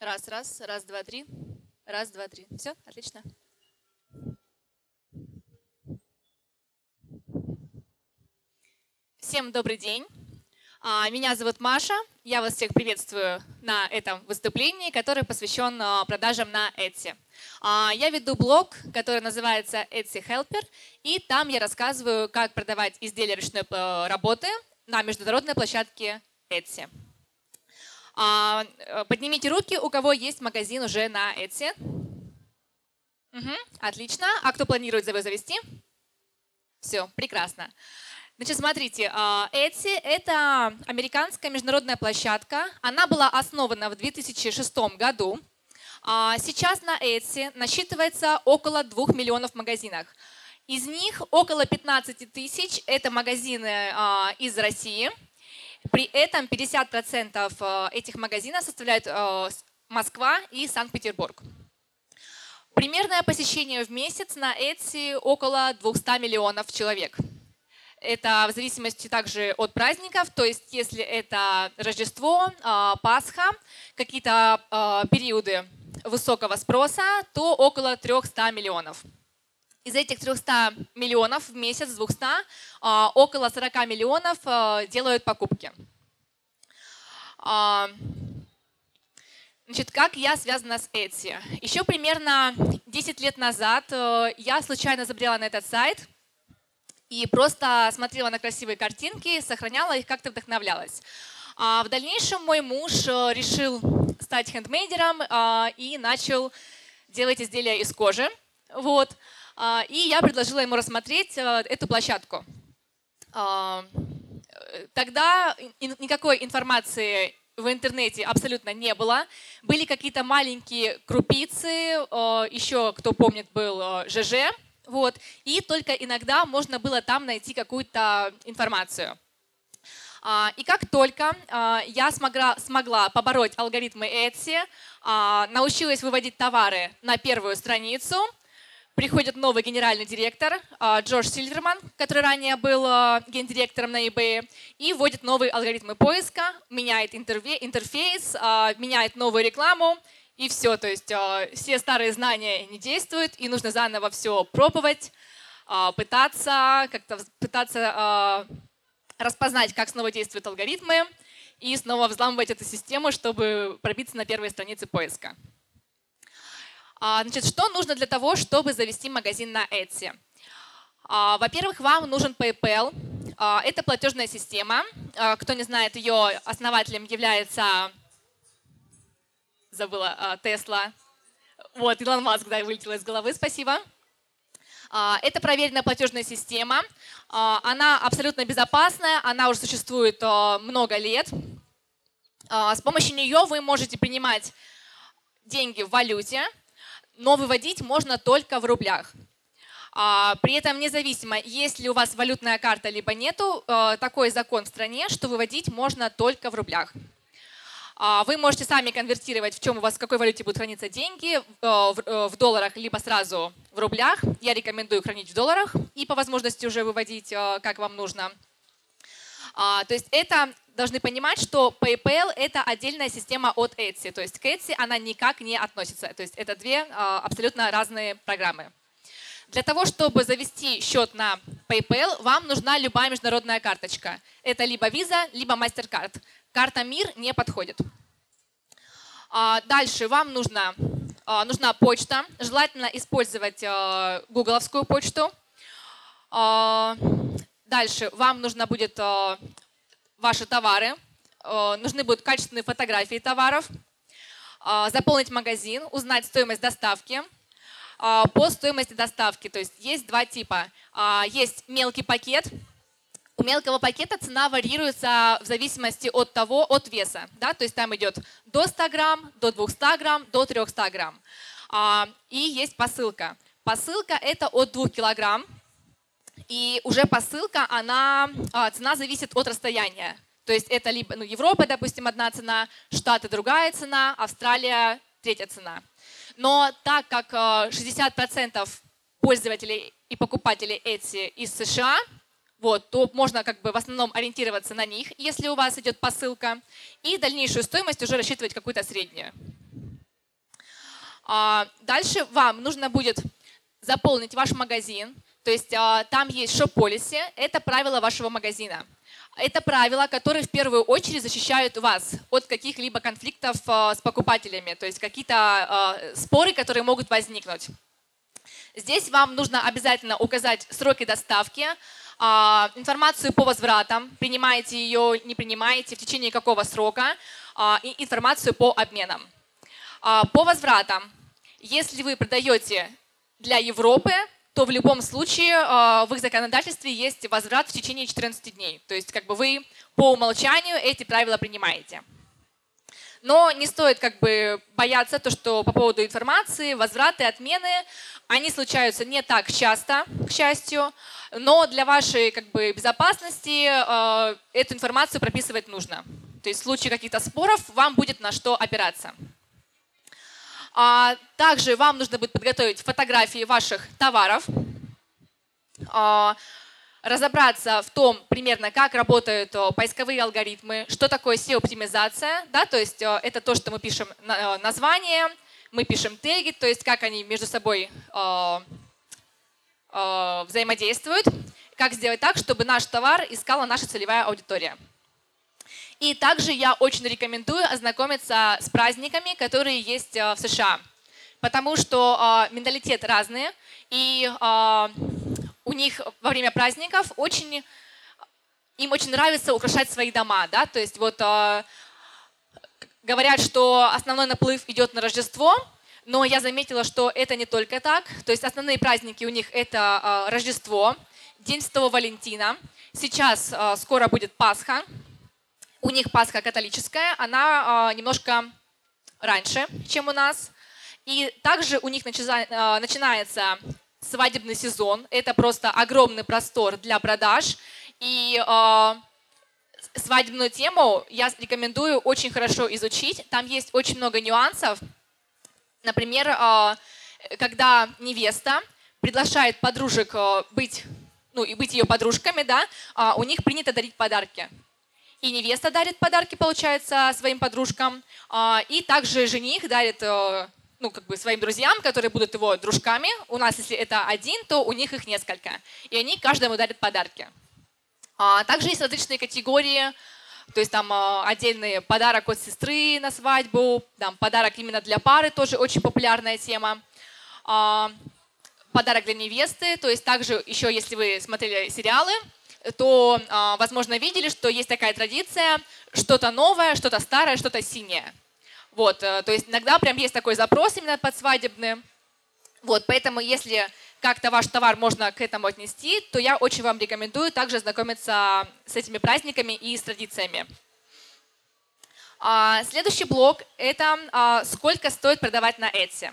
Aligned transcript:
Раз, 0.00 0.28
раз, 0.28 0.62
раз, 0.62 0.84
два, 0.84 1.02
три. 1.02 1.26
Раз, 1.84 2.10
два, 2.10 2.26
три. 2.26 2.46
Все, 2.56 2.74
отлично. 2.86 3.22
Всем 9.18 9.52
добрый 9.52 9.76
день. 9.76 10.06
А, 10.80 11.10
меня 11.10 11.36
зовут 11.36 11.60
Маша. 11.60 11.92
Я 12.24 12.40
вас 12.40 12.54
всех 12.54 12.72
приветствую 12.72 13.42
на 13.60 13.88
этом 13.88 14.24
выступлении, 14.24 14.90
которое 14.90 15.22
посвящен 15.22 15.78
а, 15.82 16.06
продажам 16.06 16.50
на 16.50 16.70
Etsy. 16.78 17.14
А, 17.60 17.90
я 17.94 18.08
веду 18.08 18.36
блог, 18.36 18.74
который 18.94 19.20
называется 19.20 19.86
Etsy 19.90 20.26
Helper, 20.26 20.66
и 21.02 21.18
там 21.18 21.48
я 21.48 21.60
рассказываю, 21.60 22.30
как 22.30 22.54
продавать 22.54 22.96
изделия 23.02 23.34
ручной 23.34 23.64
э, 23.68 24.06
работы 24.08 24.48
на 24.86 25.02
международной 25.02 25.54
площадке 25.54 26.22
Etsy. 26.48 26.88
Э, 28.16 28.64
поднимите 29.08 29.48
руки, 29.48 29.78
у 29.78 29.90
кого 29.90 30.12
есть 30.12 30.40
магазин 30.40 30.82
уже 30.82 31.08
на 31.08 31.34
Etsy. 31.34 31.72
Угу, 33.32 33.54
отлично. 33.80 34.26
А 34.42 34.52
кто 34.52 34.66
планирует 34.66 35.04
завести? 35.04 35.58
Все, 36.80 37.08
прекрасно. 37.14 37.72
Значит, 38.36 38.56
смотрите, 38.56 39.04
Etsy— 39.04 40.00
это 40.02 40.74
американская 40.86 41.50
международная 41.50 41.96
площадка. 41.96 42.66
Она 42.80 43.06
была 43.06 43.28
основана 43.28 43.90
в 43.90 43.96
2006 43.96 44.96
году. 44.96 45.38
А, 46.02 46.38
сейчас 46.38 46.80
на 46.82 46.96
Etsy 46.98 47.52
насчитывается 47.54 48.40
около 48.46 48.82
2 48.82 49.12
миллионов 49.12 49.54
магазинов. 49.54 50.06
Из 50.66 50.86
них 50.86 51.22
около 51.30 51.66
15 51.66 52.32
тысяч— 52.32 52.82
это 52.86 53.10
магазины 53.10 53.90
а, 53.92 54.34
из 54.38 54.56
России. 54.56 55.10
При 55.90 56.04
этом 56.12 56.44
50% 56.46 57.56
а, 57.60 57.88
этих 57.92 58.16
магазинов 58.16 58.62
составляют 58.62 59.06
Москва 59.88 60.38
и 60.50 60.66
Санкт-Петербург. 60.66 61.42
Примерное 62.74 63.22
посещение 63.22 63.84
в 63.84 63.90
месяц 63.90 64.36
на 64.36 64.54
Etsy 64.56 65.16
около 65.16 65.74
200 65.80 66.20
миллионов 66.20 66.72
человек. 66.72 67.16
Это 68.00 68.46
в 68.48 68.54
зависимости 68.54 69.08
также 69.08 69.54
от 69.58 69.74
праздников, 69.74 70.30
то 70.30 70.44
есть 70.44 70.72
если 70.72 71.02
это 71.02 71.70
Рождество, 71.76 72.50
Пасха, 73.02 73.50
какие-то 73.94 74.60
периоды 75.10 75.66
высокого 76.04 76.56
спроса, 76.56 77.02
то 77.34 77.54
около 77.54 77.96
300 77.96 78.50
миллионов. 78.52 79.04
Из 79.82 79.94
этих 79.94 80.20
300 80.20 80.74
миллионов 80.94 81.48
в 81.48 81.54
месяц, 81.54 81.88
200, 81.94 82.26
а, 82.82 83.10
около 83.14 83.48
40 83.48 83.86
миллионов 83.86 84.36
а, 84.44 84.86
делают 84.86 85.24
покупки. 85.24 85.72
А, 87.38 87.88
значит, 89.64 89.90
как 89.90 90.16
я 90.16 90.36
связана 90.36 90.76
с 90.76 90.90
Etsy? 90.92 91.34
Еще 91.62 91.82
примерно 91.84 92.54
10 92.84 93.20
лет 93.20 93.38
назад 93.38 93.84
я 94.36 94.60
случайно 94.60 95.06
забрела 95.06 95.38
на 95.38 95.44
этот 95.44 95.64
сайт 95.64 96.06
и 97.08 97.26
просто 97.26 97.88
смотрела 97.94 98.28
на 98.28 98.38
красивые 98.38 98.76
картинки, 98.76 99.40
сохраняла 99.40 99.96
их, 99.96 100.06
как-то 100.06 100.30
вдохновлялась. 100.30 101.00
А 101.56 101.82
в 101.84 101.88
дальнейшем 101.88 102.44
мой 102.44 102.60
муж 102.60 103.06
решил 103.06 103.80
стать 104.20 104.50
хендмейдером 104.50 105.22
и 105.78 105.96
начал 105.96 106.52
делать 107.08 107.40
изделия 107.40 107.80
из 107.80 107.94
кожи. 107.94 108.28
Вот. 108.74 109.16
А, 109.62 109.84
и 109.90 110.08
я 110.08 110.22
предложила 110.22 110.60
ему 110.60 110.74
рассмотреть 110.74 111.36
а, 111.36 111.60
эту 111.60 111.86
площадку. 111.86 112.44
Тогда 114.94 115.56
никакой 115.80 116.42
информации 116.42 117.34
в 117.56 117.70
интернете 117.70 118.24
абсолютно 118.24 118.72
не 118.72 118.94
было. 118.94 119.26
Были 119.62 119.84
какие-то 119.84 120.24
маленькие 120.24 120.98
крупицы, 121.06 121.68
еще, 122.50 122.92
кто 122.94 123.12
помнит, 123.12 123.46
был 123.52 124.04
ЖЖ. 124.08 124.50
Вот. 124.86 125.16
И 125.44 125.60
только 125.60 125.92
иногда 125.92 126.44
можно 126.44 126.80
было 126.80 127.02
там 127.02 127.26
найти 127.26 127.54
какую-то 127.54 128.34
информацию. 128.46 129.16
А, 130.22 130.52
и 130.56 130.64
как 130.64 130.86
только 130.90 131.34
а, 131.48 131.82
я 131.86 132.10
смогла, 132.10 132.56
смогла 132.58 133.08
побороть 133.08 133.52
алгоритмы 133.56 134.06
Etsy, 134.06 134.58
а, 135.02 135.46
научилась 135.50 136.02
выводить 136.02 136.36
товары 136.36 136.90
на 137.02 137.16
первую 137.16 137.56
страницу, 137.56 138.16
приходит 139.00 139.34
новый 139.34 139.62
генеральный 139.62 140.04
директор 140.04 140.60
Джордж 140.78 141.26
Сильверман, 141.26 141.78
который 141.96 142.22
ранее 142.22 142.56
был 142.56 142.82
гендиректором 143.28 143.92
на 143.92 144.06
eBay, 144.06 144.46
и 144.76 144.92
вводит 144.92 145.22
новые 145.22 145.50
алгоритмы 145.52 145.94
поиска, 145.94 146.52
меняет 146.68 147.14
интерфейс, 147.14 148.34
меняет 148.76 149.16
новую 149.16 149.42
рекламу, 149.42 149.96
и 150.36 150.50
все. 150.50 150.76
То 150.76 150.86
есть 150.86 151.10
все 151.54 151.78
старые 151.78 152.12
знания 152.12 152.66
не 152.66 152.78
действуют, 152.78 153.32
и 153.38 153.48
нужно 153.48 153.70
заново 153.70 154.10
все 154.10 154.44
пробовать, 154.44 155.12
пытаться, 155.96 156.86
как-то 156.92 157.20
пытаться 157.38 158.46
распознать, 159.16 159.72
как 159.72 159.88
снова 159.88 160.12
действуют 160.12 160.46
алгоритмы, 160.46 161.06
и 161.58 161.74
снова 161.78 162.06
взламывать 162.06 162.50
эту 162.50 162.64
систему, 162.64 163.12
чтобы 163.12 163.78
пробиться 163.80 164.18
на 164.18 164.26
первые 164.26 164.50
страницы 164.50 164.86
поиска. 164.86 165.36
А, 167.02 167.22
значит, 167.22 167.46
что 167.46 167.66
нужно 167.70 167.94
для 167.94 168.06
того, 168.06 168.36
чтобы 168.36 168.74
завести 168.74 169.08
магазин 169.08 169.52
на 169.52 169.64
Etsy? 169.66 170.12
А, 171.04 171.38
во-первых, 171.38 171.80
вам 171.80 172.10
нужен 172.10 172.36
PayPal. 172.38 172.92
А, 173.38 173.62
это 173.64 173.82
платежная 173.82 174.26
система. 174.26 174.84
Кто 175.38 175.54
не 175.54 175.62
знает, 175.62 175.96
ее 175.96 176.28
основателем 176.44 177.04
является, 177.04 177.90
забыла, 179.70 180.38
Тесла. 180.42 180.92
Вот, 181.74 182.02
Илон 182.02 182.22
Маск, 182.22 182.46
да, 182.48 182.62
вылетела 182.62 182.92
из 182.92 183.02
головы, 183.02 183.32
спасибо. 183.32 183.78
Это 184.90 185.40
проверенная 185.40 185.82
платежная 185.82 186.22
система. 186.22 186.82
Она 187.28 187.98
абсолютно 187.98 188.44
безопасная, 188.44 189.20
она 189.22 189.48
уже 189.48 189.60
существует 189.60 190.20
много 190.20 190.96
лет. 190.96 191.28
С 192.48 192.82
помощью 192.82 193.14
нее 193.14 193.44
вы 193.46 193.60
можете 193.60 193.96
принимать 193.98 194.52
деньги 195.44 195.82
в 195.82 195.90
валюте, 195.90 196.44
но 197.20 197.36
выводить 197.36 197.80
можно 197.80 198.18
только 198.18 198.60
в 198.60 198.64
рублях. 198.64 199.12
При 199.92 200.54
этом 200.54 200.78
независимо, 200.78 201.38
есть 201.38 201.80
ли 201.80 201.88
у 201.88 201.94
вас 201.94 202.14
валютная 202.14 202.58
карта, 202.58 202.90
либо 202.90 203.12
нету, 203.12 203.64
такой 203.66 204.30
закон 204.30 204.64
в 204.64 204.68
стране, 204.68 205.08
что 205.08 205.26
выводить 205.28 205.68
можно 205.68 206.10
только 206.10 206.50
в 206.50 206.54
рублях. 206.54 206.92
А, 208.02 208.24
вы 208.24 208.38
можете 208.38 208.64
сами 208.64 208.92
конвертировать, 208.92 209.54
в 209.54 209.60
чем 209.60 209.76
у 209.76 209.80
вас, 209.80 209.96
в 209.96 209.98
какой 209.98 210.16
валюте 210.16 210.42
будут 210.42 210.56
храниться 210.56 210.88
деньги, 210.88 211.36
э, 211.36 211.42
э, 211.60 212.28
в 212.28 212.36
долларах, 212.38 212.74
либо 212.74 212.96
сразу 212.96 213.52
в 213.72 213.78
рублях. 213.78 214.20
Я 214.40 214.54
рекомендую 214.54 215.02
хранить 215.02 215.30
в 215.30 215.34
долларах 215.34 215.74
и 215.94 216.06
по 216.06 216.14
возможности 216.14 216.64
уже 216.64 216.82
выводить, 216.82 217.30
э, 217.30 217.58
как 217.62 217.78
вам 217.78 217.96
нужно. 217.96 218.32
А, 219.54 219.84
то 219.84 219.94
есть 219.94 220.06
это 220.10 220.52
должны 220.76 221.00
понимать, 221.00 221.40
что 221.40 221.76
PayPal— 221.80 222.32
это 222.36 222.62
отдельная 222.62 223.08
система 223.08 223.52
от 223.56 223.74
Etsy. 223.74 224.12
То 224.12 224.20
есть 224.20 224.38
к 224.38 224.44
Etsy 224.44 224.74
она 224.78 224.98
никак 224.98 225.40
не 225.40 225.56
относится. 225.56 226.12
То 226.14 226.22
есть 226.22 226.34
это 226.36 226.56
две 226.56 226.82
абсолютно 226.82 227.70
разные 227.70 228.14
программы. 228.14 228.72
Для 229.50 229.64
того, 229.64 229.84
чтобы 229.84 230.22
завести 230.22 230.80
счет 230.80 231.12
на 231.12 231.40
PayPal, 231.68 232.22
вам 232.22 232.46
нужна 232.46 232.78
любая 232.78 233.10
международная 233.10 233.58
карточка. 233.58 234.20
Это 234.44 234.64
либо 234.64 234.88
Visa, 234.88 235.28
либо 235.32 235.54
MasterCard. 235.54 236.22
Карта 236.52 236.84
МИР 236.84 237.12
не 237.16 237.34
подходит. 237.34 237.76
А, 239.28 239.60
дальше 239.62 240.06
вам 240.06 240.32
нужна, 240.32 240.74
а, 241.26 241.44
нужна 241.44 241.72
почта. 241.72 242.24
Желательно 242.38 242.86
использовать 242.86 243.62
а, 243.64 244.22
гугловскую 244.28 244.84
почту. 244.84 245.32
Дальше 247.70 248.10
вам 248.12 248.40
нужно 248.40 248.66
будет 248.66 248.98
ваши 250.18 250.44
товары. 250.44 250.94
Нужны 251.44 252.04
будут 252.04 252.22
качественные 252.22 252.64
фотографии 252.64 253.18
товаров. 253.18 253.66
Заполнить 254.88 255.30
магазин, 255.30 255.84
узнать 255.92 256.26
стоимость 256.26 256.60
доставки 256.60 257.22
по 257.96 258.50
стоимости 258.50 258.92
доставки. 258.92 259.48
То 259.48 259.60
есть 259.60 259.72
есть 259.78 260.06
два 260.06 260.26
типа. 260.26 260.66
Есть 261.28 261.64
мелкий 261.68 262.02
пакет– 262.02 262.44
у 263.40 263.42
мелкого 263.42 263.78
пакета 263.78 264.18
цена 264.18 264.50
варьируется 264.50 265.38
в 265.40 265.46
зависимости 265.46 266.10
от 266.12 266.34
того, 266.34 266.62
от 266.68 266.92
веса. 266.92 267.26
Да? 267.40 267.54
То 267.54 267.64
есть 267.64 267.74
там 267.74 267.96
идет 267.96 268.18
до 268.44 268.66
100 268.66 268.90
грамм, 268.90 269.32
до 269.40 269.50
200 269.50 269.98
грамм, 269.98 270.26
до 270.30 270.44
300 270.44 270.90
грамм. 270.90 271.18
А, 271.70 272.06
и 272.28 272.36
есть 272.36 272.76
посылка. 272.76 273.38
Посылка 273.64 274.12
это 274.20 274.48
от 274.48 274.72
2 274.72 274.90
килограмм. 274.90 275.46
И 276.48 276.80
уже 276.84 277.04
посылка, 277.04 277.66
она, 277.68 278.30
а, 278.52 278.70
цена 278.70 278.96
зависит 278.96 279.30
от 279.34 279.48
расстояния. 279.48 280.16
То 280.44 280.52
есть 280.52 280.66
это 280.68 280.90
либо 280.90 281.16
ну, 281.16 281.22
Европа, 281.22 281.66
допустим, 281.66 282.06
одна 282.06 282.30
цена, 282.30 282.68
Штаты 282.92 283.28
другая 283.28 283.72
цена, 283.72 284.14
Австралия 284.18 285.00
третья 285.22 285.46
цена. 285.46 285.82
Но 286.36 286.70
так 286.82 287.08
как 287.08 287.32
60% 287.32 288.50
а, 288.54 288.64
пользователей 289.20 289.92
и 290.08 290.16
покупателей 290.16 290.80
Etsy 290.84 291.28
из 291.28 291.54
США, 291.54 291.98
вот, 292.58 292.90
то 292.90 293.10
можно 293.14 293.42
как 293.42 293.60
бы 293.62 293.72
в 293.72 293.76
основном 293.76 294.10
ориентироваться 294.12 294.74
на 294.74 294.84
них, 294.84 295.12
если 295.18 295.48
у 295.48 295.54
вас 295.54 295.78
идет 295.78 295.98
посылка, 295.98 296.60
и 297.02 297.16
дальнейшую 297.16 297.62
стоимость 297.62 298.02
уже 298.02 298.16
рассчитывать 298.16 298.54
какую-то 298.54 298.82
среднюю. 298.82 299.32
А, 301.24 301.68
дальше 301.82 302.24
вам 302.32 302.62
нужно 302.62 302.90
будет 302.90 303.18
заполнить 303.82 304.34
ваш 304.34 304.52
магазин, 304.52 305.14
то 305.42 305.50
есть 305.50 305.72
а, 305.72 306.04
там 306.04 306.28
есть 306.28 306.56
шоп-полиси, 306.56 307.18
это 307.36 307.60
правила 307.60 308.00
вашего 308.00 308.28
магазина. 308.28 308.86
Это 309.36 309.62
правила, 309.62 310.06
которые 310.06 310.44
в 310.44 310.50
первую 310.50 310.82
очередь 310.82 311.22
защищают 311.22 311.78
вас 311.78 312.12
от 312.30 312.46
каких-либо 312.46 313.00
конфликтов 313.00 313.56
а, 313.66 313.94
с 313.94 314.02
покупателями, 314.02 314.74
то 314.74 314.84
есть 314.84 314.98
какие-то 314.98 315.34
а, 315.34 315.98
споры, 316.14 316.52
которые 316.52 316.82
могут 316.82 317.08
возникнуть. 317.08 317.68
Здесь 318.76 319.08
вам 319.08 319.34
нужно 319.34 319.66
обязательно 319.66 320.16
указать 320.16 320.66
сроки 320.70 321.04
доставки, 321.04 321.66
информацию 322.76 323.32
по 323.32 323.44
возвратам, 323.44 324.10
принимаете 324.20 324.76
ее, 324.76 325.20
не 325.24 325.34
принимаете, 325.34 325.96
в 325.96 325.98
течение 325.98 326.30
какого 326.30 326.62
срока, 326.64 327.16
и 327.82 327.94
информацию 327.98 328.54
по 328.54 328.72
обменам. 328.76 329.26
По 330.00 330.44
возвратам, 330.44 331.10
если 331.58 332.02
вы 332.02 332.16
продаете 332.16 332.90
для 333.38 333.56
Европы, 333.56 334.12
то 334.52 334.64
в 334.64 334.70
любом 334.70 335.00
случае 335.00 335.54
а, 335.56 336.06
в 336.06 336.14
их 336.14 336.20
законодательстве 336.20 336.92
есть 336.92 337.28
возврат 337.30 337.68
в 337.68 337.72
течение 337.72 338.06
14 338.06 338.54
дней. 338.54 338.82
То 338.86 338.94
есть 338.94 339.12
как 339.12 339.26
бы 339.26 339.34
вы 339.34 339.64
по 339.94 340.12
умолчанию 340.12 340.76
эти 340.76 341.04
правила 341.04 341.36
принимаете. 341.36 342.02
Но 343.22 343.52
не 343.52 343.66
стоит 343.66 343.98
как 343.98 344.18
бы 344.20 344.62
бояться 344.76 345.18
то, 345.18 345.30
что 345.30 345.62
по 345.62 345.72
поводу 345.72 346.02
информации, 346.02 346.72
возвраты, 346.72 347.24
отмены, 347.24 347.68
они 348.28 348.50
случаются 348.50 349.04
не 349.04 349.22
так 349.22 349.52
часто, 349.52 350.04
к 350.26 350.32
счастью, 350.32 350.92
но 351.32 351.66
для 351.66 351.84
вашей 351.84 352.30
как 352.30 352.50
бы, 352.50 352.72
безопасности 352.72 353.66
э, 353.68 354.36
эту 354.54 354.74
информацию 354.74 355.20
прописывать 355.20 355.68
нужно. 355.68 356.02
То 356.42 356.48
есть 356.48 356.60
в 356.60 356.64
случае 356.64 356.90
каких-то 356.90 357.20
споров 357.20 357.60
вам 357.74 357.94
будет 357.94 358.20
на 358.20 358.32
что 358.32 358.54
опираться. 358.56 359.14
А, 360.72 361.16
также 361.36 361.76
вам 361.76 361.98
нужно 361.98 362.18
будет 362.18 362.32
подготовить 362.32 362.82
фотографии 362.82 363.44
ваших 363.44 363.86
товаров, 363.98 364.44
а, 365.88 366.36
разобраться 367.02 367.82
в 367.82 367.90
том 367.90 368.22
примерно, 368.28 368.70
как 368.70 368.94
работают 368.94 369.56
поисковые 369.74 370.22
алгоритмы, 370.22 370.86
что 370.88 371.08
такое 371.08 371.36
SEO-оптимизация, 371.36 372.44
да, 372.52 372.66
то 372.66 372.78
есть 372.78 373.00
это 373.00 373.40
то, 373.40 373.54
что 373.54 373.70
мы 373.70 373.78
пишем 373.78 374.06
название, 374.62 375.28
мы 375.72 375.84
пишем 375.84 376.18
теги, 376.18 376.50
то 376.50 376.66
есть 376.66 376.84
как 376.84 377.02
они 377.02 377.24
между 377.24 377.46
собой 377.46 377.90
взаимодействуют, 379.88 381.24
как 381.76 381.94
сделать 381.94 382.20
так, 382.20 382.36
чтобы 382.36 382.64
наш 382.64 382.84
товар 382.84 383.26
искала 383.30 383.64
наша 383.64 383.88
целевая 383.88 384.24
аудитория. 384.24 384.76
И 386.00 386.14
также 386.14 386.50
я 386.52 386.74
очень 386.74 387.06
рекомендую 387.06 387.64
ознакомиться 387.72 388.56
с 388.60 388.68
праздниками, 388.68 389.34
которые 389.34 389.80
есть 389.80 390.14
в 390.14 390.36
США, 390.36 390.80
потому 391.40 391.76
что 391.76 392.48
менталитет 392.50 393.04
разный, 393.04 393.50
и 393.90 394.28
у 395.70 395.72
них 395.72 396.00
во 396.20 396.30
время 396.30 396.50
праздников 396.50 397.12
очень, 397.16 397.62
им 398.76 398.92
очень 398.92 399.10
нравится 399.10 399.54
украшать 399.54 399.88
свои 399.88 400.10
дома, 400.10 400.48
да, 400.48 400.66
то 400.66 400.80
есть 400.80 400.98
вот 400.98 401.20
э, 401.20 401.62
говорят, 403.04 403.40
что 403.40 403.88
основной 403.92 404.26
наплыв 404.26 404.62
идет 404.66 404.94
на 404.94 405.00
Рождество, 405.00 405.54
но 406.06 406.24
я 406.24 406.40
заметила, 406.40 406.82
что 406.82 407.12
это 407.14 407.36
не 407.36 407.46
только 407.46 407.78
так, 407.78 408.04
то 408.24 408.32
есть 408.32 408.42
основные 408.42 408.78
праздники 408.78 409.24
у 409.24 409.28
них 409.28 409.46
это 409.52 410.26
э, 410.26 410.30
Рождество, 410.30 410.96
День 411.38 411.60
Святого 411.60 411.88
Валентина, 411.88 412.56
сейчас 412.92 413.52
э, 413.52 413.76
скоро 413.76 414.08
будет 414.08 414.32
Пасха, 414.32 414.82
у 415.80 415.90
них 415.90 416.10
Пасха 416.10 416.42
католическая, 416.42 417.14
она 417.18 417.90
э, 417.90 417.96
немножко 417.96 418.44
раньше, 419.18 419.66
чем 419.88 420.08
у 420.08 420.12
нас, 420.12 420.50
и 421.06 421.32
также 421.42 421.78
у 421.78 421.88
них 421.88 422.04
начинается 422.04 423.58
свадебный 424.00 424.54
сезон. 424.54 425.06
Это 425.10 425.34
просто 425.34 425.70
огромный 425.70 426.24
простор 426.24 426.76
для 426.76 426.98
продаж. 426.98 427.56
И 428.00 428.38
э, 428.38 428.94
свадебную 429.96 430.50
тему 430.50 431.04
я 431.08 431.30
рекомендую 431.38 431.98
очень 431.98 432.30
хорошо 432.30 432.72
изучить. 432.74 433.26
Там 433.30 433.46
есть 433.46 433.70
очень 433.72 433.96
много 433.96 434.20
нюансов. 434.20 434.78
Например, 435.82 436.26
когда 437.38 437.88
невеста 437.98 438.60
приглашает 439.00 439.58
подружек 439.60 440.14
быть, 440.50 440.84
ну, 441.32 441.42
и 441.42 441.54
быть 441.54 441.72
ее 441.72 441.84
подружками, 441.84 442.42
да, 442.42 442.66
у 443.16 443.24
них 443.24 443.42
принято 443.42 443.72
дарить 443.72 443.94
подарки. 443.94 444.48
И 445.20 445.30
невеста 445.32 445.70
дарит 445.70 445.98
подарки, 445.98 446.34
получается, 446.34 447.12
своим 447.16 447.38
подружкам, 447.38 448.02
э, 448.30 448.58
и 448.68 448.82
также 448.82 449.26
жених 449.26 449.68
дарит 449.68 450.02
э, 450.02 450.48
ну, 450.80 450.90
как 450.90 451.06
бы 451.06 451.16
своим 451.16 451.38
друзьям, 451.38 451.80
которые 451.82 452.10
будут 452.10 452.34
его 452.34 452.56
дружками. 452.56 453.08
У 453.28 453.36
нас, 453.36 453.58
если 453.58 453.76
это 453.76 454.06
один, 454.06 454.42
то 454.46 454.64
у 454.64 454.72
них 454.72 454.92
их 454.92 455.06
несколько. 455.06 455.50
И 455.90 455.96
они 455.96 456.18
каждому 456.18 456.56
дарят 456.56 456.78
подарки. 456.78 457.28
А, 458.16 458.44
также 458.44 458.68
есть 458.68 458.80
различные 458.80 459.18
категории, 459.18 459.92
то 460.54 460.60
есть 460.60 460.70
там 460.70 460.92
а, 460.92 461.26
отдельный 461.26 461.80
подарок 461.80 462.28
от 462.28 462.38
сестры 462.38 462.98
на 463.00 463.10
свадьбу, 463.10 463.84
там 463.98 464.16
подарок 464.16 464.58
именно 464.58 464.80
для 464.80 464.98
пары, 464.98 465.30
тоже 465.30 465.56
очень 465.56 465.80
популярная 465.80 466.38
тема. 466.38 466.82
А, 467.44 467.92
подарок 468.72 469.04
для 469.04 469.14
невесты, 469.14 469.76
то 469.76 469.88
есть 469.88 470.04
также 470.04 470.42
еще, 470.46 470.72
если 470.72 470.96
вы 470.96 471.18
смотрели 471.20 471.68
сериалы, 471.68 472.12
то, 472.76 473.20
а, 473.28 473.56
возможно, 473.56 473.98
видели, 473.98 474.28
что 474.28 474.48
есть 474.48 474.68
такая 474.68 474.92
традиция, 474.92 475.60
что-то 475.92 476.30
новое, 476.30 476.74
что-то 476.74 477.00
старое, 477.00 477.36
что-то 477.36 477.62
синее. 477.62 478.12
Вот, 478.72 479.02
э, 479.02 479.22
то 479.22 479.32
есть 479.32 479.48
иногда 479.48 479.78
прям 479.78 479.96
есть 479.96 480.14
такой 480.14 480.34
запрос 480.34 480.76
именно 480.76 480.98
под 480.98 481.16
свадебный. 481.16 481.82
Вот, 482.62 482.84
поэтому 482.86 483.20
если 483.20 483.66
как-то 484.00 484.30
ваш 484.30 484.46
товар 484.46 484.76
можно 484.76 485.10
к 485.10 485.20
этому 485.20 485.46
отнести, 485.46 486.00
то 486.12 486.18
я 486.18 486.36
очень 486.36 486.62
вам 486.62 486.78
рекомендую 486.78 487.32
также 487.32 487.58
знакомиться 487.58 488.46
с 488.66 488.76
этими 488.76 488.98
праздниками 488.98 489.54
и 489.54 489.76
с 489.76 489.82
традициями. 489.82 490.46
А, 492.18 492.62
следующий 492.64 493.04
блок– 493.04 493.42
это 493.56 493.98
а, 494.12 494.44
сколько 494.44 494.90
стоит 494.90 495.20
продавать 495.20 495.58
на 495.58 495.70
Etsy. 495.70 496.12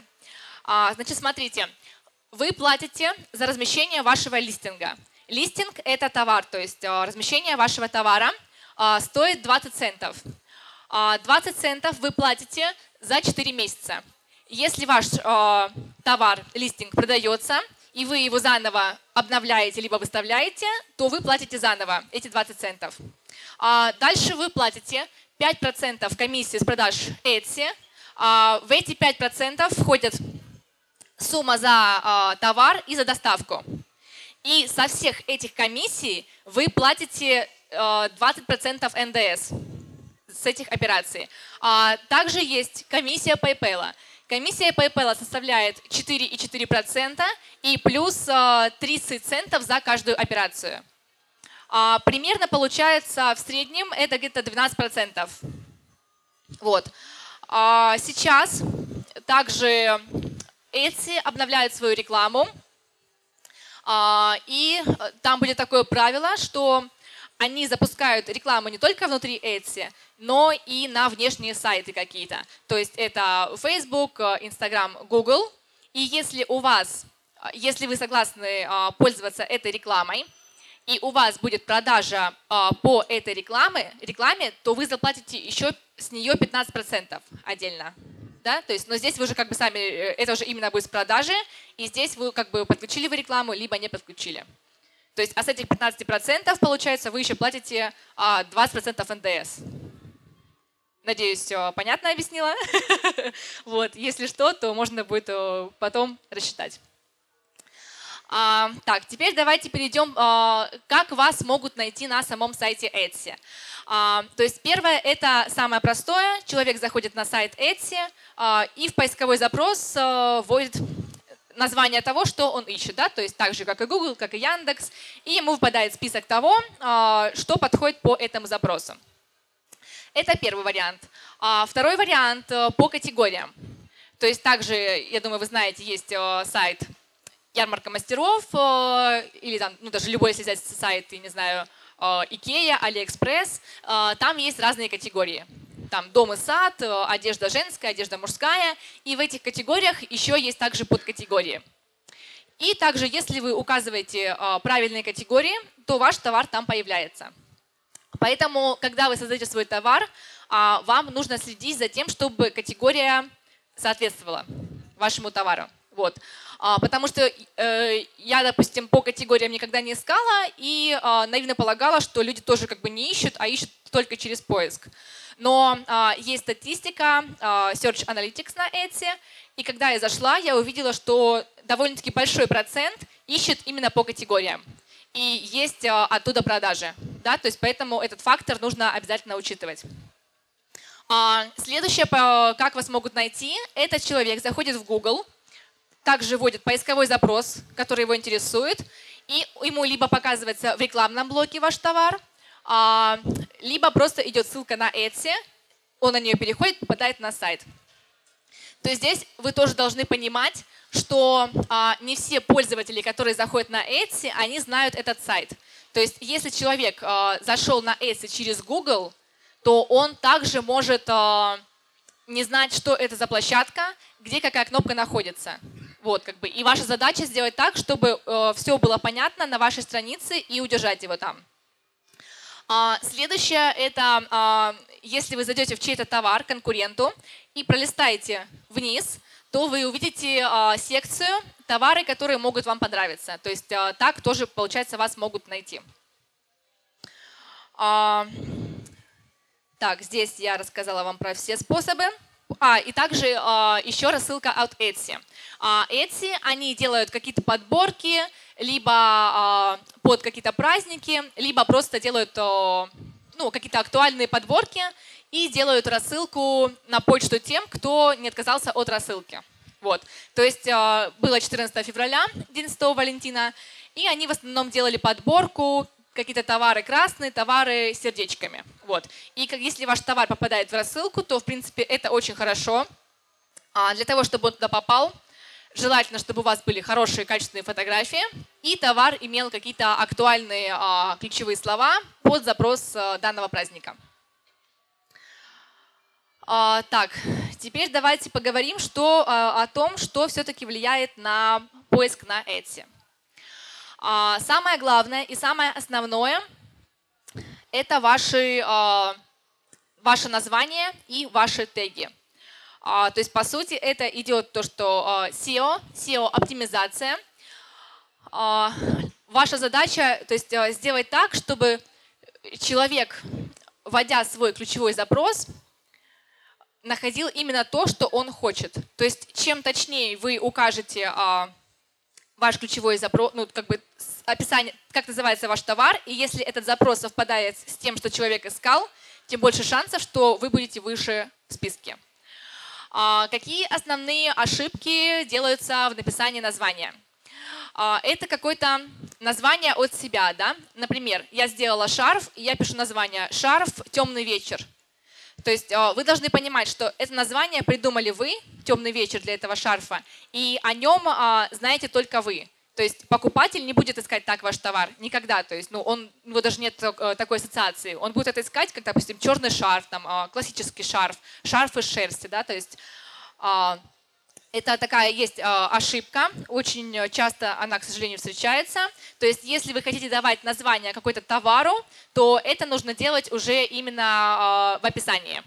Значит, 0.65 1.17
смотрите, 1.17 1.69
вы 2.31 2.51
платите 2.51 3.13
за 3.31 3.45
размещение 3.45 4.01
вашего 4.01 4.37
листинга. 4.37 4.97
Листинг– 5.27 5.79
это 5.83 6.09
товар, 6.09 6.45
то 6.45 6.57
есть 6.57 6.83
размещение 6.83 7.57
вашего 7.57 7.89
товара 7.89 8.31
стоит 8.99 9.41
20 9.41 9.73
центов. 9.73 10.15
20 10.23 10.37
а, 10.89 11.53
центов 11.53 11.99
вы 11.99 12.11
платите 12.11 12.73
за 13.01 13.21
4 13.21 13.51
месяца. 13.51 14.03
Если 14.47 14.85
ваш 14.85 15.07
товар, 16.03 16.45
листинг 16.53 16.91
продается, 16.91 17.59
и 17.91 18.05
вы 18.05 18.19
его 18.19 18.39
заново 18.39 18.97
обновляете 19.13 19.81
либо 19.81 19.95
выставляете, 19.95 20.65
то 20.95 21.09
вы 21.09 21.19
платите 21.19 21.59
заново 21.59 22.05
эти 22.11 22.29
20 22.29 22.57
центов. 22.57 22.95
А 23.59 23.91
дальше 23.99 24.33
вы 24.35 24.49
платите 24.49 25.05
5% 25.39 26.15
комиссии 26.15 26.57
с 26.57 26.63
продаж 26.63 26.95
Etsy. 27.23 27.67
А 28.15 28.61
в 28.63 28.71
эти 28.71 28.91
5% 28.91 29.81
входят 29.81 30.13
сумма 31.17 31.57
за 31.57 31.69
а, 31.69 32.35
товар 32.37 32.81
и 32.87 32.95
за 32.95 33.03
доставку. 33.03 33.63
И 34.47 34.65
со 34.65 34.87
всех 34.87 35.21
этих 35.27 35.53
комиссий 35.53 36.25
вы 36.45 36.67
платите 36.69 37.49
20% 37.69 39.05
НДС 39.05 39.51
с 40.31 40.45
этих 40.45 40.69
операций. 40.69 41.27
А, 41.59 41.97
также 42.07 42.39
есть 42.39 42.85
комиссия 42.87 43.33
PayPal. 43.33 43.93
Комиссия 44.29 44.69
PayPal 44.69 45.17
составляет 45.17 45.77
4,4% 45.89 47.21
и 47.63 47.77
плюс 47.77 48.15
30 48.15 48.29
а, 48.29 48.69
центов 49.19 49.63
за 49.63 49.81
каждую 49.81 50.17
операцию. 50.17 50.81
А, 51.67 51.99
примерно 51.99 52.47
получается 52.47 53.33
в 53.35 53.39
среднем 53.39 53.91
это 53.91 54.17
где-то 54.17 54.39
12%. 54.39 55.29
Вот. 56.61 56.87
А, 57.49 57.97
сейчас 57.97 58.63
также 59.25 59.99
Etsy 60.71 61.17
обновляет 61.25 61.75
свою 61.75 61.93
рекламу. 61.95 62.47
А, 63.89 64.35
и 64.47 64.83
там 65.21 65.39
будет 65.39 65.55
такое 65.55 65.85
правило, 65.85 66.35
что 66.35 66.85
они 67.37 67.67
запускают 67.67 68.27
рекламу 68.27 68.67
не 68.67 68.77
только 68.77 69.07
внутри 69.07 69.39
Etsy, 69.41 69.89
но 70.17 70.51
и 70.65 70.89
на 70.89 71.07
внешние 71.07 71.53
сайты 71.53 71.93
какие-то. 71.93 72.41
То 72.67 72.77
есть 72.77 72.93
это 72.97 73.49
Facebook, 73.57 74.19
Instagram, 74.19 75.07
Google. 75.07 75.49
И 75.93 76.01
если 76.01 76.45
у 76.49 76.59
вас, 76.59 77.05
если 77.53 77.85
вы 77.85 77.95
согласны 77.95 78.67
пользоваться 78.97 79.43
этой 79.43 79.71
рекламой, 79.71 80.25
и 80.85 80.99
у 81.01 81.11
вас 81.11 81.39
будет 81.39 81.65
продажа 81.65 82.33
по 82.81 83.05
этой 83.07 83.35
рекламе, 83.35 83.93
рекламе, 84.01 84.51
то 84.63 84.73
вы 84.73 84.85
заплатите 84.85 85.37
еще 85.37 85.71
с 85.95 86.11
нее 86.11 86.33
15% 86.33 87.21
отдельно. 87.45 87.93
Да? 88.47 88.61
То 88.61 88.71
есть, 88.71 88.87
но 88.87 88.95
здесь 88.95 89.17
вы 89.17 89.25
уже 89.25 89.35
как 89.35 89.49
бы 89.49 89.55
сами, 89.55 89.77
э, 89.77 90.13
это 90.13 90.31
уже 90.31 90.45
именно 90.45 90.71
будет 90.71 90.85
с 90.85 90.87
продажи, 90.87 91.33
и 91.75 91.87
здесь 91.87 92.15
вы 92.15 92.31
как 92.31 92.49
бы 92.49 92.65
подключили 92.65 93.09
вы 93.09 93.17
рекламу, 93.17 93.51
либо 93.51 93.77
не 93.77 93.89
подключили. 93.89 94.45
То 95.15 95.21
есть, 95.21 95.33
а 95.35 95.43
с 95.43 95.49
этих 95.49 95.65
15% 95.65 96.57
получается, 96.61 97.11
вы 97.11 97.19
еще 97.19 97.35
платите 97.35 97.91
20% 98.15 99.05
а, 99.05 99.15
НДС 99.15 99.57
Надеюсь, 101.03 101.51
понятно 101.75 102.09
объяснила. 102.09 102.53
Вот, 103.65 103.97
если 103.97 104.27
что, 104.27 104.53
то 104.53 104.73
можно 104.73 105.03
будет 105.03 105.27
э, 105.27 105.69
потом 105.79 106.17
рассчитать. 106.29 106.79
А, 108.29 108.71
так, 108.85 109.05
теперь 109.05 109.33
давайте 109.33 109.69
перейдем, 109.69 110.13
а, 110.15 110.69
как 110.87 111.11
вас 111.11 111.41
могут 111.41 111.77
найти 111.77 112.07
на 112.07 112.23
самом 112.23 112.53
сайте 112.53 112.87
Etsy. 112.87 113.35
А, 113.85 114.25
то 114.35 114.43
есть 114.43 114.61
первое, 114.61 114.99
это 114.99 115.47
самое 115.49 115.81
простое. 115.81 116.41
Человек 116.45 116.79
заходит 116.79 117.15
на 117.15 117.23
сайт 117.23 117.53
Etsy 117.57 117.97
а, 118.35 118.67
и 118.75 118.89
в 118.89 118.95
поисковой 118.95 119.37
запрос 119.37 119.93
а, 119.95 120.41
вводит 120.41 120.75
название 121.55 122.01
того, 122.01 122.25
что 122.25 122.51
он 122.51 122.65
ищет, 122.65 122.95
да, 122.95 123.09
то 123.09 123.21
есть 123.21 123.35
так 123.35 123.53
же, 123.53 123.65
как 123.65 123.81
и 123.81 123.85
Google, 123.85 124.15
как 124.15 124.33
и 124.33 124.37
Яндекс, 124.37 124.91
и 125.25 125.33
ему 125.33 125.53
выпадает 125.53 125.93
список 125.93 126.25
того, 126.25 126.55
а, 126.79 127.31
что 127.33 127.57
подходит 127.57 128.01
по 128.01 128.15
этому 128.15 128.45
запросу. 128.45 128.93
Это 130.13 130.37
первый 130.37 130.63
вариант. 130.63 131.01
А 131.39 131.65
второй 131.67 131.95
вариант 131.95 132.51
э, 132.51 132.69
по 132.75 132.89
категориям. 132.89 133.53
То 134.17 134.25
есть 134.25 134.41
также, 134.41 134.73
я 134.73 135.21
думаю, 135.21 135.37
вы 135.37 135.45
знаете, 135.45 135.83
есть 135.83 136.11
э, 136.11 136.43
сайт 136.45 136.79
ярмарка 137.57 137.89
мастеров, 137.89 138.45
э, 138.53 139.29
или 139.41 139.57
там, 139.57 139.73
ну, 139.81 139.89
даже 139.89 140.09
любой, 140.09 140.29
если 140.29 140.43
взять 140.43 140.59
сайт, 140.59 141.11
я 141.11 141.19
не 141.19 141.29
знаю, 141.29 141.67
IKEA, 142.29 142.77
AliExpress, 142.79 143.59
там 144.19 144.37
есть 144.37 144.59
разные 144.59 144.87
категории. 144.87 145.43
Там 145.89 146.11
дом 146.11 146.31
и 146.31 146.37
сад, 146.37 146.75
одежда 147.07 147.49
женская, 147.49 147.87
одежда 147.87 148.19
мужская. 148.19 148.75
И 149.03 149.15
в 149.15 149.19
этих 149.19 149.41
категориях 149.41 150.03
еще 150.11 150.39
есть 150.39 150.59
также 150.59 150.85
подкатегории. 150.85 151.59
И 152.59 152.75
также, 152.75 153.07
если 153.07 153.39
вы 153.39 153.51
указываете 153.51 154.37
правильные 154.61 155.01
категории, 155.01 155.55
то 155.87 155.97
ваш 155.97 156.17
товар 156.17 156.45
там 156.45 156.67
появляется. 156.67 157.33
Поэтому, 158.19 158.77
когда 158.79 159.09
вы 159.09 159.15
создаете 159.15 159.45
свой 159.45 159.65
товар, 159.65 160.07
а, 160.49 160.81
вам 160.85 161.07
нужно 161.07 161.37
следить 161.37 161.77
за 161.77 161.87
тем, 161.87 162.07
чтобы 162.07 162.49
категория 162.49 163.29
соответствовала 163.75 164.45
вашему 164.97 165.31
товару. 165.31 165.67
Вот. 165.91 166.17
А, 166.59 166.79
потому 166.79 167.07
что 167.07 167.21
э, 167.21 168.05
я, 168.17 168.43
допустим, 168.43 168.87
по 168.87 169.01
категориям 169.01 169.51
никогда 169.51 169.79
не 169.81 169.93
искала 169.93 170.47
и 170.57 170.97
а, 171.01 171.27
наивно 171.27 171.53
полагала, 171.53 172.01
что 172.01 172.21
люди 172.21 172.41
тоже 172.41 172.65
как 172.65 172.81
бы 172.81 172.89
не 172.89 173.11
ищут, 173.11 173.35
а 173.37 173.47
ищут 173.47 173.69
только 173.91 174.17
через 174.17 174.41
поиск. 174.41 174.87
Но 175.39 175.77
есть 176.17 176.43
статистика 176.43 177.23
Search 177.39 178.05
Analytics 178.07 178.53
на 178.55 178.67
Etsy, 178.69 179.07
и 179.55 179.61
когда 179.61 179.91
я 179.91 179.99
зашла, 179.99 180.37
я 180.37 180.57
увидела, 180.57 180.93
что 180.93 181.45
довольно-таки 181.65 182.09
большой 182.09 182.47
процент 182.47 182.97
ищет 183.27 183.59
именно 183.65 183.91
по 183.91 184.03
категориям. 184.03 184.63
И 185.13 185.47
есть 185.51 185.85
оттуда 185.85 186.41
продажи. 186.41 186.91
Да? 187.23 187.37
То 187.37 187.47
есть 187.47 187.59
поэтому 187.59 188.01
этот 188.01 188.19
фактор 188.21 188.59
нужно 188.59 188.91
обязательно 188.93 189.35
учитывать. 189.35 189.83
А, 191.07 191.45
следующее, 191.57 192.05
как 192.09 192.73
вас 192.73 192.89
могут 192.89 193.13
найти, 193.13 193.53
этот 193.75 194.03
человек 194.03 194.41
заходит 194.41 194.75
в 194.75 194.83
Google, 194.83 195.23
также 196.07 196.37
вводит 196.37 196.63
поисковой 196.63 197.05
запрос, 197.05 197.57
который 197.75 198.03
его 198.03 198.15
интересует, 198.15 198.79
и 199.27 199.45
ему 199.61 199.83
либо 199.83 200.07
показывается 200.07 200.77
в 200.77 200.79
рекламном 200.79 201.27
блоке 201.27 201.59
ваш 201.59 201.77
товар, 201.79 202.17
а, 202.63 203.19
либо 203.59 203.91
просто 203.91 204.21
идет 204.21 204.47
ссылка 204.47 204.77
на 204.77 204.89
Etsy, 204.89 205.33
он 205.99 206.13
на 206.13 206.21
нее 206.21 206.35
переходит, 206.35 206.79
попадает 206.79 207.19
на 207.19 207.33
сайт. 207.33 207.65
То 208.81 208.89
есть 208.89 209.01
здесь 209.01 209.25
вы 209.37 209.51
тоже 209.51 209.73
должны 209.73 210.05
понимать, 210.05 210.63
что 210.91 211.49
а, 211.67 211.97
не 211.99 212.15
все 212.15 212.39
пользователи, 212.39 213.01
которые 213.01 213.35
заходят 213.35 213.69
на 213.69 213.83
Etsy, 213.85 214.31
они 214.37 214.61
знают 214.61 214.95
этот 214.95 215.21
сайт. 215.21 215.51
То 215.91 215.99
есть 215.99 216.15
если 216.21 216.49
человек 216.51 217.01
зашел 217.41 217.81
на 217.81 217.97
Etsy 217.99 218.29
через 218.29 218.63
Google, 218.63 219.13
то 219.61 219.83
он 219.83 220.15
также 220.15 220.61
может 220.61 221.05
не 222.27 222.43
знать, 222.45 222.73
что 222.73 222.95
это 222.95 223.17
за 223.17 223.27
площадка, 223.27 223.93
где 224.21 224.39
какая 224.39 224.63
кнопка 224.63 224.95
находится. 224.95 225.59
Вот, 226.07 226.23
как 226.23 226.37
бы. 226.37 226.47
И 226.47 226.63
ваша 226.63 226.85
задача 226.85 227.25
сделать 227.25 227.57
так, 227.57 227.75
чтобы 227.75 228.21
э, 228.25 228.53
все 228.55 228.77
было 228.77 228.97
понятно 228.97 229.45
на 229.45 229.59
вашей 229.59 229.83
странице 229.83 230.39
и 230.39 230.61
удержать 230.61 231.03
его 231.03 231.17
там. 231.17 231.35
А, 232.69 232.97
следующее– 233.01 233.73
это 233.77 234.25
а, 234.29 234.73
если 235.01 235.35
вы 235.35 235.43
зайдете 235.43 235.75
в 235.75 235.81
чей-то 235.81 236.05
товар 236.05 236.45
конкуренту 236.45 237.11
и 237.55 237.65
пролистаете 237.65 238.47
вниз, 238.69 239.17
то 239.51 239.67
вы 239.67 239.85
увидите 239.85 240.45
а, 240.45 240.77
секцию 240.77 241.41
товары, 241.65 242.05
которые 242.05 242.37
могут 242.37 242.65
вам 242.65 242.79
понравиться. 242.79 243.37
То 243.43 243.49
есть 243.49 243.69
а, 243.73 243.91
так 243.91 244.21
тоже, 244.21 244.47
получается, 244.47 244.97
вас 244.97 245.17
могут 245.17 245.49
найти. 245.49 245.81
А, 247.73 248.25
так, 249.77 250.01
здесь 250.03 250.39
я 250.39 250.55
рассказала 250.55 251.03
вам 251.03 251.17
про 251.17 251.33
все 251.33 251.57
способы. 251.57 252.05
А, 252.59 252.79
и 252.79 252.91
также 252.91 253.35
а, 253.39 253.79
еще 253.83 254.09
рассылка 254.09 254.51
от 254.51 254.73
Etsy. 254.79 255.17
А, 255.59 255.85
Etsy, 255.89 256.33
они 256.43 256.75
делают 256.75 257.11
какие-то 257.11 257.41
подборки, 257.41 258.19
либо 258.57 258.91
а, 258.91 259.79
под 260.01 260.21
какие-то 260.21 260.53
праздники, 260.53 261.21
либо 261.35 261.65
просто 261.65 261.99
делают 261.99 262.31
а, 262.37 262.89
ну, 263.37 263.51
какие-то 263.51 263.79
актуальные 263.79 264.27
подборки 264.27 264.81
и 265.31 265.49
делают 265.49 265.87
рассылку 265.87 266.71
на 266.87 266.99
почту 267.01 267.39
тем, 267.39 267.65
кто 267.69 268.13
не 268.13 268.29
отказался 268.29 268.71
от 268.71 268.89
рассылки. 268.89 269.41
Вот. 269.81 270.01
То 270.33 270.41
есть 270.41 270.67
а, 270.69 271.11
было 271.19 271.39
14 271.39 271.85
февраля, 271.85 272.25
День 272.49 272.69
Святого 272.69 272.95
Валентина, 272.95 273.53
и 273.93 274.07
они 274.07 274.25
в 274.25 274.31
основном 274.31 274.69
делали 274.69 274.97
подборку 274.97 275.87
какие-то 276.17 276.43
товары 276.43 276.83
красные, 276.83 277.31
товары 277.31 277.93
с 277.93 277.99
сердечками. 277.99 278.65
Вот. 278.85 279.07
И 279.35 279.47
как, 279.47 279.59
если 279.59 279.85
ваш 279.85 280.01
товар 280.01 280.27
попадает 280.27 280.69
в 280.69 280.73
рассылку, 280.73 281.23
то, 281.23 281.39
в 281.39 281.45
принципе, 281.45 281.83
это 281.83 282.11
очень 282.11 282.35
хорошо. 282.35 282.85
А 283.73 283.93
для 283.93 284.03
того, 284.03 284.23
чтобы 284.23 284.47
он 284.47 284.53
туда 284.53 284.67
попал, 284.67 285.13
желательно, 285.75 286.19
чтобы 286.19 286.41
у 286.41 286.43
вас 286.43 286.61
были 286.65 286.81
хорошие, 286.81 287.25
качественные 287.25 287.63
фотографии, 287.63 288.23
и 288.63 288.75
товар 288.75 289.15
имел 289.21 289.51
какие-то 289.51 289.93
актуальные 289.95 290.73
а, 290.73 291.15
ключевые 291.19 291.55
слова 291.55 291.95
под 292.23 292.43
запрос 292.43 292.95
а, 292.95 293.17
данного 293.19 293.47
праздника. 293.47 293.95
А, 296.47 296.81
так, 296.89 297.11
теперь 297.59 297.91
давайте 297.91 298.29
поговорим 298.29 298.79
что, 298.79 299.23
а, 299.27 299.61
о 299.63 299.67
том, 299.67 299.97
что 299.97 300.27
все-таки 300.27 300.65
влияет 300.65 301.15
на 301.17 301.61
поиск 301.89 302.25
на 302.25 302.41
Etsy. 302.43 302.85
А, 303.99 304.39
самое 304.41 304.77
главное 304.77 305.23
и 305.23 305.33
самое 305.33 305.71
основное– 305.71 306.39
это 307.71 307.99
ваши, 307.99 308.61
а, 308.63 309.15
ваше 310.03 310.29
название 310.29 310.93
и 311.07 311.25
ваши 311.25 311.65
теги. 311.65 312.07
А, 312.81 313.09
то 313.09 313.19
есть, 313.19 313.33
по 313.33 313.43
сути, 313.43 313.73
это 313.73 314.07
идет 314.07 314.51
то, 314.51 314.61
что 314.61 315.27
SEO, 315.31 315.81
SEO-оптимизация. 315.95 317.17
Ваша 318.31 319.57
задача 319.57 320.23
то 320.27 320.33
есть, 320.33 320.53
сделать 320.77 321.09
так, 321.09 321.33
чтобы 321.33 321.81
человек, 322.59 323.21
вводя 323.83 324.23
свой 324.23 324.53
ключевой 324.53 324.93
запрос, 324.93 325.47
находил 326.83 327.27
именно 327.29 327.65
то, 327.65 327.87
что 327.87 328.07
он 328.07 328.31
хочет. 328.31 328.75
То 328.95 329.03
есть, 329.03 329.33
чем 329.33 329.63
точнее 329.63 330.17
вы 330.17 330.37
укажете 330.37 331.11
ваш 332.37 332.59
ключевой 332.59 332.97
запрос, 332.97 333.31
ну, 333.33 333.47
как 333.51 333.67
бы 333.67 333.81
описание, 334.25 334.73
как 334.91 335.07
называется 335.07 335.47
ваш 335.47 335.61
товар, 335.61 335.99
и 336.05 336.13
если 336.13 336.41
этот 336.41 336.65
запрос 336.65 336.99
совпадает 336.99 337.57
с 337.57 337.75
тем, 337.77 337.97
что 337.97 338.09
человек 338.09 338.45
искал, 338.45 338.87
тем 339.27 339.41
больше 339.41 339.63
шансов, 339.63 340.01
что 340.01 340.37
вы 340.37 340.49
будете 340.49 340.79
выше 340.79 341.29
в 341.49 341.53
списке. 341.53 341.97
А, 342.91 343.27
какие 343.27 343.65
основные 343.73 344.31
ошибки 344.31 345.23
делаются 345.25 345.89
в 345.91 345.97
написании 345.97 346.39
названия? 346.39 346.93
А, 347.73 347.99
это 348.03 348.27
какое-то 348.27 348.81
название 349.19 349.73
от 349.73 349.93
себя, 349.93 350.33
да? 350.33 350.55
Например, 350.75 351.25
я 351.31 351.47
сделала 351.47 351.87
шарф, 351.87 352.29
и 352.35 352.43
я 352.43 352.55
пишу 352.55 352.75
название 352.75 353.27
«Шарф. 353.31 353.69
Темный 353.91 354.23
вечер». 354.23 354.59
То 355.43 355.51
есть 355.51 355.71
а, 355.71 355.93
вы 355.93 356.03
должны 356.03 356.29
понимать, 356.29 356.67
что 356.67 356.93
это 356.97 357.13
название 357.13 357.63
придумали 357.63 358.09
вы, 358.09 358.33
темный 358.65 358.91
вечер 358.91 359.21
для 359.21 359.33
этого 359.33 359.55
шарфа, 359.55 360.03
и 360.33 360.59
о 360.63 360.73
нем 360.73 361.01
а, 361.05 361.47
знаете 361.51 361.87
только 361.87 362.21
вы. 362.21 362.49
То 362.75 362.83
есть 362.83 363.07
покупатель 363.07 363.65
не 363.65 363.73
будет 363.73 363.97
искать 363.97 364.23
так 364.23 364.43
ваш 364.43 364.57
товар 364.57 364.89
никогда. 364.99 365.41
То 365.41 365.55
есть, 365.55 365.71
ну, 365.71 365.81
он, 365.81 366.11
у 366.25 366.29
него 366.29 366.41
даже 366.41 366.61
нет 366.61 366.75
э, 366.83 367.15
такой 367.17 367.37
ассоциации. 367.37 367.95
Он 367.95 368.11
будет 368.13 368.27
это 368.27 368.41
искать, 368.41 368.71
как, 368.71 368.83
допустим, 368.83 369.17
черный 369.17 369.49
шарф, 369.49 369.87
там, 369.87 370.05
а, 370.05 370.27
классический 370.27 370.83
шарф, 370.83 371.17
шарф 371.43 371.75
из 371.75 371.89
шерсти, 371.89 372.27
да, 372.27 372.43
то 372.43 372.53
есть 372.53 372.77
это 374.51 374.77
такая 374.77 375.11
есть 375.11 375.39
ошибка, 375.41 376.29
очень 376.47 377.09
часто 377.11 377.59
она, 377.59 377.79
к 377.79 377.83
сожалению, 377.83 378.17
встречается. 378.17 378.79
То 379.19 379.25
есть, 379.25 379.43
если 379.43 379.73
вы 379.73 379.81
хотите 379.81 380.09
давать 380.09 380.43
название 380.43 380.93
какой-то 380.93 381.21
товару, 381.21 381.73
то 382.13 382.39
это 382.43 382.65
нужно 382.65 382.93
делать 382.93 383.31
уже 383.31 383.65
именно 383.65 384.79
в 384.81 384.85
описании. 384.85 385.43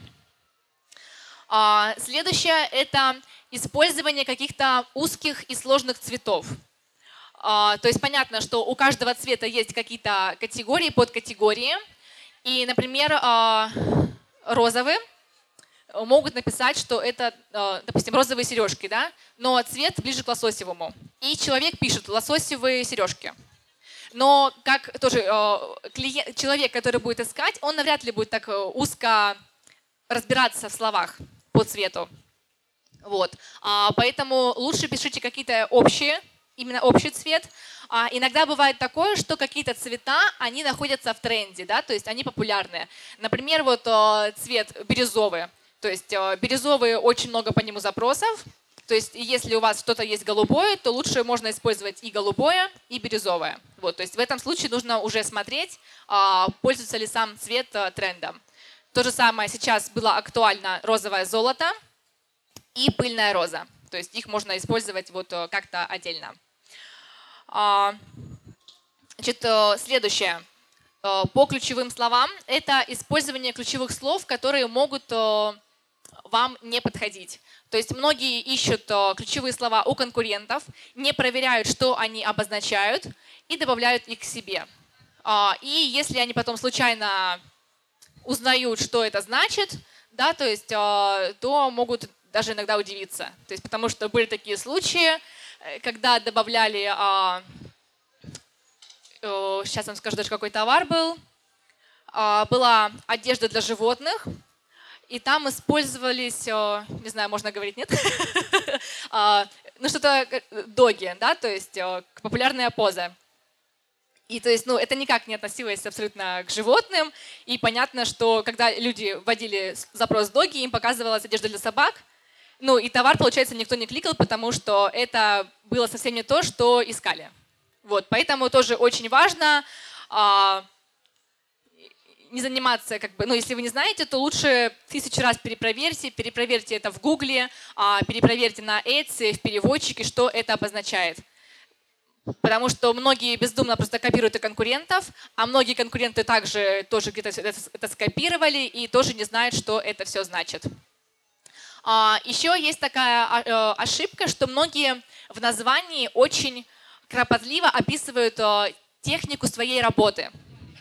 А, 1.52 1.94
следующее– 1.98 2.68
это 2.70 3.20
использование 3.50 4.24
каких-то 4.24 4.86
узких 4.94 5.42
и 5.44 5.56
сложных 5.56 5.98
цветов. 5.98 6.46
А, 7.34 7.76
то 7.78 7.88
есть 7.88 8.00
понятно, 8.00 8.40
что 8.40 8.64
у 8.64 8.76
каждого 8.76 9.14
цвета 9.14 9.46
есть 9.46 9.74
какие-то 9.74 10.36
категории, 10.38 10.90
подкатегории. 10.90 11.74
И, 12.44 12.64
например, 12.66 13.18
а, 13.20 13.68
розовый 14.44 14.96
могут 15.94 16.34
написать, 16.34 16.78
что 16.78 17.00
это, 17.00 17.34
э, 17.52 17.82
допустим, 17.86 18.14
розовые 18.14 18.44
сережки, 18.44 18.88
да, 18.88 19.10
но 19.36 19.60
цвет 19.62 19.94
ближе 20.00 20.22
к 20.22 20.28
лососевому. 20.28 20.92
И 21.20 21.36
человек 21.36 21.78
пишет 21.78 22.08
лососевые 22.08 22.84
сережки. 22.84 23.32
Но 24.12 24.52
как 24.64 24.98
тоже 24.98 25.20
э, 25.20 25.90
клиент, 25.92 26.36
человек, 26.36 26.72
который 26.72 27.00
будет 27.00 27.20
искать, 27.20 27.56
он 27.60 27.76
навряд 27.76 28.02
ли 28.04 28.10
будет 28.10 28.30
так 28.30 28.48
э, 28.48 28.56
узко 28.56 29.36
разбираться 30.08 30.68
в 30.68 30.72
словах 30.72 31.18
по 31.52 31.64
цвету. 31.64 32.08
Вот. 33.02 33.32
А, 33.62 33.92
поэтому 33.92 34.52
лучше 34.56 34.88
пишите 34.88 35.20
какие-то 35.20 35.66
общие, 35.70 36.20
именно 36.56 36.80
общий 36.82 37.10
цвет. 37.10 37.48
А, 37.88 38.08
иногда 38.10 38.46
бывает 38.46 38.78
такое, 38.78 39.16
что 39.16 39.36
какие-то 39.36 39.74
цвета, 39.74 40.20
они 40.38 40.64
находятся 40.64 41.14
в 41.14 41.20
тренде, 41.20 41.64
да, 41.64 41.80
то 41.80 41.92
есть 41.92 42.08
они 42.08 42.24
популярные. 42.24 42.88
Например, 43.18 43.62
вот 43.62 43.82
цвет 44.36 44.76
бирюзовый. 44.86 45.46
То 45.80 45.88
есть 45.88 46.10
бирюзовый, 46.40 46.96
очень 46.96 47.30
много 47.30 47.52
по 47.52 47.60
нему 47.60 47.80
запросов, 47.80 48.44
то 48.90 48.96
есть 48.96 49.12
если 49.14 49.54
у 49.54 49.60
вас 49.60 49.78
что-то 49.78 50.02
есть 50.02 50.24
голубое, 50.24 50.76
то 50.76 50.90
лучше 50.90 51.22
можно 51.22 51.48
использовать 51.50 52.02
и 52.02 52.10
голубое, 52.10 52.68
и 52.88 52.98
бирюзовое. 52.98 53.60
Вот, 53.76 53.98
то 53.98 54.02
есть 54.02 54.16
в 54.16 54.18
этом 54.18 54.40
случае 54.40 54.68
нужно 54.68 54.98
уже 54.98 55.22
смотреть, 55.22 55.78
а, 56.08 56.48
пользуется 56.60 56.96
ли 56.96 57.06
сам 57.06 57.38
цвет 57.38 57.68
а, 57.76 57.92
трендом. 57.92 58.42
То 58.92 59.04
же 59.04 59.12
самое 59.12 59.48
сейчас 59.48 59.90
было 59.90 60.16
актуально 60.16 60.80
розовое 60.82 61.24
золото 61.24 61.70
и 62.74 62.90
пыльная 62.90 63.32
роза. 63.32 63.64
То 63.92 63.96
есть 63.96 64.12
их 64.16 64.26
можно 64.26 64.58
использовать 64.58 65.10
вот 65.10 65.32
а, 65.32 65.46
как-то 65.46 65.86
отдельно. 65.86 66.34
Значит, 69.18 69.46
следующее. 69.80 70.42
По 71.00 71.46
ключевым 71.46 71.92
словам– 71.92 72.28
это 72.48 72.84
использование 72.88 73.52
ключевых 73.52 73.92
слов, 73.92 74.26
которые 74.26 74.66
могут 74.66 75.04
вам 76.24 76.56
не 76.62 76.80
подходить. 76.80 77.40
То 77.70 77.76
есть 77.76 77.92
многие 77.92 78.40
ищут 78.40 78.84
э, 78.88 79.14
ключевые 79.16 79.52
слова 79.52 79.82
у 79.84 79.94
конкурентов, 79.94 80.64
не 80.94 81.12
проверяют, 81.12 81.68
что 81.68 81.98
они 81.98 82.24
обозначают, 82.24 83.06
и 83.48 83.56
добавляют 83.56 84.08
их 84.08 84.20
к 84.20 84.24
себе. 84.24 84.66
А, 85.22 85.56
и 85.60 85.68
если 85.68 86.18
они 86.18 86.32
потом 86.32 86.56
случайно 86.56 87.40
узнают, 88.24 88.80
что 88.80 89.04
это 89.04 89.20
значит, 89.20 89.74
да, 90.12 90.32
то 90.32 90.46
есть, 90.46 90.70
э, 90.70 91.34
то 91.40 91.70
могут 91.70 92.08
даже 92.32 92.52
иногда 92.52 92.76
удивиться. 92.76 93.32
То 93.46 93.52
есть, 93.52 93.62
потому 93.62 93.88
что 93.88 94.08
были 94.08 94.26
такие 94.26 94.56
случаи, 94.56 95.18
э, 95.60 95.80
когда 95.80 96.20
добавляли, 96.20 96.92
сейчас 99.66 99.86
вам 99.86 99.96
скажу 99.96 100.16
даже 100.16 100.30
какой 100.30 100.48
товар 100.48 100.86
был, 100.86 101.18
была 102.10 102.90
одежда 103.06 103.50
для 103.50 103.60
животных, 103.60 104.26
и 105.10 105.18
там 105.18 105.48
использовались, 105.48 106.46
не 106.46 107.08
знаю, 107.08 107.28
можно 107.28 107.52
говорить, 107.52 107.76
нет? 107.76 107.90
А, 109.12 109.48
ну, 109.80 109.88
что-то 109.88 110.24
э, 110.30 110.40
доги, 110.68 111.16
да, 111.18 111.34
то 111.34 111.48
есть 111.48 111.76
популярная 112.22 112.70
поза. 112.70 113.12
И 114.28 114.38
то 114.38 114.48
есть, 114.48 114.66
ну, 114.66 114.78
это 114.78 114.94
никак 114.94 115.26
не 115.26 115.34
относилось 115.34 115.84
абсолютно 115.84 116.44
к 116.46 116.50
животным. 116.50 117.12
И 117.44 117.58
понятно, 117.58 118.04
что 118.04 118.44
когда 118.44 118.70
люди 118.72 119.18
вводили 119.24 119.74
запрос 119.92 120.28
доги, 120.28 120.58
им 120.58 120.70
показывалась 120.70 121.24
одежда 121.24 121.48
для 121.48 121.58
собак. 121.58 121.94
Ну, 122.60 122.78
и 122.78 122.88
товар, 122.88 123.18
получается, 123.18 123.56
никто 123.56 123.74
не 123.74 123.88
кликал, 123.88 124.14
потому 124.14 124.52
что 124.52 124.88
это 124.92 125.50
было 125.64 125.88
совсем 125.88 126.14
не 126.14 126.22
то, 126.22 126.44
что 126.44 126.80
искали. 126.80 127.28
Вот, 127.82 128.06
поэтому 128.08 128.48
тоже 128.48 128.76
очень 128.76 129.08
важно 129.08 129.64
а, 130.08 130.64
не 132.30 132.40
заниматься, 132.40 132.98
как 132.98 133.16
бы, 133.16 133.26
ну, 133.26 133.34
если 133.34 133.54
вы 133.54 133.62
не 133.62 133.68
знаете, 133.68 134.04
то 134.04 134.18
лучше 134.18 134.74
тысячу 134.88 135.20
раз 135.20 135.38
перепроверьте, 135.38 136.10
перепроверьте 136.10 136.76
это 136.76 136.90
в 136.90 137.00
Гугле, 137.00 137.48
а, 137.76 138.00
перепроверьте 138.02 138.62
на 138.62 138.80
Etsy, 138.80 139.34
в 139.34 139.40
переводчике, 139.40 140.04
что 140.04 140.28
это 140.28 140.54
обозначает. 140.54 141.18
Потому 142.40 142.68
что 142.68 142.92
многие 142.92 143.36
бездумно 143.36 143.76
просто 143.76 143.98
копируют 143.98 144.36
и 144.36 144.38
конкурентов, 144.38 145.08
а 145.36 145.46
многие 145.46 145.74
конкуренты 145.74 146.22
также 146.22 146.86
тоже 146.88 147.10
где-то 147.10 147.30
это, 147.40 147.88
скопировали 147.88 148.58
и 148.66 148.86
тоже 148.86 149.14
не 149.14 149.24
знают, 149.24 149.54
что 149.54 149.80
это 149.80 150.04
все 150.04 150.22
значит. 150.22 150.64
А, 151.82 152.20
еще 152.24 152.54
есть 152.60 152.78
такая 152.78 153.26
а, 153.26 153.42
э, 153.42 153.74
ошибка, 153.82 154.28
что 154.28 154.46
многие 154.46 155.02
в 155.30 155.40
названии 155.40 156.10
очень 156.14 156.66
кропотливо 157.08 157.68
описывают 157.68 158.38
э, 158.38 158.74
технику 159.00 159.46
своей 159.46 159.80
работы. 159.80 160.30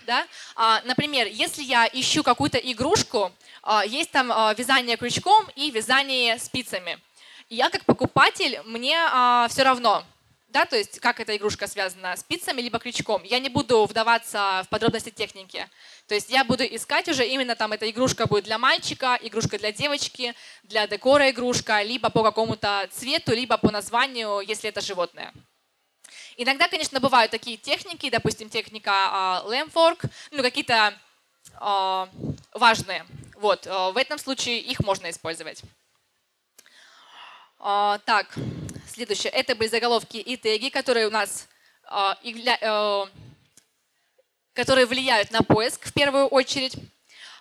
Да? 0.10 0.26
А, 0.56 0.82
например, 0.86 1.28
если 1.28 1.62
я 1.62 1.88
ищу 1.94 2.24
какую-то 2.24 2.58
игрушку, 2.58 3.32
а, 3.62 3.86
есть 3.86 4.10
там 4.10 4.32
а, 4.32 4.56
вязание 4.56 4.98
крючком 4.98 5.48
и 5.56 5.70
вязание 5.70 6.40
спицами. 6.40 6.98
Я 7.48 7.70
как 7.70 7.86
покупатель, 7.86 8.60
мне 8.66 8.98
все 9.50 9.62
равно, 9.62 10.04
да, 10.48 10.66
то 10.66 10.76
есть 10.76 11.00
как 11.00 11.20
эта 11.20 11.38
игрушка 11.38 11.68
связана, 11.68 12.16
спицами 12.18 12.60
либо 12.60 12.80
крючком. 12.80 13.22
Я 13.24 13.38
не 13.38 13.50
буду 13.50 13.86
вдаваться 13.86 14.64
в 14.66 14.70
подробности 14.70 15.12
техники. 15.12 15.68
То 16.08 16.16
есть 16.16 16.32
я 16.32 16.44
буду 16.44 16.64
искать 16.64 17.08
уже 17.08 17.28
именно 17.28 17.56
там 17.56 17.72
эта 17.72 17.88
игрушка 17.88 18.26
будет 18.26 18.46
для 18.46 18.58
мальчика, 18.58 19.20
игрушка 19.22 19.60
для 19.60 19.72
девочки, 19.72 20.34
для 20.64 20.88
декора 20.88 21.30
игрушка, 21.30 21.84
либо 21.84 22.10
по 22.10 22.24
какому-то 22.24 22.88
цвету, 22.92 23.36
либо 23.36 23.58
по 23.58 23.72
названию, 23.72 24.40
если 24.40 24.70
это 24.70 24.82
животное. 24.82 25.32
Иногда, 26.42 26.70
конечно, 26.70 27.02
бывают 27.02 27.32
такие 27.32 27.58
техники, 27.58 28.10
допустим, 28.10 28.50
техника 28.50 29.44
э, 29.46 29.50
Lamfork, 29.50 30.10
ну, 30.32 30.42
какие-то 30.42 30.98
э, 31.60 32.08
важные. 32.54 33.06
Вот, 33.36 33.68
э, 33.68 33.92
в 33.92 33.98
этом 33.98 34.18
случае 34.18 34.60
их 34.60 34.80
можно 34.80 35.10
использовать. 35.10 35.62
Так, 37.58 38.34
следующее. 38.88 39.34
Это 39.34 39.54
были 39.54 39.68
заголовки 39.68 40.16
и 40.16 40.38
теги, 40.38 40.70
которые 40.70 41.08
у 41.08 41.12
нас 41.12 41.50
которые 44.54 44.86
влияют 44.86 45.32
на 45.32 45.42
поиск 45.42 45.88
в 45.88 45.94
первую 45.94 46.28
очередь. 46.28 46.76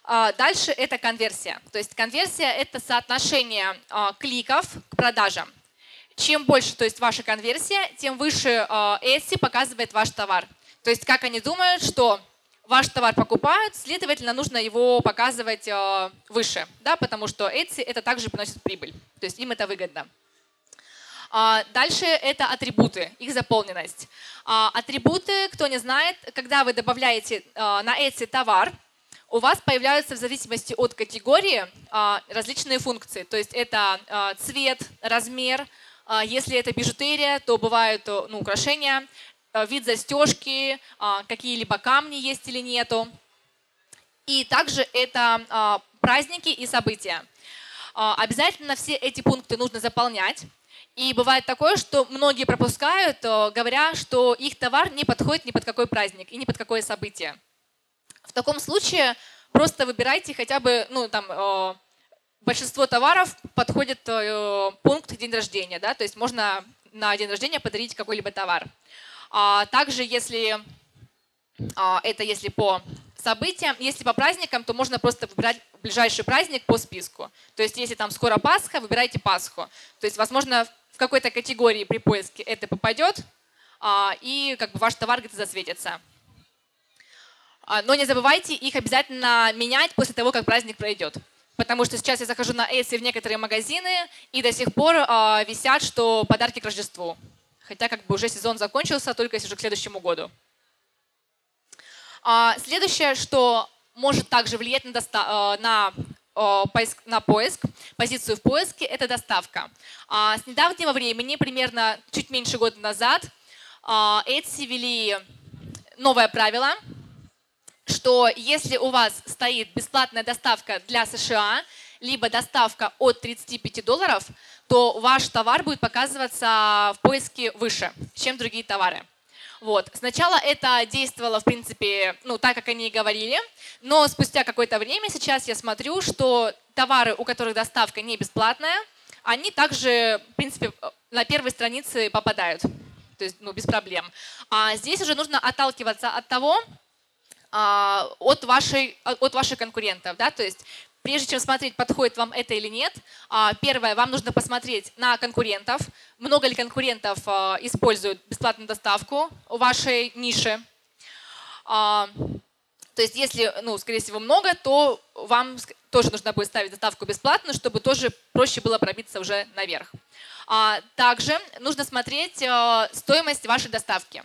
Дальше 0.03 0.73
это 0.73 0.99
конверсия. 0.99 1.61
То 1.71 1.79
есть 1.79 1.95
конверсия– 1.95 2.51
это 2.59 2.81
соотношение 2.81 3.77
кликов 4.19 4.67
к 4.89 4.97
продажам 4.97 5.49
чем 6.19 6.45
больше 6.45 6.77
то 6.77 6.85
есть 6.85 7.01
ваша 7.01 7.23
конверсия, 7.23 7.91
тем 7.97 8.19
выше 8.19 8.49
э, 8.49 8.65
Etsy 8.69 9.39
показывает 9.39 9.93
ваш 9.93 10.11
товар. 10.11 10.47
То 10.83 10.91
есть 10.91 11.05
как 11.05 11.25
они 11.25 11.41
думают, 11.41 11.83
что 11.83 12.21
ваш 12.67 12.89
товар 12.89 13.15
покупают, 13.15 13.75
следовательно, 13.75 14.33
нужно 14.33 14.59
его 14.59 15.01
показывать 15.01 15.67
э, 15.69 16.11
выше, 16.29 16.67
да, 16.81 16.97
потому 16.97 17.27
что 17.29 17.49
Etsy 17.49 17.83
это 17.83 18.03
также 18.03 18.31
приносит 18.31 18.63
прибыль. 18.63 18.93
То 19.21 19.27
есть 19.27 19.39
им 19.39 19.53
это 19.53 19.67
выгодно. 19.67 20.07
А, 21.31 21.63
дальше 21.73 22.05
это 22.05 22.47
атрибуты, 22.47 23.13
их 23.19 23.33
заполненность. 23.33 24.09
А, 24.45 24.71
атрибуты, 24.75 25.49
кто 25.51 25.67
не 25.67 25.79
знает, 25.79 26.17
когда 26.35 26.65
вы 26.65 26.73
добавляете 26.73 27.39
э, 27.39 27.61
на 27.83 27.99
Etsy 27.99 28.27
товар, 28.27 28.73
у 29.31 29.41
вас 29.41 29.61
появляются 29.65 30.15
в 30.15 30.19
зависимости 30.19 30.75
от 30.79 30.95
категории 30.95 31.67
различные 32.33 32.79
функции. 32.79 33.25
То 33.25 33.37
есть 33.37 33.53
это 33.53 34.01
цвет, 34.39 34.81
размер, 35.03 35.67
если 36.25 36.57
это 36.57 36.73
бижутерия, 36.73 37.39
то 37.41 37.59
бывают 37.59 38.09
э, 38.09 38.27
ну, 38.31 38.41
украшения, 38.41 39.07
э, 39.53 39.67
вид 39.67 39.85
застежки, 39.85 40.79
а, 40.99 41.23
какие-либо 41.25 41.79
камни 41.79 42.17
есть 42.17 42.49
или 42.49 42.61
нету. 42.61 43.09
И 44.27 44.45
также 44.45 44.87
это 44.93 45.45
а, 45.49 45.83
праздники 46.01 46.49
и 46.49 46.67
события. 46.67 47.23
Обязательно 47.95 48.77
все 48.77 48.95
эти 48.95 49.23
пункты 49.23 49.57
нужно 49.57 49.81
заполнять. 49.81 50.47
И 50.99 51.13
бывает 51.13 51.47
такое, 51.47 51.77
что 51.77 52.07
многие 52.11 52.45
пропускают, 52.45 53.19
э, 53.25 53.51
говоря, 53.53 53.95
что 53.95 54.35
их 54.35 54.59
товар 54.59 54.91
не 54.93 55.05
подходит 55.05 55.45
ни 55.45 55.53
под 55.53 55.65
какой 55.65 55.87
праздник 55.87 56.33
и 56.33 56.37
ни 56.37 56.45
под 56.45 56.59
какое 56.59 56.83
событие. 56.83 57.37
В 58.25 58.33
таком 58.33 58.59
случае 58.59 59.15
просто 59.53 59.87
выбирайте 59.87 60.35
хотя 60.35 60.59
бы 60.59 60.89
ну, 60.91 61.09
там, 61.09 61.79
большинство 62.41 62.87
товаров 62.87 63.37
подходит 63.55 64.01
э, 64.09 64.71
пункт 64.83 65.17
день 65.17 65.33
рождения, 65.33 65.79
да, 65.79 65.95
то 65.95 66.05
есть 66.05 66.17
можно 66.17 66.65
на 66.93 67.17
день 67.17 67.29
рождения 67.29 67.61
подарить 67.61 67.95
какой-либо 67.95 68.31
товар. 68.31 68.65
А 69.31 69.67
также, 69.67 70.03
если 70.03 70.59
а, 71.77 72.01
это 72.03 72.23
если 72.23 72.49
по 72.49 72.83
событиям, 73.17 73.77
если 73.79 74.05
по 74.05 74.13
праздникам, 74.13 74.65
то 74.65 74.73
можно 74.75 74.99
просто 74.99 75.27
выбирать 75.27 75.61
ближайший 75.83 76.25
праздник 76.25 76.65
по 76.65 76.79
списку. 76.79 77.31
То 77.55 77.63
есть, 77.63 77.77
если 77.77 77.95
там 77.95 78.11
скоро 78.11 78.39
Пасха, 78.39 78.81
выбирайте 78.81 79.19
Пасху. 79.19 79.69
То 80.01 80.07
есть, 80.07 80.17
возможно, 80.17 80.67
в 80.93 80.97
какой-то 80.97 81.31
категории 81.31 81.85
при 81.85 81.99
поиске 81.99 82.43
это 82.43 82.67
попадет, 82.69 83.19
а, 83.81 84.15
и 84.21 84.57
как 84.59 84.73
бы 84.73 84.79
ваш 84.79 84.95
товар 84.95 85.21
где-то 85.21 85.37
засветится. 85.37 86.01
А, 87.63 87.83
но 87.83 87.95
не 87.95 88.07
забывайте 88.07 88.55
их 88.55 88.75
обязательно 88.77 89.53
менять 89.55 89.95
после 89.95 90.15
того, 90.15 90.33
как 90.33 90.45
праздник 90.45 90.77
пройдет 90.77 91.17
потому 91.59 91.85
что 91.85 91.99
сейчас 91.99 92.21
я 92.21 92.27
захожу 92.27 92.53
на 92.53 92.71
Etsy 92.71 92.97
в 92.99 93.03
некоторые 93.03 93.37
магазины, 93.37 93.91
и 94.31 94.43
до 94.43 94.53
сих 94.53 94.73
пор 94.73 94.95
э, 94.95 95.45
висят, 95.47 95.83
что 95.83 96.25
подарки 96.25 96.61
к 96.61 96.65
Рождеству. 96.65 97.19
Хотя 97.59 97.89
как 97.89 98.07
бы 98.07 98.15
уже 98.15 98.29
сезон 98.29 98.59
закончился, 98.59 99.13
только 99.13 99.37
если 99.37 99.49
уже 99.49 99.57
к 99.57 99.61
следующему 99.61 99.99
году. 99.99 100.31
А, 102.23 102.57
следующее, 102.65 103.17
что 103.17 103.69
может 103.95 104.29
также 104.29 104.57
влиять 104.57 104.85
на, 104.85 104.93
доста- 104.93 105.57
э, 105.59 105.63
на 105.63 105.93
поиск, 106.73 107.03
на 107.07 107.21
поиск, 107.21 107.63
позицию 107.97 108.37
в 108.37 108.43
поиске– 108.43 108.85
это 108.87 109.09
доставка. 109.09 109.69
А 110.07 110.39
с 110.39 110.47
недавнего 110.47 110.93
времени, 110.93 111.35
примерно 111.35 111.99
чуть 112.13 112.31
меньше 112.31 112.59
года 112.59 112.79
назад, 112.79 113.23
Etsy 113.83 114.65
ввели 114.65 115.17
новое 115.97 116.29
правило, 116.29 116.77
что 117.91 118.29
если 118.37 118.77
у 118.77 118.91
вас 118.91 119.23
стоит 119.27 119.69
бесплатная 119.75 120.23
доставка 120.23 120.81
для 120.89 121.07
США, 121.07 121.63
либо 122.01 122.31
доставка 122.31 122.93
от 122.99 123.21
35 123.21 123.85
долларов, 123.85 124.25
то 124.69 125.01
ваш 125.01 125.29
товар 125.29 125.63
будет 125.63 125.81
показываться 125.81 126.93
в 126.95 127.01
поиске 127.03 127.51
выше, 127.53 127.93
чем 128.15 128.37
другие 128.37 128.65
товары. 128.65 129.03
Вот. 129.61 129.91
Сначала 129.95 130.37
это 130.37 130.87
действовало, 130.87 131.41
в 131.41 131.45
принципе, 131.45 132.15
ну, 132.25 132.39
так, 132.39 132.55
как 132.55 132.69
они 132.69 132.87
и 132.87 132.91
говорили, 132.91 133.37
но 133.81 134.07
спустя 134.07 134.45
какое-то 134.45 134.79
время 134.79 135.11
сейчас 135.11 135.49
я 135.49 135.55
смотрю, 135.55 136.01
что 136.01 136.53
товары, 136.75 137.15
у 137.19 137.25
которых 137.25 137.55
доставка 137.55 138.01
не 138.03 138.17
бесплатная, 138.17 138.77
они 139.25 139.51
также, 139.51 140.21
в 140.33 140.37
принципе, 140.37 140.73
на 141.11 141.25
первой 141.25 141.51
странице 141.51 142.09
попадают. 142.11 142.63
То 143.19 143.25
есть, 143.25 143.37
ну, 143.41 143.53
без 143.53 143.65
проблем. 143.65 144.05
А 144.49 144.77
здесь 144.77 145.01
уже 145.01 145.17
нужно 145.17 145.41
отталкиваться 145.41 146.11
от 146.11 146.29
того, 146.29 146.57
от, 147.51 148.45
вашей, 148.45 148.97
от 149.05 149.35
ваших 149.35 149.59
конкурентов. 149.59 150.17
Да? 150.17 150.31
То 150.31 150.43
есть 150.43 150.65
прежде 151.09 151.29
чем 151.29 151.41
смотреть, 151.41 151.75
подходит 151.75 152.19
вам 152.19 152.33
это 152.33 152.53
или 152.53 152.69
нет, 152.69 152.93
а, 153.31 153.55
первое, 153.55 153.95
вам 153.95 154.11
нужно 154.11 154.31
посмотреть 154.31 154.93
на 154.99 155.17
конкурентов, 155.17 155.81
много 156.19 156.47
ли 156.47 156.55
конкурентов 156.55 157.19
а, 157.25 157.57
используют 157.63 158.21
бесплатную 158.29 158.69
доставку 158.69 159.31
в 159.49 159.59
вашей 159.59 160.13
нише. 160.15 160.63
То 161.65 163.03
есть 163.03 163.15
если, 163.15 163.55
ну, 163.63 163.79
скорее 163.79 164.01
всего, 164.01 164.19
много, 164.19 164.55
то 164.55 165.01
вам 165.15 165.57
тоже 165.91 166.11
нужно 166.11 166.33
будет 166.33 166.49
ставить 166.49 166.73
доставку 166.73 167.07
бесплатно, 167.07 167.53
чтобы 167.53 167.81
тоже 167.81 168.11
проще 168.33 168.61
было 168.61 168.79
пробиться 168.79 169.21
уже 169.21 169.47
наверх. 169.55 169.93
Также 170.97 171.39
нужно 171.61 171.85
смотреть 171.85 172.43
стоимость 172.93 173.47
вашей 173.47 173.71
доставки. 173.71 174.25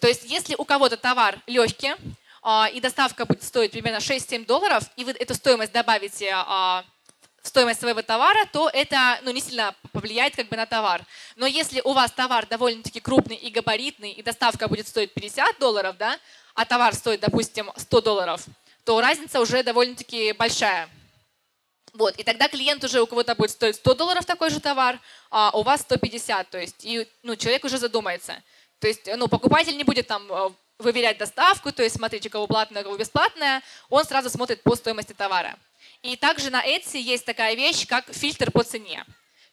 То 0.00 0.08
есть 0.08 0.24
если 0.24 0.54
у 0.56 0.64
кого-то 0.64 0.96
товар 0.96 1.40
легкий, 1.46 1.92
а, 1.92 1.96
и 2.72 2.80
доставка 2.80 3.24
будет 3.24 3.42
стоить 3.42 3.70
примерно 3.70 3.98
6-7 3.98 4.44
долларов, 4.44 4.84
и 4.96 5.04
вы 5.04 5.12
эту 5.12 5.34
стоимость 5.34 5.72
добавите 5.72 6.30
а, 6.34 6.84
в 7.42 7.48
стоимость 7.48 7.80
своего 7.80 8.02
товара, 8.02 8.46
то 8.52 8.70
это 8.72 9.20
ну, 9.22 9.30
не 9.30 9.40
сильно 9.40 9.74
повлияет 9.92 10.36
как 10.36 10.48
бы 10.48 10.56
на 10.56 10.66
товар. 10.66 11.04
Но 11.36 11.46
если 11.46 11.80
у 11.82 11.92
вас 11.92 12.10
товар 12.10 12.46
довольно-таки 12.46 13.00
крупный 13.00 13.36
и 13.36 13.50
габаритный, 13.50 14.12
и 14.12 14.22
доставка 14.22 14.68
будет 14.68 14.88
стоить 14.88 15.12
50 15.14 15.58
долларов, 15.58 15.96
да, 15.98 16.18
а 16.54 16.64
товар 16.64 16.94
стоит, 16.94 17.20
допустим, 17.20 17.70
100 17.76 18.00
долларов, 18.00 18.42
то 18.84 19.00
разница 19.00 19.40
уже 19.40 19.62
довольно-таки 19.62 20.32
большая. 20.32 20.88
Вот, 21.92 22.16
и 22.16 22.24
тогда 22.24 22.48
клиент 22.48 22.82
уже 22.82 23.00
у 23.00 23.06
кого-то 23.06 23.34
будет 23.34 23.52
стоить 23.52 23.76
100 23.76 23.94
долларов 23.94 24.24
такой 24.24 24.50
же 24.50 24.60
товар, 24.60 24.98
а 25.30 25.50
у 25.54 25.62
вас 25.62 25.82
150, 25.82 26.50
то 26.50 26.58
есть 26.58 26.84
и, 26.84 27.06
ну, 27.22 27.36
человек 27.36 27.64
уже 27.64 27.78
задумается. 27.78 28.42
То 28.80 28.88
есть 28.88 29.08
ну, 29.16 29.28
покупатель 29.28 29.76
не 29.76 29.84
будет 29.84 30.06
там 30.06 30.54
выверять 30.78 31.18
доставку, 31.18 31.72
то 31.72 31.82
есть 31.82 31.96
смотреть, 31.96 32.26
у 32.26 32.30
кого 32.30 32.46
платная, 32.46 32.82
у 32.82 32.84
кого 32.84 32.96
бесплатная, 32.96 33.62
он 33.88 34.04
сразу 34.04 34.28
смотрит 34.30 34.62
по 34.62 34.74
стоимости 34.74 35.12
товара. 35.12 35.56
И 36.02 36.16
также 36.16 36.50
на 36.50 36.64
Etsy 36.64 36.98
есть 36.98 37.24
такая 37.24 37.54
вещь, 37.54 37.86
как 37.86 38.12
фильтр 38.12 38.50
по 38.50 38.62
цене. 38.62 39.04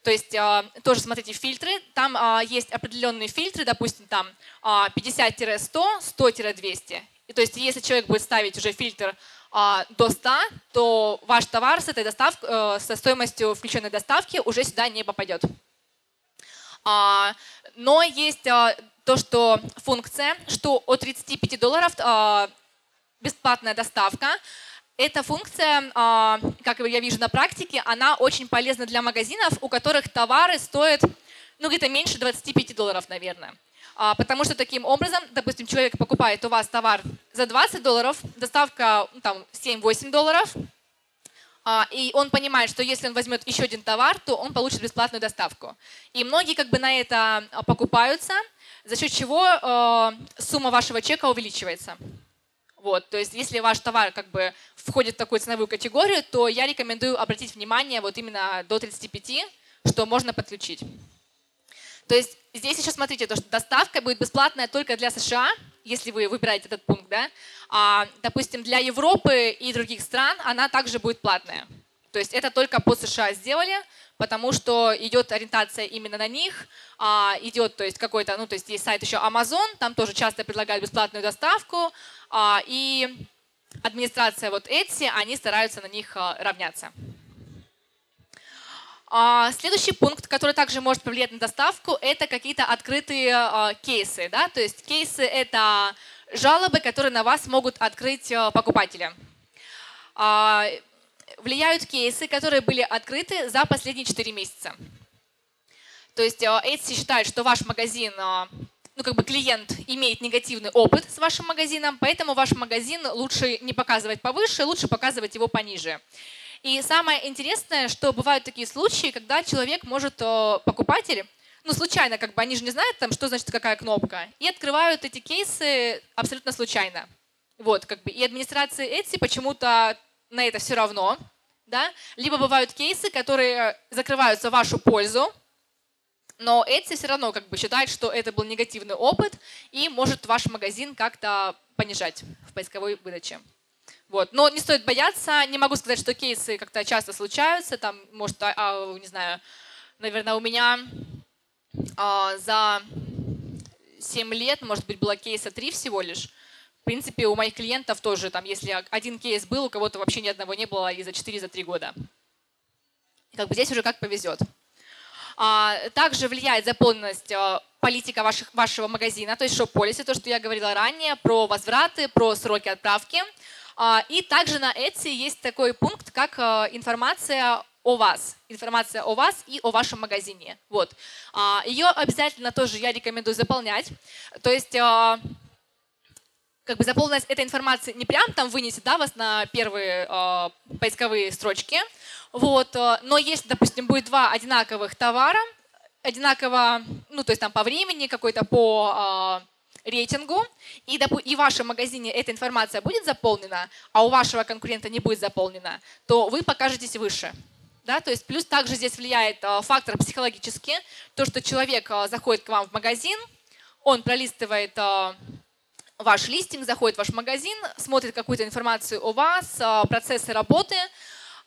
То 0.04 0.10
есть 0.10 0.34
э, 0.34 0.64
тоже 0.84 1.00
смотрите 1.00 1.32
фильтры, 1.34 1.72
там 1.94 2.18
э, 2.18 2.46
есть 2.48 2.72
определенные 2.72 3.28
фильтры, 3.28 3.66
допустим, 3.66 4.08
там 4.08 4.28
э, 4.64 4.68
50-100, 4.96 6.02
100-200. 6.18 7.02
И 7.28 7.34
то 7.34 7.42
есть 7.42 7.56
если 7.56 7.80
человек 7.80 8.08
будет 8.08 8.22
ставить 8.22 8.58
уже 8.58 8.74
фильтр 8.74 9.16
до 9.52 10.10
100, 10.10 10.30
то 10.72 11.20
ваш 11.28 11.46
товар 11.46 11.82
с 11.82 11.90
этой 11.90 12.04
доставкой, 12.04 12.50
э, 12.50 12.80
со 12.80 12.96
стоимостью 12.96 13.54
включенной 13.54 13.90
доставки 13.90 14.42
уже 14.46 14.64
сюда 14.64 14.88
не 14.88 15.04
попадет. 15.04 15.42
А, 16.84 17.36
но 17.76 18.02
есть 18.02 18.48
а, 18.48 18.76
то, 19.04 19.18
что 19.18 19.60
функция, 19.78 20.36
что 20.48 20.84
от 20.86 21.00
35 21.00 21.60
долларов 21.60 21.94
а, 22.00 22.50
бесплатная 23.20 23.74
доставка. 23.74 24.28
Эта 24.98 25.24
функция, 25.24 25.92
а, 25.96 26.40
как 26.64 26.80
я 26.80 27.00
вижу 27.00 27.20
на 27.20 27.30
практике, 27.30 27.82
она 27.86 28.16
очень 28.16 28.48
полезна 28.48 28.86
для 28.86 29.02
магазинов, 29.02 29.54
у 29.62 29.70
которых 29.70 30.10
товары 30.10 30.60
стоят 30.60 31.02
ну, 31.60 31.70
где-то 31.70 31.90
меньше 31.90 32.20
25 32.20 32.76
долларов, 32.76 33.08
наверное. 33.10 33.54
А, 33.96 34.16
потому 34.16 34.44
что 34.44 34.56
таким 34.56 34.86
образом, 34.86 35.24
допустим, 35.32 35.68
человек 35.68 35.98
покупает 35.98 36.44
у 36.46 36.50
вас 36.50 36.68
товар 36.68 37.02
за 37.34 37.46
20 37.46 37.84
долларов, 37.84 38.18
доставка 38.36 39.08
ну, 39.14 39.22
там 39.22 39.46
7-8 39.54 40.12
долларов, 40.12 40.54
и 41.91 42.12
он 42.13 42.30
понимает, 42.30 42.69
что 42.69 42.82
если 42.82 43.08
он 43.08 43.13
возьмет 43.13 43.47
еще 43.47 43.63
один 43.63 43.84
товар, 43.84 44.19
то 44.19 44.36
он 44.36 44.54
получит 44.54 44.82
бесплатную 44.82 45.21
доставку. 45.21 45.78
И 46.13 46.24
многие 46.24 46.56
как 46.56 46.69
бы 46.69 46.80
на 46.80 47.00
это 47.00 47.47
а, 47.52 47.63
покупаются, 47.63 48.34
за 48.84 48.95
счет 48.95 49.12
чего 49.12 49.45
э, 49.45 50.41
сумма 50.41 50.71
вашего 50.71 51.02
чека 51.02 51.30
увеличивается. 51.30 51.97
Вот, 52.78 53.08
то 53.10 53.17
есть 53.17 53.34
если 53.36 53.60
ваш 53.60 53.80
товар 53.80 54.12
как 54.12 54.32
бы 54.32 54.54
входит 54.76 55.13
в 55.13 55.17
такую 55.19 55.39
ценовую 55.39 55.67
категорию, 55.67 56.24
то 56.32 56.47
я 56.47 56.65
рекомендую 56.65 57.21
обратить 57.21 57.54
внимание 57.54 58.02
вот 58.02 58.17
именно 58.17 58.65
до 58.67 58.80
35, 58.80 59.45
что 59.86 60.08
можно 60.08 60.34
подключить. 60.34 60.82
То 62.08 62.15
есть 62.15 62.38
здесь 62.56 62.80
еще 62.80 62.91
смотрите, 62.91 63.28
то, 63.28 63.36
что 63.36 63.47
доставка 63.50 64.02
будет 64.02 64.19
бесплатная 64.19 64.67
только 64.67 64.97
для 64.97 65.12
США, 65.12 65.47
если 65.84 66.12
вы 66.12 66.28
выбираете 66.28 66.67
этот 66.67 66.86
пункт, 66.86 67.10
да, 67.10 67.30
а, 67.70 68.08
допустим, 68.22 68.63
для 68.63 68.80
Европы 68.80 69.50
и 69.50 69.74
других 69.74 70.02
стран 70.02 70.38
она 70.44 70.70
также 70.70 71.00
будет 71.00 71.22
платная. 71.22 71.67
То 72.12 72.20
есть 72.20 72.34
это 72.34 72.52
только 72.52 72.82
по 72.82 72.96
США 72.96 73.34
сделали, 73.34 73.76
потому 74.17 74.52
что 74.52 74.94
идет 74.98 75.32
ориентация 75.32 75.86
именно 75.86 76.17
на 76.17 76.28
них, 76.28 76.67
а, 76.98 77.36
идет, 77.41 77.76
то 77.76 77.84
есть 77.84 77.98
какой-то, 77.98 78.38
ну, 78.38 78.48
то 78.48 78.54
есть 78.56 78.70
есть 78.70 78.84
сайт 78.84 79.02
еще 79.02 79.17
Amazon, 79.17 79.65
там 79.80 79.96
тоже 79.96 80.13
часто 80.13 80.44
предлагают 80.44 80.84
бесплатную 80.84 81.24
доставку, 81.24 81.91
а, 82.30 82.62
и 82.67 83.28
администрация 83.82 84.52
вот 84.52 84.67
Etsy, 84.67 85.10
они 85.15 85.36
стараются 85.38 85.82
на 85.82 85.88
них 85.88 86.15
а, 86.15 86.36
равняться. 86.39 86.91
А, 89.13 89.52
следующий 89.52 89.91
пункт, 89.91 90.26
который 90.30 90.54
также 90.54 90.80
может 90.80 91.04
повлиять 91.04 91.34
на 91.34 91.38
доставку, 91.38 91.97
это 92.00 92.28
какие-то 92.28 92.63
открытые 92.63 93.36
а, 93.36 93.74
кейсы. 93.74 94.30
Да? 94.30 94.47
То 94.47 94.62
есть 94.62 94.86
кейсы— 94.86 95.21
это 95.24 95.93
жалобы, 96.32 96.80
которые 96.80 97.12
на 97.12 97.26
вас 97.26 97.45
могут 97.47 97.76
открыть 97.80 98.32
а, 98.32 98.52
покупатели. 98.52 99.12
Влияют 101.38 101.86
кейсы, 101.88 102.28
которые 102.28 102.62
были 102.62 102.82
открыты 102.82 103.50
за 103.50 103.65
последние 103.65 104.06
4 104.06 104.32
месяца. 104.32 104.76
То 106.15 106.21
есть 106.21 106.41
Etsy 106.41 106.95
считает, 106.95 107.28
что 107.28 107.43
ваш 107.43 107.65
магазин, 107.65 108.13
ну 108.17 109.04
как 109.04 109.15
бы 109.15 109.24
клиент 109.24 109.74
имеет 109.88 110.21
негативный 110.21 110.69
опыт 110.71 111.10
с 111.10 111.17
вашим 111.17 111.47
магазином, 111.47 111.97
поэтому 112.00 112.34
ваш 112.34 112.52
магазин 112.52 113.02
лучше 113.08 113.58
не 113.62 113.74
показывать 113.74 114.21
повыше, 114.21 114.65
лучше 114.65 114.88
показывать 114.88 115.34
его 115.34 115.47
пониже. 115.47 116.00
И 116.63 116.80
самое 116.84 117.28
интересное, 117.28 117.88
что 117.88 118.13
бывают 118.13 118.43
такие 118.43 118.67
случаи, 118.67 119.10
когда 119.12 119.41
человек 119.41 119.84
может, 119.84 120.17
покупатель, 120.17 121.26
ну, 121.63 121.74
случайно, 121.74 122.17
как 122.17 122.34
бы, 122.34 122.41
они 122.41 122.56
же 122.56 122.63
не 122.63 122.71
знают, 122.71 122.97
там, 123.00 123.12
что 123.12 123.28
значит 123.28 123.52
какая 123.52 123.76
кнопка, 123.76 124.28
и 124.39 124.47
открывают 124.47 125.04
эти 125.04 125.19
кейсы 125.19 126.02
абсолютно 126.15 126.52
случайно. 126.52 127.10
Вот, 127.58 127.86
как 127.86 128.04
бы, 128.04 128.12
и 128.12 128.24
администрации 128.24 129.00
Etsy 129.00 129.17
почему-то 129.19 129.97
на 130.30 130.45
это 130.45 130.60
все 130.60 130.76
равно, 130.76 131.17
да, 131.65 131.91
либо 132.15 132.38
бывают 132.38 132.74
кейсы, 132.74 133.10
которые 133.10 133.80
закрываются 133.89 134.50
в 134.50 134.54
вашу 134.54 134.78
пользу, 134.78 135.34
но 136.38 136.65
Etsy 136.67 136.95
все 136.95 137.08
равно 137.08 137.32
как 137.32 137.50
бы 137.50 137.58
считает, 137.58 137.89
что 137.89 138.12
это 138.12 138.32
был 138.32 138.43
негативный 138.43 138.95
опыт 138.95 139.34
и 139.71 139.89
может 139.89 140.26
ваш 140.26 140.45
магазин 140.47 140.95
как-то 140.95 141.56
понижать 141.76 142.24
в 142.47 142.54
поисковой 142.54 143.00
выдаче. 143.04 143.39
Вот. 144.12 144.34
Но 144.34 144.50
не 144.50 144.60
стоит 144.60 144.84
бояться. 144.84 145.45
Не 145.47 145.58
могу 145.58 145.78
сказать, 145.78 145.97
что 145.97 146.13
кейсы 146.13 146.58
как-то 146.58 146.84
часто 146.84 147.13
случаются. 147.13 147.78
Там, 147.78 147.97
может, 148.12 148.43
а, 148.43 148.54
а, 148.58 149.00
не 149.00 149.08
знаю, 149.08 149.39
наверное, 150.00 150.36
у 150.36 150.41
меня 150.41 150.80
а, 151.95 152.38
за 152.38 152.84
7 154.02 154.34
лет, 154.34 154.62
может 154.63 154.86
быть, 154.86 155.00
было 155.00 155.15
кейса 155.15 155.50
3 155.50 155.71
всего 155.71 156.02
лишь. 156.02 156.28
В 156.82 156.84
принципе, 156.84 157.26
у 157.26 157.36
моих 157.36 157.54
клиентов 157.54 158.02
тоже, 158.02 158.30
там, 158.32 158.43
если 158.43 158.84
один 158.89 159.17
кейс 159.17 159.45
был, 159.45 159.65
у 159.65 159.69
кого-то 159.69 159.97
вообще 159.97 160.19
ни 160.19 160.28
одного 160.28 160.56
не 160.56 160.65
было 160.65 160.91
и 160.91 161.04
за 161.04 161.13
4, 161.13 161.39
за 161.39 161.47
3 161.47 161.63
года. 161.63 161.93
И 163.32 163.38
как 163.38 163.47
бы 163.47 163.54
здесь 163.54 163.71
уже 163.71 163.82
как 163.82 164.00
повезет. 164.02 164.39
А, 165.44 165.76
также 165.96 166.28
влияет 166.28 166.66
заполненность 166.66 167.32
а, 167.32 167.64
политика 167.80 168.22
ваших, 168.22 168.54
вашего 168.54 168.88
магазина, 168.88 169.36
то 169.36 169.44
есть 169.44 169.58
шоп-полиси, 169.58 170.04
то, 170.04 170.14
что 170.14 170.30
я 170.30 170.40
говорила 170.40 170.72
ранее, 170.76 171.16
про 171.16 171.48
возвраты, 171.48 172.08
про 172.10 172.36
сроки 172.36 172.70
отправки. 172.70 173.18
А, 173.76 174.06
и 174.08 174.22
также 174.22 174.60
на 174.60 174.72
Etsy 174.72 175.10
есть 175.10 175.42
такой 175.42 175.74
пункт, 175.74 176.12
как 176.12 176.38
информация 176.76 177.64
о 177.84 177.96
вас, 177.96 178.38
информация 178.50 179.02
о 179.02 179.16
вас 179.16 179.44
и 179.48 179.60
о 179.64 179.72
вашем 179.72 180.02
магазине. 180.02 180.60
Вот. 180.70 180.94
Ее 181.66 181.88
обязательно 181.88 182.52
тоже 182.52 182.78
я 182.78 182.92
рекомендую 182.92 183.34
заполнять. 183.34 183.88
То 184.44 184.52
есть 184.52 184.76
как 186.63 186.78
бы 186.78 186.84
заполненность 186.84 187.26
этой 187.28 187.43
информации 187.43 187.93
не 187.93 188.06
прям 188.06 188.32
там 188.34 188.50
вынесет 188.50 188.84
да, 188.84 188.97
вас 188.97 189.15
на 189.15 189.45
первые 189.47 190.08
э, 190.10 190.50
поисковые 190.80 191.32
строчки, 191.32 191.78
вот, 192.32 192.76
э, 192.76 193.00
но 193.04 193.17
если, 193.17 193.50
допустим, 193.50 193.88
будет 193.88 194.06
два 194.06 194.32
одинаковых 194.32 194.95
товара, 194.95 195.39
одинаково, 196.04 196.84
ну, 197.10 197.24
то 197.24 197.32
есть 197.32 197.39
там 197.39 197.52
по 197.52 197.63
времени, 197.63 198.08
какой-то 198.08 198.45
по 198.45 199.41
э, 199.86 199.89
рейтингу, 199.89 200.45
и, 200.86 201.00
и 201.26 201.36
в 201.36 201.38
вашем 201.38 201.67
магазине 201.67 202.12
эта 202.12 202.32
информация 202.32 202.82
будет 202.82 203.06
заполнена, 203.06 203.69
а 203.91 204.06
у 204.06 204.10
вашего 204.10 204.43
конкурента 204.43 204.89
не 204.89 205.00
будет 205.00 205.19
заполнена, 205.19 205.80
то 206.06 206.30
вы 206.30 206.43
покажетесь 206.43 206.95
выше. 206.95 207.34
Да, 207.84 208.00
то 208.00 208.12
есть 208.12 208.26
плюс 208.26 208.45
также 208.45 208.76
здесь 208.76 208.97
влияет 208.97 209.43
э, 209.43 209.62
фактор 209.63 209.97
психологический, 209.97 210.76
то, 211.15 211.26
что 211.26 211.41
человек 211.41 211.89
э, 211.89 212.08
заходит 212.10 212.43
к 212.43 212.50
вам 212.50 212.67
в 212.67 212.74
магазин, 212.74 213.19
он 213.84 214.04
пролистывает 214.04 214.78
э, 214.78 215.13
ваш 216.04 216.28
листинг, 216.28 216.66
заходит 216.66 216.96
в 216.96 217.00
ваш 217.00 217.10
магазин, 217.10 217.58
смотрит 217.78 218.14
какую-то 218.14 218.44
информацию 218.44 219.04
о 219.04 219.14
вас, 219.14 219.60
э, 219.60 219.84
процессы 219.88 220.34
работы, 220.34 220.76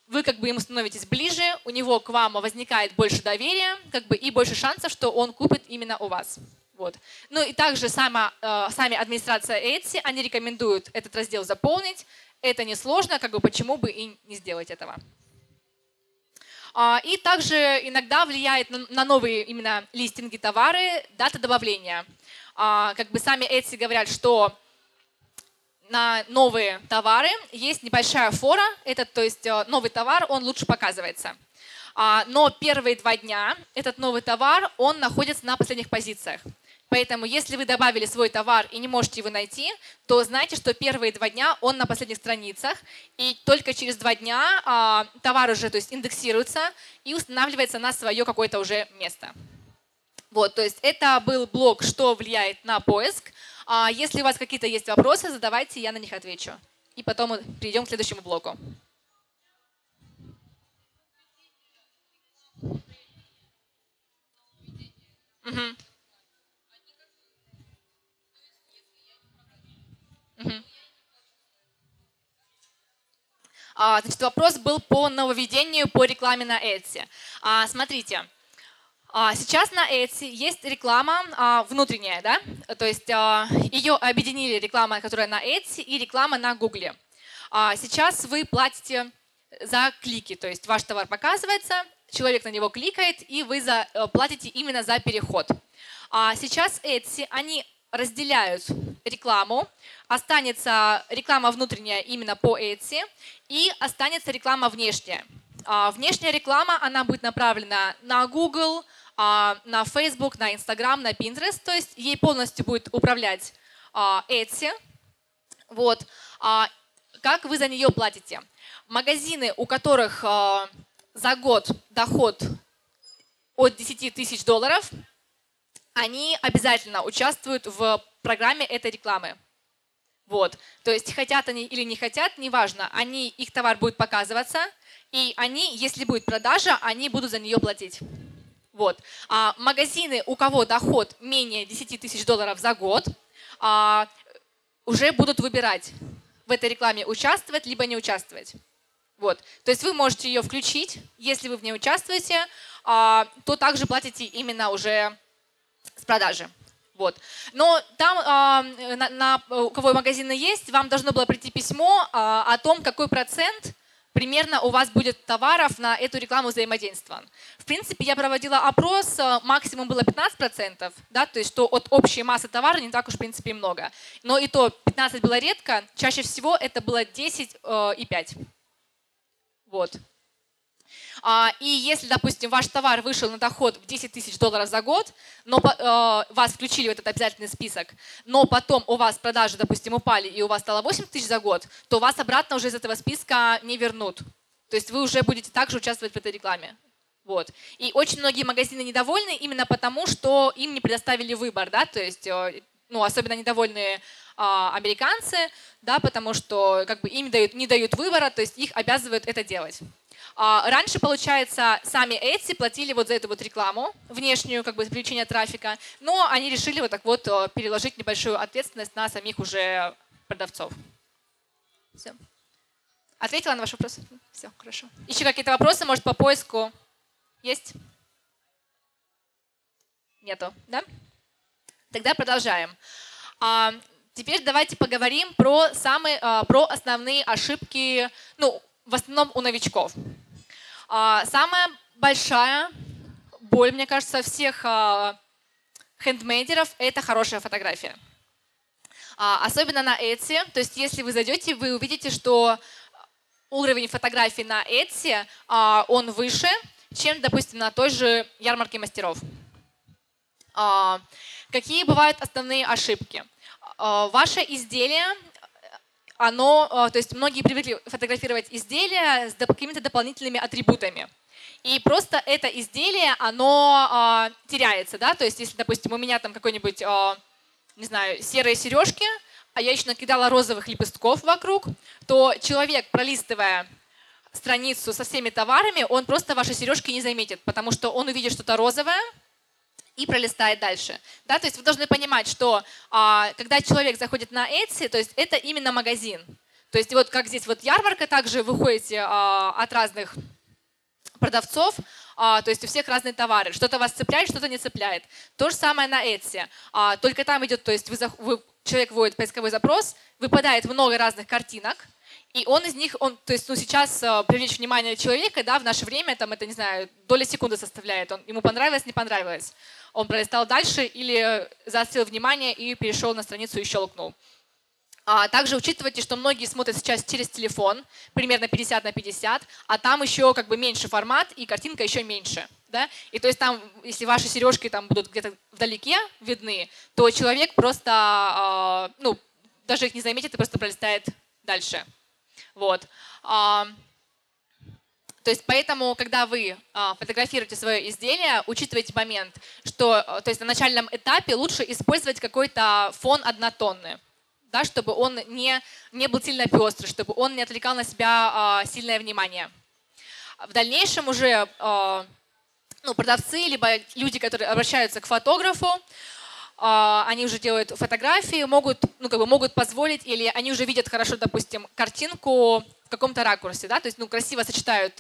вы 0.07 0.23
как 0.23 0.39
бы 0.39 0.49
ему 0.49 0.61
становитесь 0.61 1.07
ближе, 1.07 1.43
у 1.65 1.71
него 1.71 1.99
к 2.01 2.11
вам 2.11 2.35
возникает 2.35 2.93
больше 2.95 3.23
доверия 3.23 3.77
как 3.91 4.07
бы, 4.07 4.17
и 4.17 4.31
больше 4.31 4.55
шансов, 4.55 4.93
что 4.93 5.11
он 5.11 5.33
купит 5.33 5.63
именно 5.69 5.97
у 5.99 6.09
вас. 6.09 6.39
Вот. 6.77 6.97
Ну 7.31 7.43
и 7.43 7.53
также 7.53 7.89
сама, 7.89 8.33
э, 8.41 8.69
сами 8.71 8.97
администрация 8.97 9.61
Etsy, 9.61 10.01
они 10.03 10.23
рекомендуют 10.23 10.91
этот 10.93 11.15
раздел 11.15 11.45
заполнить. 11.45 12.07
Это 12.43 12.65
несложно, 12.65 13.19
как 13.19 13.31
бы 13.31 13.41
почему 13.41 13.77
бы 13.77 13.91
и 13.91 14.19
не 14.27 14.37
сделать 14.37 14.71
этого. 14.71 14.97
А, 16.77 17.01
и 17.05 17.17
также 17.17 17.55
иногда 17.85 18.25
влияет 18.25 18.69
на 18.71 19.05
новые 19.05 19.45
именно 19.45 19.87
листинги 19.93 20.37
товары 20.37 21.05
дата 21.17 21.39
добавления. 21.39 22.05
А, 22.55 22.95
как 22.95 23.11
бы 23.11 23.19
сами 23.19 23.45
Etsy 23.45 23.77
говорят, 23.77 24.09
что 24.09 24.57
на 25.91 26.25
новые 26.29 26.81
товары 26.89 27.29
есть 27.53 27.83
небольшая 27.83 28.31
фора, 28.31 28.65
это, 28.85 29.05
то 29.05 29.23
есть 29.23 29.45
э, 29.47 29.65
новый 29.69 29.91
товар, 29.91 30.25
он 30.29 30.45
лучше 30.45 30.67
показывается. 30.67 31.37
А, 31.95 32.25
но 32.29 32.51
первые 32.51 32.97
два 32.97 33.17
дня 33.17 33.57
этот 33.75 33.99
новый 33.99 34.23
товар, 34.23 34.71
он 34.79 34.99
находится 34.99 35.47
на 35.47 35.57
последних 35.57 35.89
позициях. 35.89 36.41
Поэтому, 36.89 37.25
если 37.25 37.57
вы 37.57 37.65
добавили 37.67 38.07
свой 38.07 38.29
товар 38.29 38.69
и 38.71 38.79
не 38.79 38.89
можете 38.89 39.21
его 39.21 39.31
найти, 39.31 39.73
то 40.07 40.23
знайте, 40.23 40.55
что 40.55 40.75
первые 40.75 41.13
два 41.13 41.29
дня 41.29 41.57
он 41.61 41.77
на 41.77 41.87
последних 41.87 42.19
страницах, 42.19 42.79
и 43.17 43.37
только 43.45 43.75
через 43.75 43.97
два 43.97 44.15
дня 44.15 44.63
а, 44.65 45.07
товар 45.23 45.51
уже 45.51 45.71
то 45.71 45.77
есть, 45.77 45.93
индексируется 45.93 46.71
и 47.05 47.15
устанавливается 47.15 47.79
на 47.79 47.93
свое 47.93 48.25
какое-то 48.25 48.61
уже 48.61 48.87
место. 48.99 49.33
Вот, 50.35 50.57
то 50.57 50.63
есть 50.63 50.79
это 50.83 51.21
был 51.21 51.47
блок, 51.47 51.85
что 51.85 52.17
влияет 52.17 52.65
на 52.65 52.81
поиск. 52.81 53.33
А 53.67 53.89
если 53.89 54.21
у 54.21 54.25
вас 54.25 54.37
какие-то 54.37 54.67
есть 54.67 54.89
вопросы, 54.89 55.31
задавайте, 55.31 55.81
я 55.81 55.93
на 55.93 55.99
них 55.99 56.13
отвечу. 56.13 56.51
И 56.97 57.05
потом 57.05 57.31
мы 57.31 57.45
перейдем 57.61 57.85
к 57.85 57.89
следующему 57.89 58.21
блоку. 58.21 58.59
Угу. 65.45 65.61
Угу. 70.39 70.53
А, 73.77 74.01
значит, 74.01 74.21
вопрос 74.21 74.59
был 74.59 74.81
по 74.81 75.09
нововведению 75.09 75.89
по 75.89 76.03
рекламе 76.03 76.45
на 76.45 76.61
Etsy. 76.61 77.07
А, 77.41 77.69
смотрите, 77.69 78.29
сейчас 79.37 79.71
на 79.71 79.89
Etsy 79.93 80.27
есть 80.27 80.65
реклама 80.65 81.23
а, 81.37 81.63
внутренняя, 81.71 82.21
да? 82.21 82.41
То 82.75 82.85
есть 82.85 83.09
а, 83.11 83.47
ее 83.71 83.95
объединили 83.95 84.59
реклама, 84.59 85.01
которая 85.01 85.29
на 85.29 85.41
Etsy, 85.41 85.83
и 85.83 85.99
реклама 85.99 86.37
на 86.37 86.57
Google. 86.57 86.91
Сейчас 87.77 88.25
вы 88.25 88.45
платите 88.45 89.13
за 89.61 89.93
клики, 90.03 90.35
то 90.35 90.49
есть 90.49 90.67
ваш 90.67 90.83
товар 90.83 91.07
показывается, 91.07 91.85
человек 92.11 92.43
на 92.43 92.49
него 92.49 92.69
кликает, 92.71 93.19
и 93.31 93.45
вы 93.45 93.59
э, 93.59 93.85
платите 94.13 94.49
именно 94.49 94.83
за 94.83 94.99
переход. 94.99 95.47
А 96.11 96.35
сейчас 96.35 96.81
Etsy, 96.83 97.29
они 97.31 97.65
разделяют 97.93 98.65
рекламу, 99.05 99.69
останется 100.09 101.05
реклама 101.11 101.53
внутренняя 101.53 102.01
именно 102.01 102.35
по 102.35 102.59
Etsy, 102.59 103.01
и 103.49 103.71
останется 103.79 104.33
реклама 104.33 104.69
внешняя. 104.69 105.25
Внешняя 105.93 106.31
реклама, 106.33 106.77
она 106.83 107.05
будет 107.05 107.23
направлена 107.23 107.95
на 108.03 108.27
Google, 108.27 108.81
а, 108.81 108.85
на 109.17 109.85
Facebook, 109.85 110.39
на 110.39 110.55
Instagram, 110.55 111.03
на 111.03 111.13
Pinterest, 111.13 111.61
то 111.65 111.73
есть 111.73 111.93
ей 111.97 112.17
полностью 112.17 112.65
будет 112.65 112.89
управлять 112.93 113.55
а, 113.93 114.25
Etsy. 114.29 114.71
Вот. 115.69 116.07
А, 116.41 116.69
как 117.23 117.45
вы 117.45 117.59
за 117.59 117.69
нее 117.69 117.89
платите? 117.91 118.41
Магазины, 118.89 119.55
у 119.57 119.67
которых 119.67 120.23
за 121.15 121.37
год 121.37 121.71
доход 121.91 122.43
от 123.57 123.77
10 123.77 124.15
тысяч 124.15 124.45
долларов, 124.45 124.91
они 125.95 126.37
обязательно 126.43 127.03
участвуют 127.03 127.67
в 127.67 128.03
программе 128.23 128.67
этой 128.67 128.91
рекламы. 128.91 129.37
Вот. 130.27 130.59
То 130.83 130.91
есть 130.91 131.15
хотят 131.15 131.49
они 131.49 131.65
или 131.65 131.83
не 131.83 131.97
хотят, 131.97 132.37
неважно, 132.39 132.89
они, 132.93 133.29
их 133.29 133.53
товар 133.53 133.77
будет 133.77 133.97
показываться, 133.97 134.59
и 135.13 135.35
они, 135.37 135.77
если 135.77 136.05
будет 136.05 136.25
продажа, 136.25 136.79
они 136.81 137.09
будут 137.09 137.31
за 137.31 137.39
нее 137.39 137.59
платить. 137.59 138.01
Вот. 138.75 138.99
А 139.29 139.55
магазины, 139.57 140.23
у 140.27 140.35
кого 140.35 140.65
доход 140.65 141.17
менее 141.21 141.65
10 141.65 142.01
тысяч 142.01 142.27
долларов 142.27 142.59
за 142.59 142.75
год, 142.75 143.07
а, 143.61 144.09
уже 144.85 145.13
будут 145.13 145.39
выбирать 145.39 145.93
в 146.47 146.53
этой 146.53 146.69
рекламе 146.69 147.07
участвовать, 147.07 147.67
либо 147.67 147.87
не 147.87 147.97
участвовать. 147.97 148.55
Вот. 149.17 149.39
То 149.65 149.71
есть 149.71 149.85
вы 149.85 149.93
можете 149.93 150.27
ее 150.27 150.43
включить, 150.43 150.99
если 151.19 151.49
вы 151.49 151.57
в 151.57 151.63
ней 151.63 151.73
участвуете, 151.73 152.45
а, 152.83 153.29
то 153.45 153.57
также 153.57 153.87
платите 153.87 154.25
именно 154.25 154.71
уже 154.71 155.17
с 155.95 156.05
продажи. 156.05 156.51
Вот. 156.97 157.17
Но 157.53 157.81
там, 157.97 158.19
а, 158.25 158.63
на, 158.97 159.09
на, 159.09 159.43
у 159.51 159.71
кого 159.71 159.93
магазины 159.93 160.33
есть, 160.33 160.69
вам 160.71 160.89
должно 160.89 161.13
было 161.13 161.27
прийти 161.27 161.53
письмо 161.53 162.09
а, 162.13 162.53
о 162.53 162.59
том, 162.59 162.83
какой 162.83 163.07
процент 163.07 163.73
примерно 164.15 164.61
у 164.63 164.71
вас 164.71 164.89
будет 164.89 165.27
товаров 165.27 165.79
на 165.79 165.97
эту 165.97 166.17
рекламу 166.19 166.49
взаимодействован. 166.49 167.29
В 167.59 167.67
принципе, 167.67 168.05
я 168.05 168.17
проводила 168.17 168.59
опрос, 168.61 169.19
э, 169.19 169.41
максимум 169.43 169.89
было 169.89 170.03
15%, 170.03 170.93
да, 171.11 171.27
то 171.27 171.39
есть 171.39 171.51
что 171.51 171.67
от 171.67 171.89
общей 171.91 172.23
массы 172.23 172.49
товара 172.49 172.79
не 172.79 172.91
так 172.91 173.07
уж 173.09 173.15
в 173.15 173.19
принципе 173.19 173.53
много. 173.53 173.91
Но 174.23 174.39
и 174.39 174.47
то 174.47 174.71
15 174.71 175.21
было 175.21 175.39
редко, 175.39 175.85
чаще 175.95 176.23
всего 176.23 176.57
это 176.57 176.81
было 176.81 177.05
10 177.05 177.57
э, 177.63 177.95
и 177.99 178.07
5. 178.07 178.35
Вот. 179.67 179.99
А, 181.23 181.53
и 181.61 181.69
если, 181.69 182.07
допустим, 182.07 182.51
ваш 182.51 182.69
товар 182.69 183.03
вышел 183.03 183.31
на 183.31 183.39
доход 183.39 183.77
в 183.77 183.87
10 183.87 184.13
тысяч 184.13 184.39
долларов 184.39 184.69
за 184.69 184.83
год, 184.83 185.13
но 185.45 185.59
э, 185.59 186.33
вас 186.35 186.53
включили 186.53 186.89
в 186.89 186.93
этот 186.93 187.07
обязательный 187.07 187.49
список, 187.49 187.89
но 188.25 188.45
потом 188.47 188.85
у 188.87 188.97
вас 188.97 189.19
продажи, 189.19 189.57
допустим, 189.57 189.95
упали 189.95 190.29
и 190.29 190.43
у 190.43 190.47
вас 190.47 190.63
стало 190.63 190.83
8 190.83 191.05
тысяч 191.07 191.27
за 191.27 191.41
год, 191.41 191.67
то 191.89 191.99
вас 191.99 192.19
обратно 192.19 192.57
уже 192.57 192.69
из 192.69 192.75
этого 192.75 192.95
списка 192.95 193.61
не 193.63 193.77
вернут. 193.77 194.21
То 194.71 194.77
есть 194.77 194.91
вы 194.91 195.03
уже 195.03 195.23
будете 195.23 195.51
также 195.51 195.77
участвовать 195.77 196.15
в 196.15 196.17
этой 196.17 196.33
рекламе. 196.33 196.77
Вот. 197.25 197.51
И 197.79 197.91
очень 197.95 198.19
многие 198.19 198.45
магазины 198.45 198.83
недовольны 198.83 199.37
именно 199.37 199.65
потому, 199.67 200.07
что 200.07 200.53
им 200.57 200.75
не 200.75 200.81
предоставили 200.81 201.35
выбор, 201.35 201.71
да, 201.71 201.87
то 201.87 202.03
есть, 202.03 202.27
э, 202.27 202.63
ну, 202.91 203.03
особенно 203.03 203.33
недовольные 203.35 204.01
а, 204.37 204.75
американцы, 204.75 205.37
да, 205.81 206.01
потому 206.01 206.35
что 206.35 206.85
как 206.87 207.01
бы 207.01 207.09
им 207.09 207.31
дают, 207.31 207.55
не 207.55 207.67
дают 207.67 207.95
выбора, 207.95 208.31
то 208.31 208.41
есть 208.41 208.59
их 208.59 208.71
обязывают 208.75 209.27
это 209.27 209.45
делать. 209.45 209.79
А, 210.37 210.69
раньше, 210.69 210.99
получается, 210.99 211.81
сами 211.85 212.15
Etsy 212.15 212.57
платили 212.57 212.93
вот 212.93 213.07
за 213.07 213.15
эту 213.15 213.29
вот 213.29 213.41
рекламу, 213.41 213.95
внешнюю, 214.09 214.65
как 214.65 214.75
бы, 214.75 214.85
привлечение 214.85 215.25
трафика, 215.25 215.79
но 216.01 216.29
они 216.29 216.51
решили 216.51 216.81
вот 216.81 216.91
так 216.91 217.05
вот 217.05 217.29
э, 217.29 217.49
переложить 217.55 217.97
небольшую 217.97 218.41
ответственность 218.41 218.97
на 218.97 219.09
самих 219.09 219.39
уже 219.39 219.95
продавцов. 220.27 220.73
Все. 221.95 222.13
Ответила 223.19 223.55
на 223.55 223.61
ваш 223.61 223.73
вопрос? 223.73 223.99
Все, 224.33 224.51
хорошо. 224.59 224.89
Еще 225.07 225.23
какие-то 225.25 225.53
вопросы, 225.53 225.85
может, 225.85 226.03
по 226.03 226.15
поиску? 226.15 226.73
Есть? 227.43 227.75
Нету, 230.23 230.53
да? 230.67 230.83
Тогда 231.93 232.13
продолжаем. 232.15 232.77
А, 233.39 233.73
теперь 234.15 234.43
давайте 234.43 234.75
поговорим 234.75 235.33
про 235.35 235.73
самые, 235.75 236.19
а, 236.21 236.43
про 236.45 236.65
основные 236.65 237.23
ошибки, 237.23 238.11
ну, 238.37 238.61
в 238.85 238.95
основном 238.97 239.31
у 239.35 239.41
новичков. 239.41 239.93
А, 240.89 241.25
самая 241.27 241.69
большая 241.97 242.71
боль, 243.41 243.73
мне 243.73 243.87
кажется, 243.87 244.23
всех 244.23 244.65
а, 244.65 245.19
хендмейдеров– 246.03 246.75
это 246.79 247.01
хорошая 247.03 247.41
фотография. 247.41 247.97
А, 249.17 249.45
особенно 249.45 249.83
на 249.83 249.99
Etsy. 250.01 250.45
То 250.53 250.61
есть 250.61 250.77
если 250.77 251.03
вы 251.03 251.13
зайдете, 251.13 251.55
вы 251.55 251.75
увидите, 251.75 252.11
что 252.11 252.59
уровень 253.51 253.89
фотографий 253.89 254.45
на 254.45 254.63
Etsy, 254.65 255.25
он 255.89 256.11
выше, 256.11 256.49
чем, 256.95 257.21
допустим, 257.21 257.61
на 257.61 257.71
той 257.71 257.91
же 257.91 258.27
ярмарке 258.41 258.79
мастеров. 258.79 259.19
Какие 261.53 261.85
бывают 261.85 262.21
основные 262.21 262.67
ошибки? 262.67 263.25
ваше 263.79 264.41
изделие, 264.41 265.05
оно, 266.17 266.69
а, 266.71 266.91
то 266.91 266.99
есть 266.99 267.13
многие 267.13 267.43
привыкли 267.43 267.81
фотографировать 267.87 268.47
изделия 268.51 269.31
с 269.31 269.35
какими-то 269.35 269.81
дополнительными 269.81 270.39
атрибутами. 270.39 271.09
И 271.63 271.81
просто 271.81 272.23
это 272.27 272.47
изделие, 272.47 273.15
оно 273.19 274.29
э, 274.29 274.51
теряется, 274.51 274.99
да, 274.99 275.15
то 275.15 275.25
есть 275.25 275.41
если, 275.41 275.57
допустим, 275.57 275.93
у 275.93 275.97
меня 275.97 276.19
там 276.19 276.35
какой-нибудь, 276.35 276.83
э, 276.83 277.15
не 277.77 277.87
знаю, 277.87 278.23
серые 278.23 278.55
сережки, 278.55 279.05
а 279.55 279.63
я 279.63 279.73
еще 279.73 279.87
накидала 279.87 280.29
розовых 280.29 280.69
лепестков 280.69 281.23
вокруг, 281.23 281.65
то 282.07 282.35
человек, 282.43 282.91
пролистывая 282.91 283.67
страницу 284.33 284.93
со 284.93 285.05
всеми 285.05 285.31
товарами, 285.31 285.87
он 285.89 286.05
просто 286.05 286.35
ваши 286.35 286.53
сережки 286.53 286.91
не 286.91 287.01
заметит, 287.01 287.41
потому 287.45 287.73
что 287.73 287.91
он 287.91 288.09
увидит 288.09 288.33
что-то 288.33 288.57
розовое, 288.59 289.01
и 289.97 290.07
пролистает 290.07 290.61
дальше. 290.61 290.99
Да, 291.25 291.39
то 291.39 291.47
есть 291.47 291.57
вы 291.57 291.63
должны 291.63 291.87
понимать, 291.87 292.27
что 292.27 292.63
а, 292.91 293.33
когда 293.37 293.61
человек 293.61 293.99
заходит 293.99 294.31
на 294.33 294.49
Etsy, 294.49 294.89
то 294.89 294.99
есть 294.99 295.13
это 295.17 295.37
именно 295.37 295.73
магазин. 295.73 296.21
То 296.71 296.79
есть 296.79 296.93
вот 296.93 297.11
как 297.11 297.29
здесь 297.29 297.47
вот 297.47 297.63
ярмарка, 297.63 298.07
также 298.07 298.43
вы 298.43 298.57
ходите 298.59 299.05
а, 299.07 299.55
от 299.57 299.73
разных 299.73 300.15
продавцов, 301.21 301.77
а, 302.17 302.43
то 302.43 302.51
есть 302.51 302.65
у 302.65 302.67
всех 302.67 302.89
разные 302.89 303.13
товары. 303.13 303.53
Что-то 303.53 303.79
вас 303.79 303.93
цепляет, 303.93 304.29
что-то 304.29 304.49
не 304.49 304.59
цепляет. 304.59 305.05
То 305.37 305.51
же 305.51 305.57
самое 305.57 305.89
на 305.89 306.05
Etsy. 306.05 306.47
А, 306.73 306.97
только 306.97 307.25
там 307.25 307.45
идет, 307.47 307.63
то 307.63 307.73
есть 307.73 307.89
вы, 307.89 307.97
вы, 308.19 308.43
человек 308.65 308.91
вводит 308.91 309.17
поисковой 309.17 309.51
запрос, 309.51 309.97
выпадает 310.19 310.65
много 310.65 310.99
разных 310.99 311.27
картинок, 311.27 311.87
и 312.35 312.45
он 312.47 312.65
из 312.65 312.75
них, 312.75 312.97
он, 312.99 313.17
то 313.25 313.33
есть, 313.33 313.49
ну, 313.49 313.55
сейчас 313.55 314.03
э, 314.03 314.25
привлечь 314.27 314.59
внимание 314.59 314.97
человека, 314.97 315.45
да, 315.45 315.57
в 315.61 315.63
наше 315.63 315.85
время, 315.85 316.17
там, 316.17 316.33
это, 316.33 316.45
не 316.47 316.53
знаю, 316.53 316.91
доля 317.07 317.25
секунды 317.25 317.57
составляет. 317.57 318.11
Он, 318.11 318.21
ему 318.27 318.43
понравилось, 318.43 318.85
не 318.87 318.93
понравилось. 318.93 319.55
Он 319.93 320.09
пролистал 320.09 320.45
дальше 320.45 320.85
или 320.85 321.49
заострил 321.65 322.05
внимание 322.05 322.53
и 322.53 322.75
перешел 322.75 323.15
на 323.15 323.23
страницу 323.23 323.61
и 323.61 323.65
щелкнул. 323.65 324.15
А 325.07 325.29
также 325.29 325.55
учитывайте, 325.55 326.03
что 326.03 326.17
многие 326.17 326.47
смотрят 326.47 326.77
сейчас 326.77 327.05
через 327.05 327.29
телефон, 327.29 327.85
примерно 328.15 328.49
50 328.49 328.83
на 328.83 328.91
50, 328.91 329.43
а 329.69 329.79
там 329.79 330.03
еще 330.03 330.35
как 330.35 330.49
бы 330.49 330.57
меньше 330.57 330.89
формат 330.89 331.31
и 331.37 331.47
картинка 331.47 331.85
еще 331.85 332.03
меньше. 332.03 332.49
Да? 332.67 332.89
И 333.13 333.21
то 333.21 333.29
есть 333.29 333.39
там, 333.39 333.63
если 333.85 334.07
ваши 334.07 334.27
сережки 334.27 334.69
там 334.69 334.89
будут 334.89 335.09
где-то 335.09 335.35
вдалеке 335.53 335.97
видны, 336.21 336.69
то 336.97 337.09
человек 337.11 337.55
просто, 337.55 338.91
э, 338.91 339.03
ну, 339.03 339.17
даже 339.69 339.87
их 339.87 339.95
не 339.95 340.01
заметит 340.01 340.35
и 340.35 340.37
просто 340.37 340.59
пролистает 340.59 341.07
дальше. 341.45 341.85
Вот. 342.55 342.87
А, 343.23 343.67
то 345.23 345.31
есть 345.31 345.45
поэтому, 345.47 345.95
когда 345.95 346.27
вы 346.27 346.57
а, 346.73 346.95
фотографируете 346.95 347.57
свое 347.57 347.89
изделие, 347.89 348.43
учитывайте 348.47 348.93
момент, 348.95 349.35
что 349.65 349.95
а, 349.95 350.21
то 350.21 350.31
есть 350.31 350.41
на 350.41 350.47
начальном 350.47 350.89
этапе 350.93 351.35
лучше 351.35 351.65
использовать 351.69 352.21
какой-то 352.21 352.91
фон 352.95 353.21
однотонный, 353.25 353.99
да, 354.43 354.65
чтобы 354.65 354.93
он 354.93 355.19
не, 355.29 355.61
не 355.93 356.09
был 356.09 356.21
сильно 356.21 356.47
пестрый, 356.47 356.87
чтобы 356.87 357.15
он 357.17 357.35
не 357.35 357.43
отвлекал 357.43 357.75
на 357.75 357.85
себя 357.85 358.63
сильное 358.67 358.99
внимание. 358.99 359.51
В 360.47 360.53
дальнейшем 360.53 361.09
уже 361.09 361.49
ну, 362.85 362.95
продавцы, 362.95 363.39
либо 363.39 363.69
люди, 363.95 364.19
которые 364.19 364.49
обращаются 364.49 365.01
к 365.01 365.07
фотографу, 365.07 365.67
а, 365.67 365.81
они 366.57 367.25
уже 367.25 367.39
делают 367.39 367.71
фотографии, 367.71 368.45
могут, 368.45 368.79
ну, 369.01 369.09
как 369.09 369.19
бы 369.19 369.27
могут 369.27 369.55
позволить, 369.55 370.07
или 370.07 370.31
они 370.35 370.53
уже 370.53 370.65
видят 370.65 370.89
хорошо, 370.89 371.17
допустим, 371.17 371.67
картинку 371.75 372.65
в 372.85 372.89
каком-то 372.89 373.25
ракурсе, 373.25 373.67
да, 373.67 373.81
то 373.81 373.89
есть, 373.89 373.99
ну, 373.99 374.07
красиво 374.07 374.43
сочетают 374.45 374.95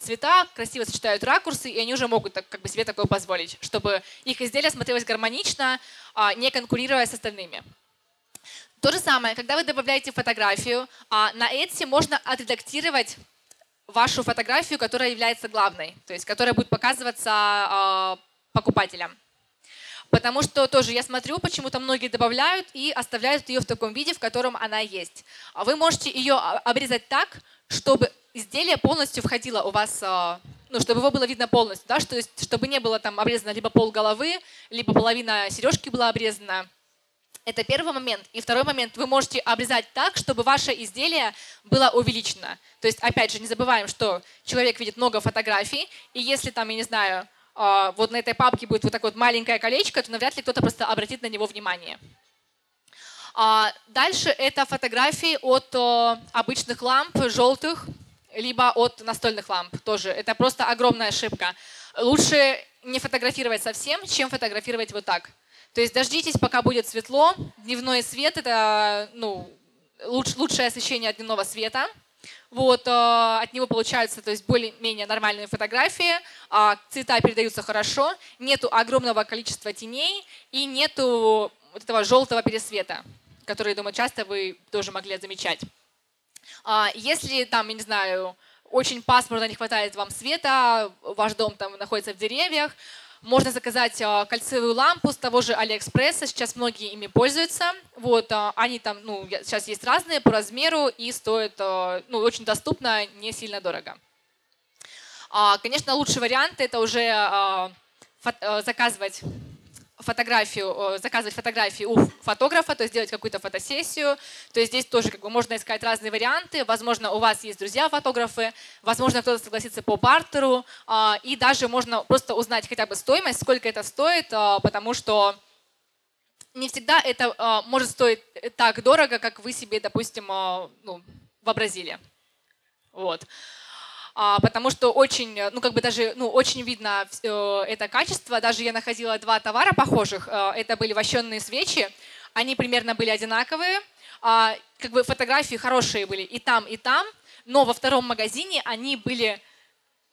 цвета, 0.00 0.46
красиво 0.54 0.84
сочетают 0.84 1.22
ракурсы, 1.22 1.70
и 1.70 1.78
они 1.78 1.94
уже 1.94 2.08
могут 2.08 2.32
так, 2.32 2.48
как 2.48 2.60
бы 2.60 2.68
себе 2.68 2.84
такое 2.84 3.06
позволить, 3.06 3.56
чтобы 3.60 4.02
их 4.24 4.40
изделие 4.40 4.70
смотрелось 4.70 5.04
гармонично, 5.04 5.78
а, 6.14 6.34
не 6.34 6.50
конкурируя 6.50 7.06
с 7.06 7.14
остальными. 7.14 7.62
То 8.80 8.90
же 8.92 8.98
самое, 8.98 9.34
когда 9.34 9.56
вы 9.56 9.64
добавляете 9.64 10.12
фотографию, 10.12 10.88
а, 11.08 11.32
на 11.34 11.52
Etsy 11.52 11.86
можно 11.86 12.20
отредактировать 12.24 13.16
вашу 13.86 14.22
фотографию, 14.22 14.78
которая 14.78 15.10
является 15.10 15.48
главной, 15.48 15.96
то 16.06 16.12
есть 16.12 16.24
которая 16.24 16.52
будет 16.52 16.68
показываться 16.68 18.18
покупателям. 18.52 19.16
Потому 20.10 20.42
что 20.42 20.66
тоже 20.66 20.92
я 20.92 21.02
смотрю, 21.02 21.38
почему-то 21.38 21.80
многие 21.80 22.08
добавляют 22.08 22.66
и 22.74 22.92
оставляют 22.94 23.48
ее 23.48 23.60
в 23.60 23.66
таком 23.66 23.92
виде, 23.92 24.14
в 24.14 24.18
котором 24.18 24.56
она 24.56 24.80
есть. 24.80 25.24
А 25.52 25.64
вы 25.64 25.76
можете 25.76 26.10
ее 26.10 26.34
обрезать 26.34 27.08
так, 27.08 27.40
чтобы 27.68 28.12
изделие 28.32 28.76
полностью 28.76 29.22
входило 29.22 29.62
у 29.62 29.70
вас, 29.70 30.00
а, 30.02 30.40
ну, 30.68 30.80
чтобы 30.80 31.00
его 31.00 31.10
было 31.10 31.26
видно 31.26 31.48
полностью, 31.48 31.88
да, 31.88 32.00
что, 32.00 32.20
чтобы 32.40 32.68
не 32.68 32.80
было 32.80 32.98
там 32.98 33.18
обрезано 33.18 33.50
либо 33.50 33.70
пол 33.70 33.90
головы, 33.90 34.38
либо 34.70 34.92
половина 34.92 35.46
сережки 35.50 35.88
была 35.88 36.08
обрезана. 36.08 36.68
Это 37.44 37.62
первый 37.62 37.92
момент. 37.92 38.24
И 38.32 38.40
второй 38.40 38.64
момент, 38.64 38.96
вы 38.96 39.06
можете 39.06 39.38
обрезать 39.38 39.86
так, 39.94 40.16
чтобы 40.16 40.42
ваше 40.42 40.72
изделие 40.72 41.32
было 41.62 41.90
увеличено. 41.90 42.58
То 42.80 42.88
есть, 42.88 42.98
опять 43.00 43.30
же, 43.30 43.38
не 43.38 43.46
забываем, 43.46 43.86
что 43.86 44.20
человек 44.44 44.80
видит 44.80 44.96
много 44.96 45.20
фотографий, 45.20 45.88
и 46.12 46.20
если 46.20 46.50
там, 46.50 46.68
я 46.68 46.76
не 46.76 46.82
знаю, 46.82 47.28
вот 47.56 48.10
на 48.10 48.16
этой 48.18 48.34
папке 48.34 48.66
будет 48.66 48.84
вот 48.84 48.92
такое 48.92 49.10
вот 49.10 49.18
маленькое 49.18 49.58
колечко, 49.58 50.02
то 50.02 50.10
навряд 50.10 50.36
ли 50.36 50.42
кто-то 50.42 50.60
просто 50.60 50.84
обратит 50.86 51.22
на 51.22 51.26
него 51.26 51.46
внимание. 51.46 51.98
А, 53.34 53.72
дальше 53.88 54.28
это 54.28 54.66
фотографии 54.66 55.38
от 55.40 55.74
обычных 56.32 56.82
ламп, 56.82 57.16
желтых, 57.28 57.86
либо 58.34 58.72
от 58.74 59.00
настольных 59.00 59.48
ламп 59.48 59.74
тоже. 59.84 60.10
Это 60.10 60.34
просто 60.34 60.66
огромная 60.66 61.08
ошибка. 61.08 61.54
Лучше 61.96 62.58
не 62.82 62.98
фотографировать 62.98 63.62
совсем, 63.62 64.04
чем 64.06 64.28
фотографировать 64.28 64.92
вот 64.92 65.04
так. 65.04 65.30
То 65.72 65.80
есть 65.80 65.94
дождитесь, 65.94 66.38
пока 66.38 66.62
будет 66.62 66.86
светло. 66.86 67.34
Дневной 67.58 68.02
свет– 68.02 68.36
это 68.38 69.10
ну, 69.14 69.50
лучшее 70.04 70.68
освещение 70.68 71.10
от 71.10 71.16
дневного 71.16 71.44
света– 71.44 71.88
вот, 72.56 72.88
э, 72.88 72.90
от 73.42 73.52
него 73.52 73.66
получаются 73.66 74.22
то 74.22 74.30
есть 74.30 74.46
более-менее 74.46 75.06
нормальные 75.06 75.46
фотографии, 75.46 76.14
э, 76.50 76.76
цвета 76.88 77.20
передаются 77.20 77.62
хорошо, 77.62 78.14
нету 78.38 78.68
огромного 78.72 79.24
количества 79.24 79.74
теней 79.74 80.24
и 80.52 80.64
нету 80.64 81.52
вот 81.74 81.82
этого 81.82 82.02
желтого 82.02 82.42
пересвета, 82.42 83.04
который, 83.44 83.74
думаю, 83.74 83.92
часто 83.92 84.24
вы 84.24 84.58
тоже 84.70 84.90
могли 84.90 85.18
замечать. 85.18 85.60
Э, 86.64 86.86
если 86.94 87.44
там, 87.44 87.68
я 87.68 87.74
не 87.74 87.82
знаю, 87.82 88.34
очень 88.70 89.02
пасмурно, 89.02 89.46
не 89.46 89.54
хватает 89.54 89.94
вам 89.94 90.10
света, 90.10 90.90
ваш 91.02 91.34
дом 91.34 91.54
там 91.56 91.76
находится 91.76 92.14
в 92.14 92.16
деревьях, 92.16 92.72
можно 93.26 93.50
заказать 93.50 94.00
а, 94.00 94.24
кольцевую 94.24 94.74
лампу 94.74 95.12
с 95.12 95.16
того 95.16 95.40
же 95.40 95.52
Алиэкспресса, 95.52 96.26
сейчас 96.26 96.54
многие 96.54 96.92
ими 96.92 97.08
пользуются. 97.08 97.72
Вот, 97.96 98.30
а, 98.30 98.52
они 98.54 98.78
там, 98.78 98.98
ну, 99.02 99.26
сейчас 99.28 99.66
есть 99.68 99.84
разные 99.84 100.20
по 100.20 100.30
размеру 100.30 100.86
и 100.86 101.10
стоят, 101.10 101.54
а, 101.58 102.02
ну, 102.08 102.18
очень 102.18 102.44
доступно, 102.44 103.04
не 103.20 103.32
сильно 103.32 103.60
дорого. 103.60 103.98
Конечно, 105.60 105.94
лучший 105.94 106.20
вариант 106.20 106.60
это 106.60 106.78
уже 106.78 107.72
заказывать 108.64 109.20
фотографию, 109.98 110.98
заказывать 110.98 111.34
фотографии 111.34 111.84
у 111.84 111.96
фотографа, 112.22 112.74
то 112.74 112.82
есть 112.82 112.92
делать 112.92 113.10
какую-то 113.10 113.38
фотосессию. 113.38 114.16
То 114.52 114.60
есть 114.60 114.72
здесь 114.72 114.84
тоже 114.84 115.10
как 115.10 115.20
бы 115.20 115.30
можно 115.30 115.56
искать 115.56 115.82
разные 115.82 116.10
варианты. 116.10 116.64
Возможно, 116.64 117.12
у 117.12 117.18
вас 117.18 117.44
есть 117.44 117.58
друзья-фотографы, 117.58 118.52
возможно, 118.82 119.22
кто-то 119.22 119.42
согласится 119.42 119.82
по 119.82 119.96
бартеру, 119.96 120.64
а, 120.86 121.18
и 121.22 121.36
даже 121.36 121.68
можно 121.68 122.02
просто 122.04 122.34
узнать 122.34 122.68
хотя 122.68 122.86
бы 122.86 122.94
стоимость, 122.94 123.40
сколько 123.40 123.68
это 123.68 123.82
стоит, 123.82 124.26
а, 124.32 124.60
потому 124.60 124.92
что 124.92 125.34
не 126.54 126.68
всегда 126.68 127.00
это 127.00 127.34
а, 127.38 127.62
может 127.62 127.90
стоить 127.90 128.20
так 128.56 128.82
дорого, 128.82 129.18
как 129.18 129.40
вы 129.40 129.52
себе, 129.52 129.80
допустим, 129.80 130.26
ну, 130.26 131.02
вообразили. 131.42 131.98
Вот. 132.92 133.26
А, 134.18 134.40
потому 134.40 134.70
что 134.70 134.92
очень, 134.92 135.38
ну 135.52 135.60
как 135.60 135.74
бы 135.74 135.82
даже, 135.82 136.14
ну 136.16 136.30
очень 136.30 136.62
видно 136.62 137.06
это 137.22 137.86
качество. 137.86 138.40
Даже 138.40 138.62
я 138.62 138.72
находила 138.72 139.18
два 139.18 139.38
товара 139.40 139.72
похожих. 139.74 140.26
Э, 140.28 140.52
это 140.56 140.74
были 140.78 140.94
вощенные 140.94 141.38
свечи. 141.38 141.86
Они 142.32 142.56
примерно 142.56 142.94
были 142.94 143.10
одинаковые. 143.10 143.78
А, 144.22 144.56
как 144.78 144.92
бы 144.92 145.02
фотографии 145.02 145.56
хорошие 145.56 146.06
были 146.06 146.22
и 146.22 146.38
там, 146.38 146.64
и 146.64 146.78
там. 146.78 147.06
Но 147.44 147.66
во 147.66 147.74
втором 147.74 148.06
магазине 148.06 148.62
они 148.64 148.96
были 148.96 149.38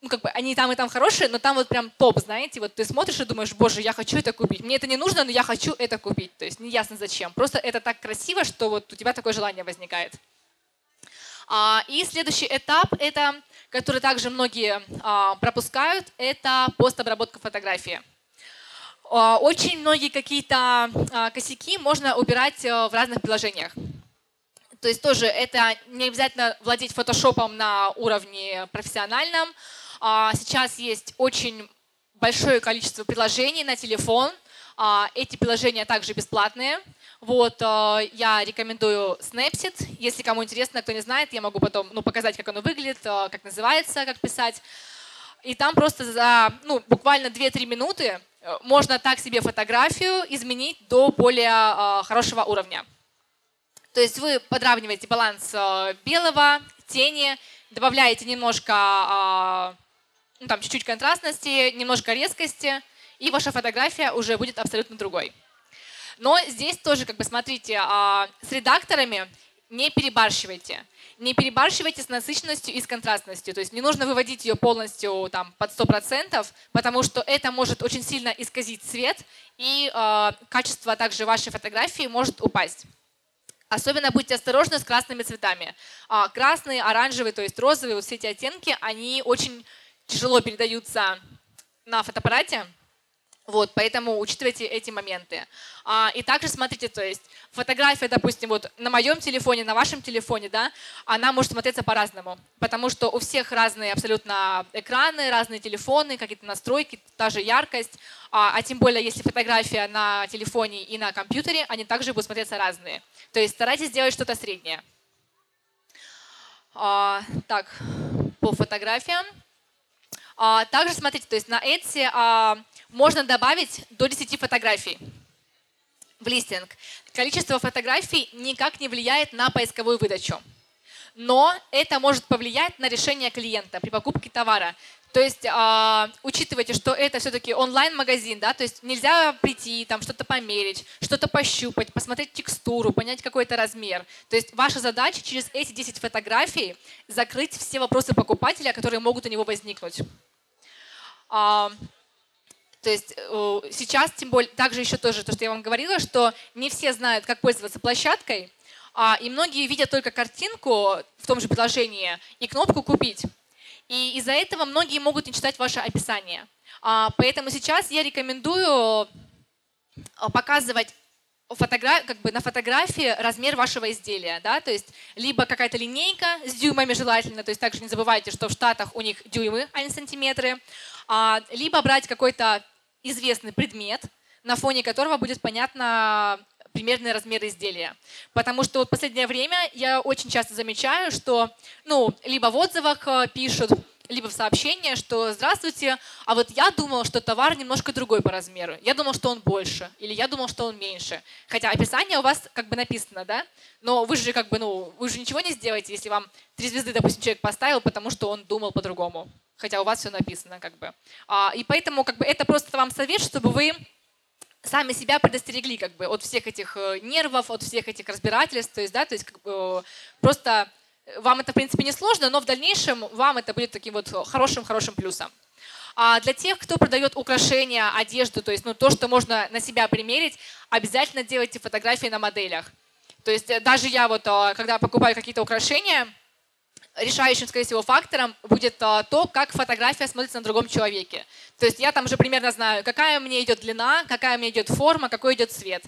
ну, 0.01 0.09
как 0.09 0.19
бы 0.19 0.29
они 0.31 0.53
там 0.53 0.69
и 0.69 0.75
там 0.75 0.89
хорошие, 0.89 1.29
но 1.29 1.39
там 1.39 1.55
вот 1.55 1.69
прям 1.69 1.89
топ, 1.91 2.19
знаете, 2.19 2.59
вот 2.59 2.75
ты 2.75 2.83
смотришь 2.83 3.21
и 3.21 3.25
думаешь, 3.25 3.53
боже, 3.53 3.79
я 3.79 3.93
хочу 3.93 4.17
это 4.17 4.33
купить. 4.33 4.59
Мне 4.59 4.75
это 4.75 4.85
не 4.85 4.97
нужно, 4.97 5.23
но 5.23 5.31
я 5.31 5.43
хочу 5.43 5.75
это 5.79 5.97
купить. 5.97 6.35
То 6.35 6.43
есть 6.43 6.59
неясно 6.59 6.97
зачем. 6.97 7.31
Просто 7.31 7.57
это 7.57 7.79
так 7.79 8.01
красиво, 8.01 8.43
что 8.43 8.69
вот 8.69 8.91
у 8.91 8.97
тебя 8.97 9.13
такое 9.13 9.31
желание 9.31 9.63
возникает. 9.63 10.13
А, 11.47 11.83
и 11.87 12.03
следующий 12.03 12.47
этап– 12.49 12.93
это 12.99 13.41
который 13.73 13.99
также 13.99 14.29
многие 14.29 14.83
а, 15.01 15.33
пропускают, 15.35 16.05
это 16.17 16.67
постобработка 16.77 17.39
фотографии. 17.39 17.99
А, 19.09 19.37
очень 19.39 19.79
многие 19.79 20.09
какие-то 20.09 20.91
а, 21.11 21.31
косяки 21.31 21.79
можно 21.79 22.15
убирать 22.15 22.63
в 22.63 22.91
разных 22.93 23.19
приложениях. 23.21 23.73
То 24.79 24.89
есть 24.89 25.01
тоже 25.01 25.25
это 25.25 25.75
не 25.87 26.07
обязательно 26.07 26.55
владеть 26.61 26.93
фотошопом 26.93 27.57
на 27.57 27.89
уровне 27.91 28.67
профессиональном. 28.71 29.47
Сейчас 30.33 30.77
есть 30.77 31.13
очень 31.17 31.69
большое 32.15 32.59
количество 32.59 33.05
приложений 33.05 33.63
на 33.63 33.77
телефон. 33.77 34.29
Эти 35.15 35.37
приложения 35.37 35.85
также 35.85 36.11
бесплатные. 36.11 36.81
Вот, 37.23 37.61
э, 37.61 38.09
я 38.11 38.43
рекомендую 38.43 39.17
Snapseed. 39.21 39.95
Если 39.97 40.23
кому 40.23 40.43
интересно, 40.43 40.81
кто 40.81 40.91
не 40.91 40.99
знает, 40.99 41.31
я 41.31 41.39
могу 41.39 41.57
потом 41.61 41.87
ну, 41.93 42.01
показать, 42.01 42.35
как 42.35 42.49
оно 42.49 42.59
выглядит, 42.59 42.97
э, 43.05 43.29
как 43.31 43.45
называется, 43.45 44.05
как 44.05 44.19
писать. 44.19 44.61
И 45.41 45.55
там 45.55 45.73
просто 45.73 46.03
за 46.03 46.53
ну, 46.65 46.83
буквально 46.85 47.27
2-3 47.27 47.65
минуты 47.65 48.19
э, 48.41 48.57
можно 48.63 48.99
так 48.99 49.19
себе 49.19 49.39
фотографию 49.39 50.25
изменить 50.35 50.85
до 50.89 51.13
более 51.13 52.03
хорошего 52.03 52.43
уровня. 52.43 52.85
То 53.93 54.01
есть 54.01 54.19
вы 54.19 54.41
подравниваете 54.49 55.07
баланс 55.07 55.53
белого, 56.03 56.59
тени, 56.87 57.37
добавляете 57.71 58.25
немножко, 58.25 59.77
ну, 60.41 60.47
там 60.47 60.59
чуть-чуть 60.59 60.83
контрастности, 60.83 61.71
немножко 61.71 62.11
резкости, 62.11 62.81
и 63.19 63.31
ваша 63.31 63.53
фотография 63.53 64.11
уже 64.11 64.37
будет 64.37 64.59
абсолютно 64.59 64.97
другой. 64.97 65.31
Но 66.23 66.39
здесь 66.47 66.77
тоже, 66.77 67.05
как 67.05 67.17
бы, 67.17 67.25
смотрите, 67.25 67.77
а, 67.81 68.29
с 68.41 68.49
редакторами 68.53 69.29
не 69.69 69.89
перебарщивайте. 69.89 70.85
Не 71.17 71.33
перебарщивайте 71.33 72.01
с 72.01 72.07
насыщенностью 72.07 72.73
и 72.73 72.79
с 72.79 72.87
контрастностью. 72.87 73.53
То 73.53 73.59
есть 73.59 73.73
не 73.73 73.81
нужно 73.81 74.05
выводить 74.05 74.45
ее 74.45 74.55
полностью 74.55 75.27
там, 75.29 75.53
под 75.57 75.77
100%, 75.77 76.47
потому 76.71 77.03
что 77.03 77.21
это 77.27 77.51
может 77.51 77.83
очень 77.83 78.01
сильно 78.01 78.29
исказить 78.29 78.81
цвет, 78.83 79.17
и 79.57 79.91
э, 79.93 80.31
качество 80.47 80.95
также 80.95 81.25
вашей 81.25 81.51
фотографии 81.51 82.07
может 82.07 82.39
упасть. 82.39 82.85
Особенно 83.67 84.09
будьте 84.09 84.35
осторожны 84.35 84.79
с 84.79 84.85
красными 84.85 85.23
цветами. 85.23 85.75
А, 86.07 86.29
красный, 86.29 86.79
оранжевый, 86.79 87.33
то 87.33 87.41
есть 87.41 87.59
розовый, 87.59 87.95
вот 87.95 88.05
все 88.05 88.15
эти 88.15 88.27
оттенки, 88.27 88.77
они 88.79 89.21
очень 89.25 89.65
тяжело 90.05 90.39
передаются 90.39 91.19
на 91.83 92.01
фотоаппарате. 92.01 92.65
Вот, 93.45 93.73
поэтому 93.73 94.19
учитывайте 94.19 94.65
эти 94.65 94.89
моменты. 94.89 95.45
А, 95.83 96.09
и 96.15 96.23
также 96.23 96.47
смотрите, 96.47 96.87
то 96.87 97.03
есть 97.03 97.21
фотография, 97.51 98.07
допустим, 98.07 98.47
вот 98.47 98.71
на 98.77 98.89
моем 98.89 99.19
телефоне, 99.19 99.65
на 99.65 99.75
вашем 99.75 100.01
телефоне, 100.01 100.47
да, 100.47 100.71
она 101.05 101.33
может 101.33 101.51
смотреться 101.51 101.83
по-разному, 101.83 102.39
потому 102.59 102.89
что 102.89 103.09
у 103.09 103.19
всех 103.19 103.51
разные 103.51 103.91
абсолютно 103.91 104.65
экраны, 104.71 105.29
разные 105.29 105.59
телефоны, 105.59 106.17
какие-то 106.17 106.45
настройки, 106.45 107.01
та 107.17 107.29
же 107.29 107.41
яркость, 107.41 107.99
а, 108.31 108.53
а 108.55 108.61
тем 108.61 108.79
более, 108.79 109.03
если 109.03 109.21
фотография 109.21 109.89
на 109.89 110.25
телефоне 110.27 110.81
и 110.83 110.97
на 110.97 111.11
компьютере, 111.11 111.65
они 111.67 111.83
также 111.83 112.13
будут 112.13 112.27
смотреться 112.27 112.57
разные. 112.57 113.01
То 113.33 113.41
есть 113.41 113.55
старайтесь 113.55 113.89
сделать 113.89 114.13
что-то 114.13 114.35
среднее. 114.35 114.81
А, 116.73 117.21
так, 117.47 117.67
по 118.39 118.55
фотографиям. 118.55 119.25
А, 120.37 120.65
также 120.65 120.93
смотрите, 120.93 121.27
то 121.27 121.35
есть 121.35 121.47
на 121.47 121.59
Etsy 121.59 122.09
а, 122.11 122.57
можно 122.93 123.23
добавить 123.23 123.81
до 123.89 124.07
10 124.07 124.39
фотографий 124.39 124.97
в 126.19 126.27
листинг. 126.27 126.69
Количество 127.13 127.59
фотографий 127.59 128.29
никак 128.33 128.79
не 128.79 128.87
влияет 128.87 129.33
на 129.33 129.49
поисковую 129.49 129.97
выдачу. 129.97 130.41
Но 131.15 131.53
это 131.71 131.99
может 131.99 132.23
повлиять 132.25 132.79
на 132.79 132.87
решение 132.87 133.29
клиента 133.29 133.79
при 133.79 133.89
покупке 133.89 134.29
товара. 134.29 134.75
То 135.11 135.19
есть 135.19 135.45
э, 135.45 136.07
учитывайте, 136.23 136.73
что 136.73 136.91
это 136.91 137.19
все-таки 137.19 137.53
онлайн-магазин, 137.53 138.39
да, 138.39 138.53
то 138.53 138.63
есть 138.63 138.81
нельзя 138.81 139.33
прийти, 139.33 139.85
там 139.85 140.01
что-то 140.01 140.23
померить, 140.23 140.85
что-то 141.01 141.27
пощупать, 141.27 141.93
посмотреть 141.93 142.33
текстуру, 142.33 142.91
понять 142.91 143.21
какой-то 143.21 143.55
размер. 143.55 144.05
То 144.29 144.35
есть 144.35 144.55
ваша 144.55 144.79
задача 144.79 145.21
через 145.21 145.49
эти 145.53 145.71
10 145.71 145.99
фотографий 145.99 146.75
закрыть 147.07 147.55
все 147.55 147.79
вопросы 147.79 148.15
покупателя, 148.15 148.73
которые 148.73 148.99
могут 148.99 149.27
у 149.27 149.29
него 149.29 149.43
возникнуть. 149.43 150.01
То 152.83 152.89
есть 152.89 153.13
э, 153.15 153.61
сейчас, 153.71 154.11
тем 154.11 154.29
более, 154.29 154.49
также 154.51 154.81
еще 154.81 154.97
тоже 154.97 155.23
то, 155.23 155.31
что 155.31 155.43
я 155.45 155.49
вам 155.49 155.61
говорила, 155.61 155.99
что 155.99 156.33
не 156.53 156.69
все 156.69 156.91
знают, 156.91 157.25
как 157.25 157.39
пользоваться 157.39 157.79
площадкой, 157.79 158.51
а, 158.93 159.17
и 159.19 159.29
многие 159.29 159.65
видят 159.67 159.89
только 159.89 160.11
картинку 160.11 160.97
в 161.17 161.25
том 161.25 161.39
же 161.39 161.47
приложении 161.47 162.19
и 162.39 162.47
кнопку 162.47 162.83
«Купить». 162.83 163.23
И 163.87 164.17
из-за 164.17 164.33
этого 164.33 164.65
многие 164.65 164.99
могут 164.99 165.25
не 165.25 165.33
читать 165.33 165.57
ваше 165.59 165.79
описание. 165.79 166.45
А, 166.81 167.09
поэтому 167.17 167.49
сейчас 167.49 167.89
я 167.89 168.03
рекомендую 168.03 169.07
э, 169.07 170.01
показывать 170.33 170.93
фотограф, 171.49 172.05
как 172.05 172.17
бы 172.21 172.31
на 172.31 172.41
фотографии 172.41 173.15
размер 173.19 173.55
вашего 173.55 173.91
изделия, 173.91 174.39
да, 174.43 174.59
то 174.59 174.71
есть 174.71 174.87
либо 175.15 175.45
какая-то 175.45 175.77
линейка 175.77 176.25
с 176.45 176.53
дюймами 176.55 176.93
желательно, 176.93 177.43
то 177.43 177.49
есть 177.49 177.61
также 177.61 177.81
не 177.81 177.87
забывайте, 177.87 178.31
что 178.31 178.49
в 178.49 178.51
Штатах 178.51 178.95
у 178.95 179.01
них 179.01 179.21
дюймы, 179.29 179.67
а 179.71 179.83
не 179.83 179.89
сантиметры, 179.89 180.59
а, 181.07 181.41
либо 181.51 181.81
брать 181.81 182.07
какой-то 182.07 182.63
известный 183.03 183.51
предмет, 183.51 184.01
на 184.43 184.55
фоне 184.55 184.83
которого 184.83 185.17
будет 185.17 185.41
понятно 185.41 186.39
примерный 186.73 187.11
размер 187.11 187.45
изделия. 187.45 187.95
Потому 188.33 188.63
что 188.63 188.79
вот 188.79 188.89
последнее 188.89 189.27
время 189.27 189.57
я 189.73 190.01
очень 190.01 190.29
часто 190.29 190.53
замечаю, 190.53 191.11
что 191.11 191.49
ну, 191.85 192.13
либо 192.25 192.47
в 192.47 192.55
отзывах 192.55 193.07
э, 193.07 193.27
пишут, 193.33 193.71
либо 194.09 194.27
в 194.27 194.33
сообщении, 194.33 194.95
что 194.95 195.31
«Здравствуйте, 195.31 195.97
а 196.25 196.35
вот 196.35 196.49
я 196.51 196.71
думал, 196.71 197.05
что 197.05 197.21
товар 197.21 197.57
немножко 197.57 197.93
другой 197.93 198.21
по 198.21 198.31
размеру. 198.31 198.75
Я 198.81 198.93
думал, 198.93 199.13
что 199.13 199.29
он 199.29 199.39
больше, 199.39 199.89
или 199.99 200.13
я 200.13 200.27
думал, 200.27 200.49
что 200.49 200.65
он 200.65 200.77
меньше». 200.77 201.21
Хотя 201.47 201.69
описание 201.69 202.19
у 202.19 202.21
вас 202.21 202.49
как 202.53 202.67
бы 202.67 202.75
написано, 202.75 203.23
да? 203.23 203.45
Но 203.81 204.03
вы 204.03 204.17
же 204.17 204.33
как 204.33 204.49
бы, 204.49 204.59
ну, 204.59 204.93
вы 204.99 205.09
же 205.09 205.19
ничего 205.19 205.39
не 205.39 205.51
сделаете, 205.51 205.93
если 205.93 206.09
вам 206.09 206.25
три 206.55 206.69
звезды, 206.69 206.91
допустим, 206.91 207.21
человек 207.21 207.41
поставил, 207.41 207.79
потому 207.79 208.09
что 208.09 208.29
он 208.29 208.43
думал 208.43 208.71
по-другому 208.71 209.29
хотя 209.63 209.79
у 209.79 209.85
вас 209.85 209.99
все 209.99 210.09
написано 210.09 210.59
как 210.59 210.77
бы. 210.77 210.93
А, 211.25 211.53
и 211.55 211.63
поэтому 211.63 212.03
как 212.03 212.17
бы 212.17 212.25
это 212.25 212.43
просто 212.43 212.75
вам 212.75 212.91
совет, 212.91 213.21
чтобы 213.21 213.49
вы 213.49 213.71
сами 214.61 214.91
себя 214.91 215.19
предостерегли 215.19 215.77
как 215.77 215.95
бы 215.95 216.05
от 216.05 216.21
всех 216.21 216.47
этих 216.47 216.75
э, 216.75 216.99
нервов, 217.01 217.49
от 217.49 217.63
всех 217.63 217.87
этих 217.87 218.09
разбирательств, 218.09 218.73
то 218.73 218.81
есть, 218.81 218.93
да, 218.93 219.05
то 219.05 219.15
есть 219.15 219.23
как 219.23 219.41
бы, 219.41 219.81
просто 220.19 220.69
вам 221.19 221.39
это, 221.39 221.53
в 221.53 221.55
принципе, 221.55 221.85
не 221.85 221.93
сложно, 221.93 222.29
но 222.29 222.41
в 222.41 222.45
дальнейшем 222.45 223.07
вам 223.13 223.37
это 223.37 223.53
будет 223.53 223.71
таким 223.71 223.93
вот 223.93 224.09
хорошим-хорошим 224.27 224.95
плюсом. 224.95 225.31
А 225.95 226.19
для 226.19 226.33
тех, 226.33 226.57
кто 226.57 226.77
продает 226.77 227.15
украшения, 227.15 227.89
одежду, 227.95 228.41
то 228.41 228.51
есть 228.51 228.65
ну, 228.65 228.73
то, 228.73 228.89
что 228.89 229.07
можно 229.07 229.47
на 229.51 229.61
себя 229.61 229.87
примерить, 229.87 230.37
обязательно 230.69 231.23
делайте 231.23 231.59
фотографии 231.59 232.07
на 232.07 232.19
моделях. 232.19 232.65
То 233.23 233.31
есть 233.31 233.49
э, 233.49 233.61
даже 233.61 233.87
я 233.87 234.09
вот, 234.09 234.27
э, 234.27 234.53
когда 234.55 234.77
покупаю 234.77 235.15
какие-то 235.15 235.41
украшения, 235.41 236.13
решающим, 236.95 237.47
скорее 237.47 237.65
всего, 237.65 237.81
фактором 237.81 238.35
будет 238.43 238.75
а, 238.81 239.03
то, 239.03 239.27
как 239.27 239.51
фотография 239.51 240.07
смотрится 240.07 240.37
на 240.39 240.43
другом 240.43 240.67
человеке. 240.67 241.25
То 241.57 241.65
есть 241.65 241.79
я 241.79 241.91
там 241.91 242.05
уже 242.05 242.17
примерно 242.17 242.51
знаю, 242.51 242.83
какая 242.83 243.19
мне 243.19 243.41
идет 243.43 243.61
длина, 243.61 244.03
какая 244.07 244.37
мне 244.37 244.49
идет 244.49 244.69
форма, 244.69 245.09
какой 245.09 245.35
идет 245.35 245.51
цвет. 245.51 245.83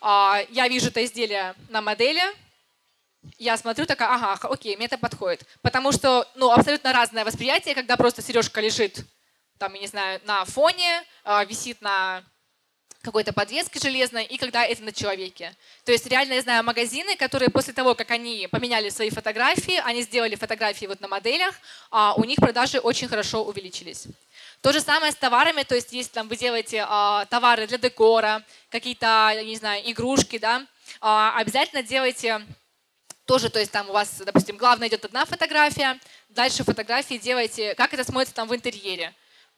А, 0.00 0.40
я 0.50 0.68
вижу 0.68 0.88
это 0.88 1.04
изделие 1.04 1.54
на 1.68 1.80
модели, 1.80 2.22
я 3.38 3.56
смотрю, 3.56 3.86
такая, 3.86 4.08
ага, 4.10 4.48
окей, 4.48 4.76
мне 4.76 4.86
это 4.86 4.98
подходит. 4.98 5.46
Потому 5.62 5.92
что, 5.92 6.28
ну, 6.34 6.50
абсолютно 6.50 6.92
разное 6.92 7.24
восприятие, 7.24 7.74
когда 7.74 7.96
просто 7.96 8.20
сережка 8.20 8.60
лежит, 8.60 9.04
там, 9.58 9.72
я 9.74 9.80
не 9.80 9.86
знаю, 9.86 10.20
на 10.24 10.44
фоне, 10.44 11.04
а, 11.24 11.44
висит 11.44 11.80
на 11.80 12.24
какой-то 13.02 13.32
подвески 13.32 13.78
железной, 13.78 14.24
и 14.24 14.38
когда 14.38 14.64
это 14.64 14.82
на 14.84 14.92
человеке. 14.92 15.54
То 15.84 15.92
есть 15.92 16.06
реально 16.06 16.34
я 16.34 16.42
знаю 16.42 16.64
магазины, 16.64 17.16
которые 17.16 17.50
после 17.50 17.72
того, 17.72 17.94
как 17.94 18.10
они 18.12 18.48
поменяли 18.50 18.88
свои 18.90 19.10
фотографии, 19.10 19.80
они 19.84 20.02
сделали 20.02 20.36
фотографии 20.36 20.86
вот 20.86 21.00
на 21.00 21.08
моделях, 21.08 21.54
а 21.90 22.14
у 22.14 22.24
них 22.24 22.36
продажи 22.36 22.78
очень 22.78 23.08
хорошо 23.08 23.44
увеличились. 23.44 24.06
То 24.60 24.72
же 24.72 24.80
самое 24.80 25.10
с 25.10 25.16
товарами, 25.16 25.64
то 25.64 25.74
есть 25.74 25.92
если 25.92 26.12
там 26.12 26.28
вы 26.28 26.36
делаете 26.36 26.86
а, 26.88 27.24
товары 27.26 27.66
для 27.66 27.78
декора, 27.78 28.44
какие-то, 28.70 29.32
не 29.44 29.56
знаю, 29.56 29.82
игрушки, 29.90 30.38
да, 30.38 30.64
а, 31.00 31.36
обязательно 31.36 31.82
делайте 31.82 32.40
тоже, 33.26 33.50
то 33.50 33.58
есть 33.58 33.72
там 33.72 33.90
у 33.90 33.92
вас, 33.92 34.22
допустим, 34.24 34.56
главное 34.56 34.86
идет 34.86 35.04
одна 35.04 35.24
фотография, 35.24 35.98
дальше 36.28 36.62
фотографии 36.62 37.16
делайте, 37.16 37.74
как 37.74 37.92
это 37.92 38.04
смотрится 38.04 38.34
там 38.34 38.46
в 38.46 38.54
интерьере. 38.54 39.12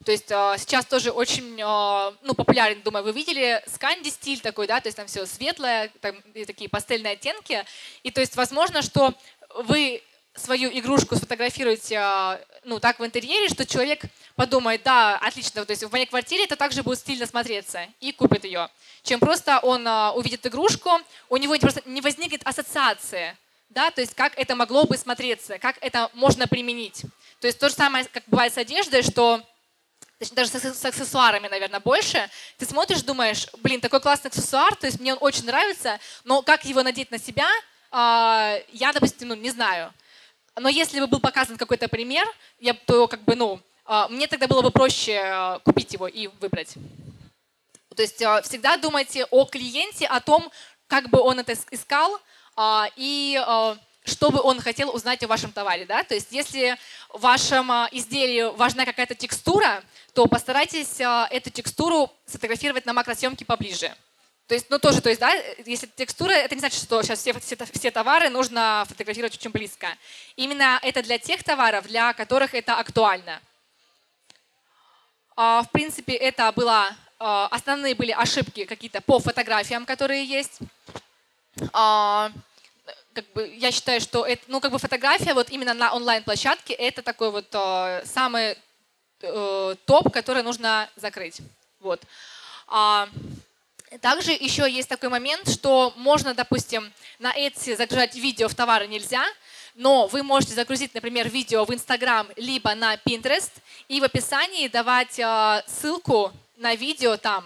То 0.04 0.12
есть 0.12 0.30
э, 0.30 0.56
сейчас 0.58 0.84
тоже 0.84 1.10
очень 1.10 1.58
э, 1.58 2.16
ну, 2.22 2.34
популярен, 2.34 2.82
думаю, 2.82 3.04
вы 3.04 3.12
видели 3.12 3.62
сканди 3.66 4.08
стиль 4.08 4.40
такой, 4.40 4.66
да, 4.66 4.80
то 4.80 4.88
есть 4.88 4.96
там 4.96 5.06
все 5.06 5.24
светлое, 5.24 5.90
там, 6.00 6.16
такие 6.46 6.68
пастельные 6.68 7.14
оттенки. 7.14 7.64
И 8.02 8.10
то 8.10 8.20
есть 8.20 8.36
возможно, 8.36 8.82
что 8.82 9.14
вы 9.54 10.02
свою 10.34 10.68
игрушку 10.68 11.16
сфотографируете 11.16 11.94
э, 12.02 12.38
ну, 12.64 12.80
так 12.80 12.98
в 12.98 13.04
интерьере, 13.04 13.48
что 13.48 13.64
человек 13.64 14.02
подумает, 14.36 14.82
да, 14.82 15.16
отлично, 15.16 15.64
то 15.64 15.70
есть 15.70 15.84
в 15.84 15.92
моей 15.92 16.06
квартире 16.06 16.44
это 16.44 16.56
также 16.56 16.82
будет 16.82 16.98
стильно 16.98 17.24
смотреться 17.24 17.86
и 18.00 18.12
купит 18.12 18.44
ее. 18.44 18.68
Чем 19.04 19.20
просто 19.20 19.58
он 19.60 19.86
увидит 20.16 20.46
игрушку, 20.46 20.90
у 21.30 21.36
него 21.36 21.56
просто 21.58 21.82
не 21.86 22.00
возникнет 22.00 22.42
ассоциация, 22.44 23.38
да, 23.70 23.90
то 23.90 24.00
есть 24.00 24.14
как 24.14 24.36
это 24.38 24.54
могло 24.54 24.84
бы 24.84 24.96
смотреться, 24.96 25.58
как 25.58 25.76
это 25.80 26.10
можно 26.14 26.46
применить. 26.46 27.02
То 27.40 27.46
есть 27.46 27.58
то 27.58 27.68
же 27.68 27.74
самое, 27.74 28.04
как 28.06 28.22
бывает 28.26 28.52
с 28.52 28.58
одеждой, 28.58 29.02
что 29.02 29.42
даже 30.32 30.50
с, 30.50 30.84
аксессуарами, 30.84 31.48
наверное, 31.48 31.80
больше, 31.80 32.30
ты 32.58 32.66
смотришь, 32.66 33.02
думаешь, 33.02 33.48
блин, 33.58 33.80
такой 33.80 34.00
классный 34.00 34.28
аксессуар, 34.28 34.74
то 34.76 34.86
есть 34.86 35.00
мне 35.00 35.14
он 35.14 35.18
очень 35.20 35.44
нравится, 35.44 35.98
но 36.24 36.42
как 36.42 36.64
его 36.64 36.82
надеть 36.82 37.10
на 37.10 37.18
себя, 37.18 37.48
а, 37.90 38.58
я, 38.72 38.92
допустим, 38.92 39.28
ну, 39.28 39.34
не 39.34 39.50
знаю. 39.50 39.92
Но 40.56 40.68
если 40.68 41.00
бы 41.00 41.06
был 41.06 41.20
показан 41.20 41.56
какой-то 41.56 41.88
пример, 41.88 42.26
я, 42.58 42.74
то 42.74 43.08
как 43.08 43.22
бы, 43.22 43.34
ну, 43.34 43.60
а, 43.84 44.08
мне 44.08 44.26
тогда 44.26 44.46
было 44.46 44.62
бы 44.62 44.70
проще 44.70 45.20
а, 45.22 45.58
купить 45.60 45.92
его 45.92 46.08
и 46.08 46.28
выбрать. 46.40 46.74
То 47.94 48.02
есть 48.02 48.16
всегда 48.16 48.76
думайте 48.76 49.26
о 49.26 49.44
клиенте, 49.44 50.06
о 50.06 50.20
том, 50.20 50.50
как 50.88 51.10
бы 51.10 51.20
он 51.20 51.38
это 51.38 51.54
искал 51.70 52.20
и 52.96 53.40
что 54.04 54.30
бы 54.30 54.40
он 54.40 54.60
хотел 54.60 54.94
узнать 54.94 55.22
о 55.24 55.26
вашем 55.26 55.50
товаре. 55.50 55.86
Да? 55.86 56.04
То 56.04 56.14
есть 56.14 56.28
если 56.30 56.78
в 57.08 57.20
вашем 57.20 57.70
а, 57.72 57.88
изделии 57.90 58.54
важна 58.56 58.84
какая-то 58.84 59.14
текстура, 59.14 59.82
то 60.12 60.26
постарайтесь 60.26 61.00
а, 61.00 61.26
эту 61.30 61.50
текстуру 61.50 62.10
сфотографировать 62.26 62.84
на 62.86 62.92
макросъемке 62.92 63.44
поближе. 63.44 63.94
То 64.46 64.54
есть, 64.54 64.68
ну 64.68 64.78
тоже, 64.78 65.00
то 65.00 65.08
есть, 65.08 65.22
да, 65.22 65.32
если 65.64 65.86
текстура, 65.86 66.32
это 66.32 66.54
не 66.54 66.58
значит, 66.58 66.82
что 66.82 67.02
сейчас 67.02 67.20
все, 67.20 67.32
все, 67.32 67.56
все 67.56 67.90
товары 67.90 68.28
нужно 68.28 68.84
фотографировать 68.86 69.34
очень 69.34 69.50
близко. 69.50 69.88
Именно 70.36 70.78
это 70.82 71.02
для 71.02 71.18
тех 71.18 71.42
товаров, 71.42 71.86
для 71.86 72.12
которых 72.12 72.52
это 72.54 72.74
актуально. 72.74 73.40
А, 75.34 75.62
в 75.62 75.70
принципе, 75.70 76.12
это 76.12 76.52
было, 76.52 76.94
основные 77.18 77.94
были 77.94 78.10
ошибки 78.10 78.66
какие-то 78.66 79.00
по 79.00 79.18
фотографиям, 79.18 79.86
которые 79.86 80.26
есть. 80.26 80.58
А, 83.14 83.20
как 83.20 83.32
бы, 83.32 83.54
я 83.56 83.70
считаю, 83.70 84.00
что 84.00 84.24
это, 84.24 84.42
ну, 84.48 84.60
как 84.60 84.72
бы 84.72 84.78
фотография 84.78 85.34
вот 85.34 85.50
именно 85.50 85.74
на 85.74 85.92
онлайн-площадке 85.94 86.74
это 86.74 87.02
такой 87.02 87.30
вот 87.30 87.46
самый 88.04 88.56
э, 89.22 89.74
топ, 89.86 90.12
который 90.12 90.42
нужно 90.42 90.88
закрыть. 90.96 91.40
Вот. 91.80 92.00
Также 94.00 94.32
еще 94.32 94.70
есть 94.70 94.88
такой 94.88 95.08
момент, 95.08 95.48
что 95.48 95.92
можно, 95.96 96.34
допустим, 96.34 96.92
на 97.18 97.32
Etsy 97.36 97.76
загружать 97.76 98.16
видео 98.16 98.48
в 98.48 98.54
товары 98.54 98.86
нельзя, 98.88 99.24
но 99.74 100.06
вы 100.06 100.22
можете 100.22 100.54
загрузить, 100.54 100.94
например, 100.94 101.28
видео 101.28 101.64
в 101.64 101.70
Instagram 101.70 102.28
либо 102.36 102.74
на 102.74 102.94
Pinterest 102.94 103.52
и 103.88 104.00
в 104.00 104.04
описании 104.04 104.68
давать 104.68 105.18
э, 105.18 105.62
ссылку 105.66 106.32
на 106.56 106.74
видео 106.74 107.16
там. 107.16 107.44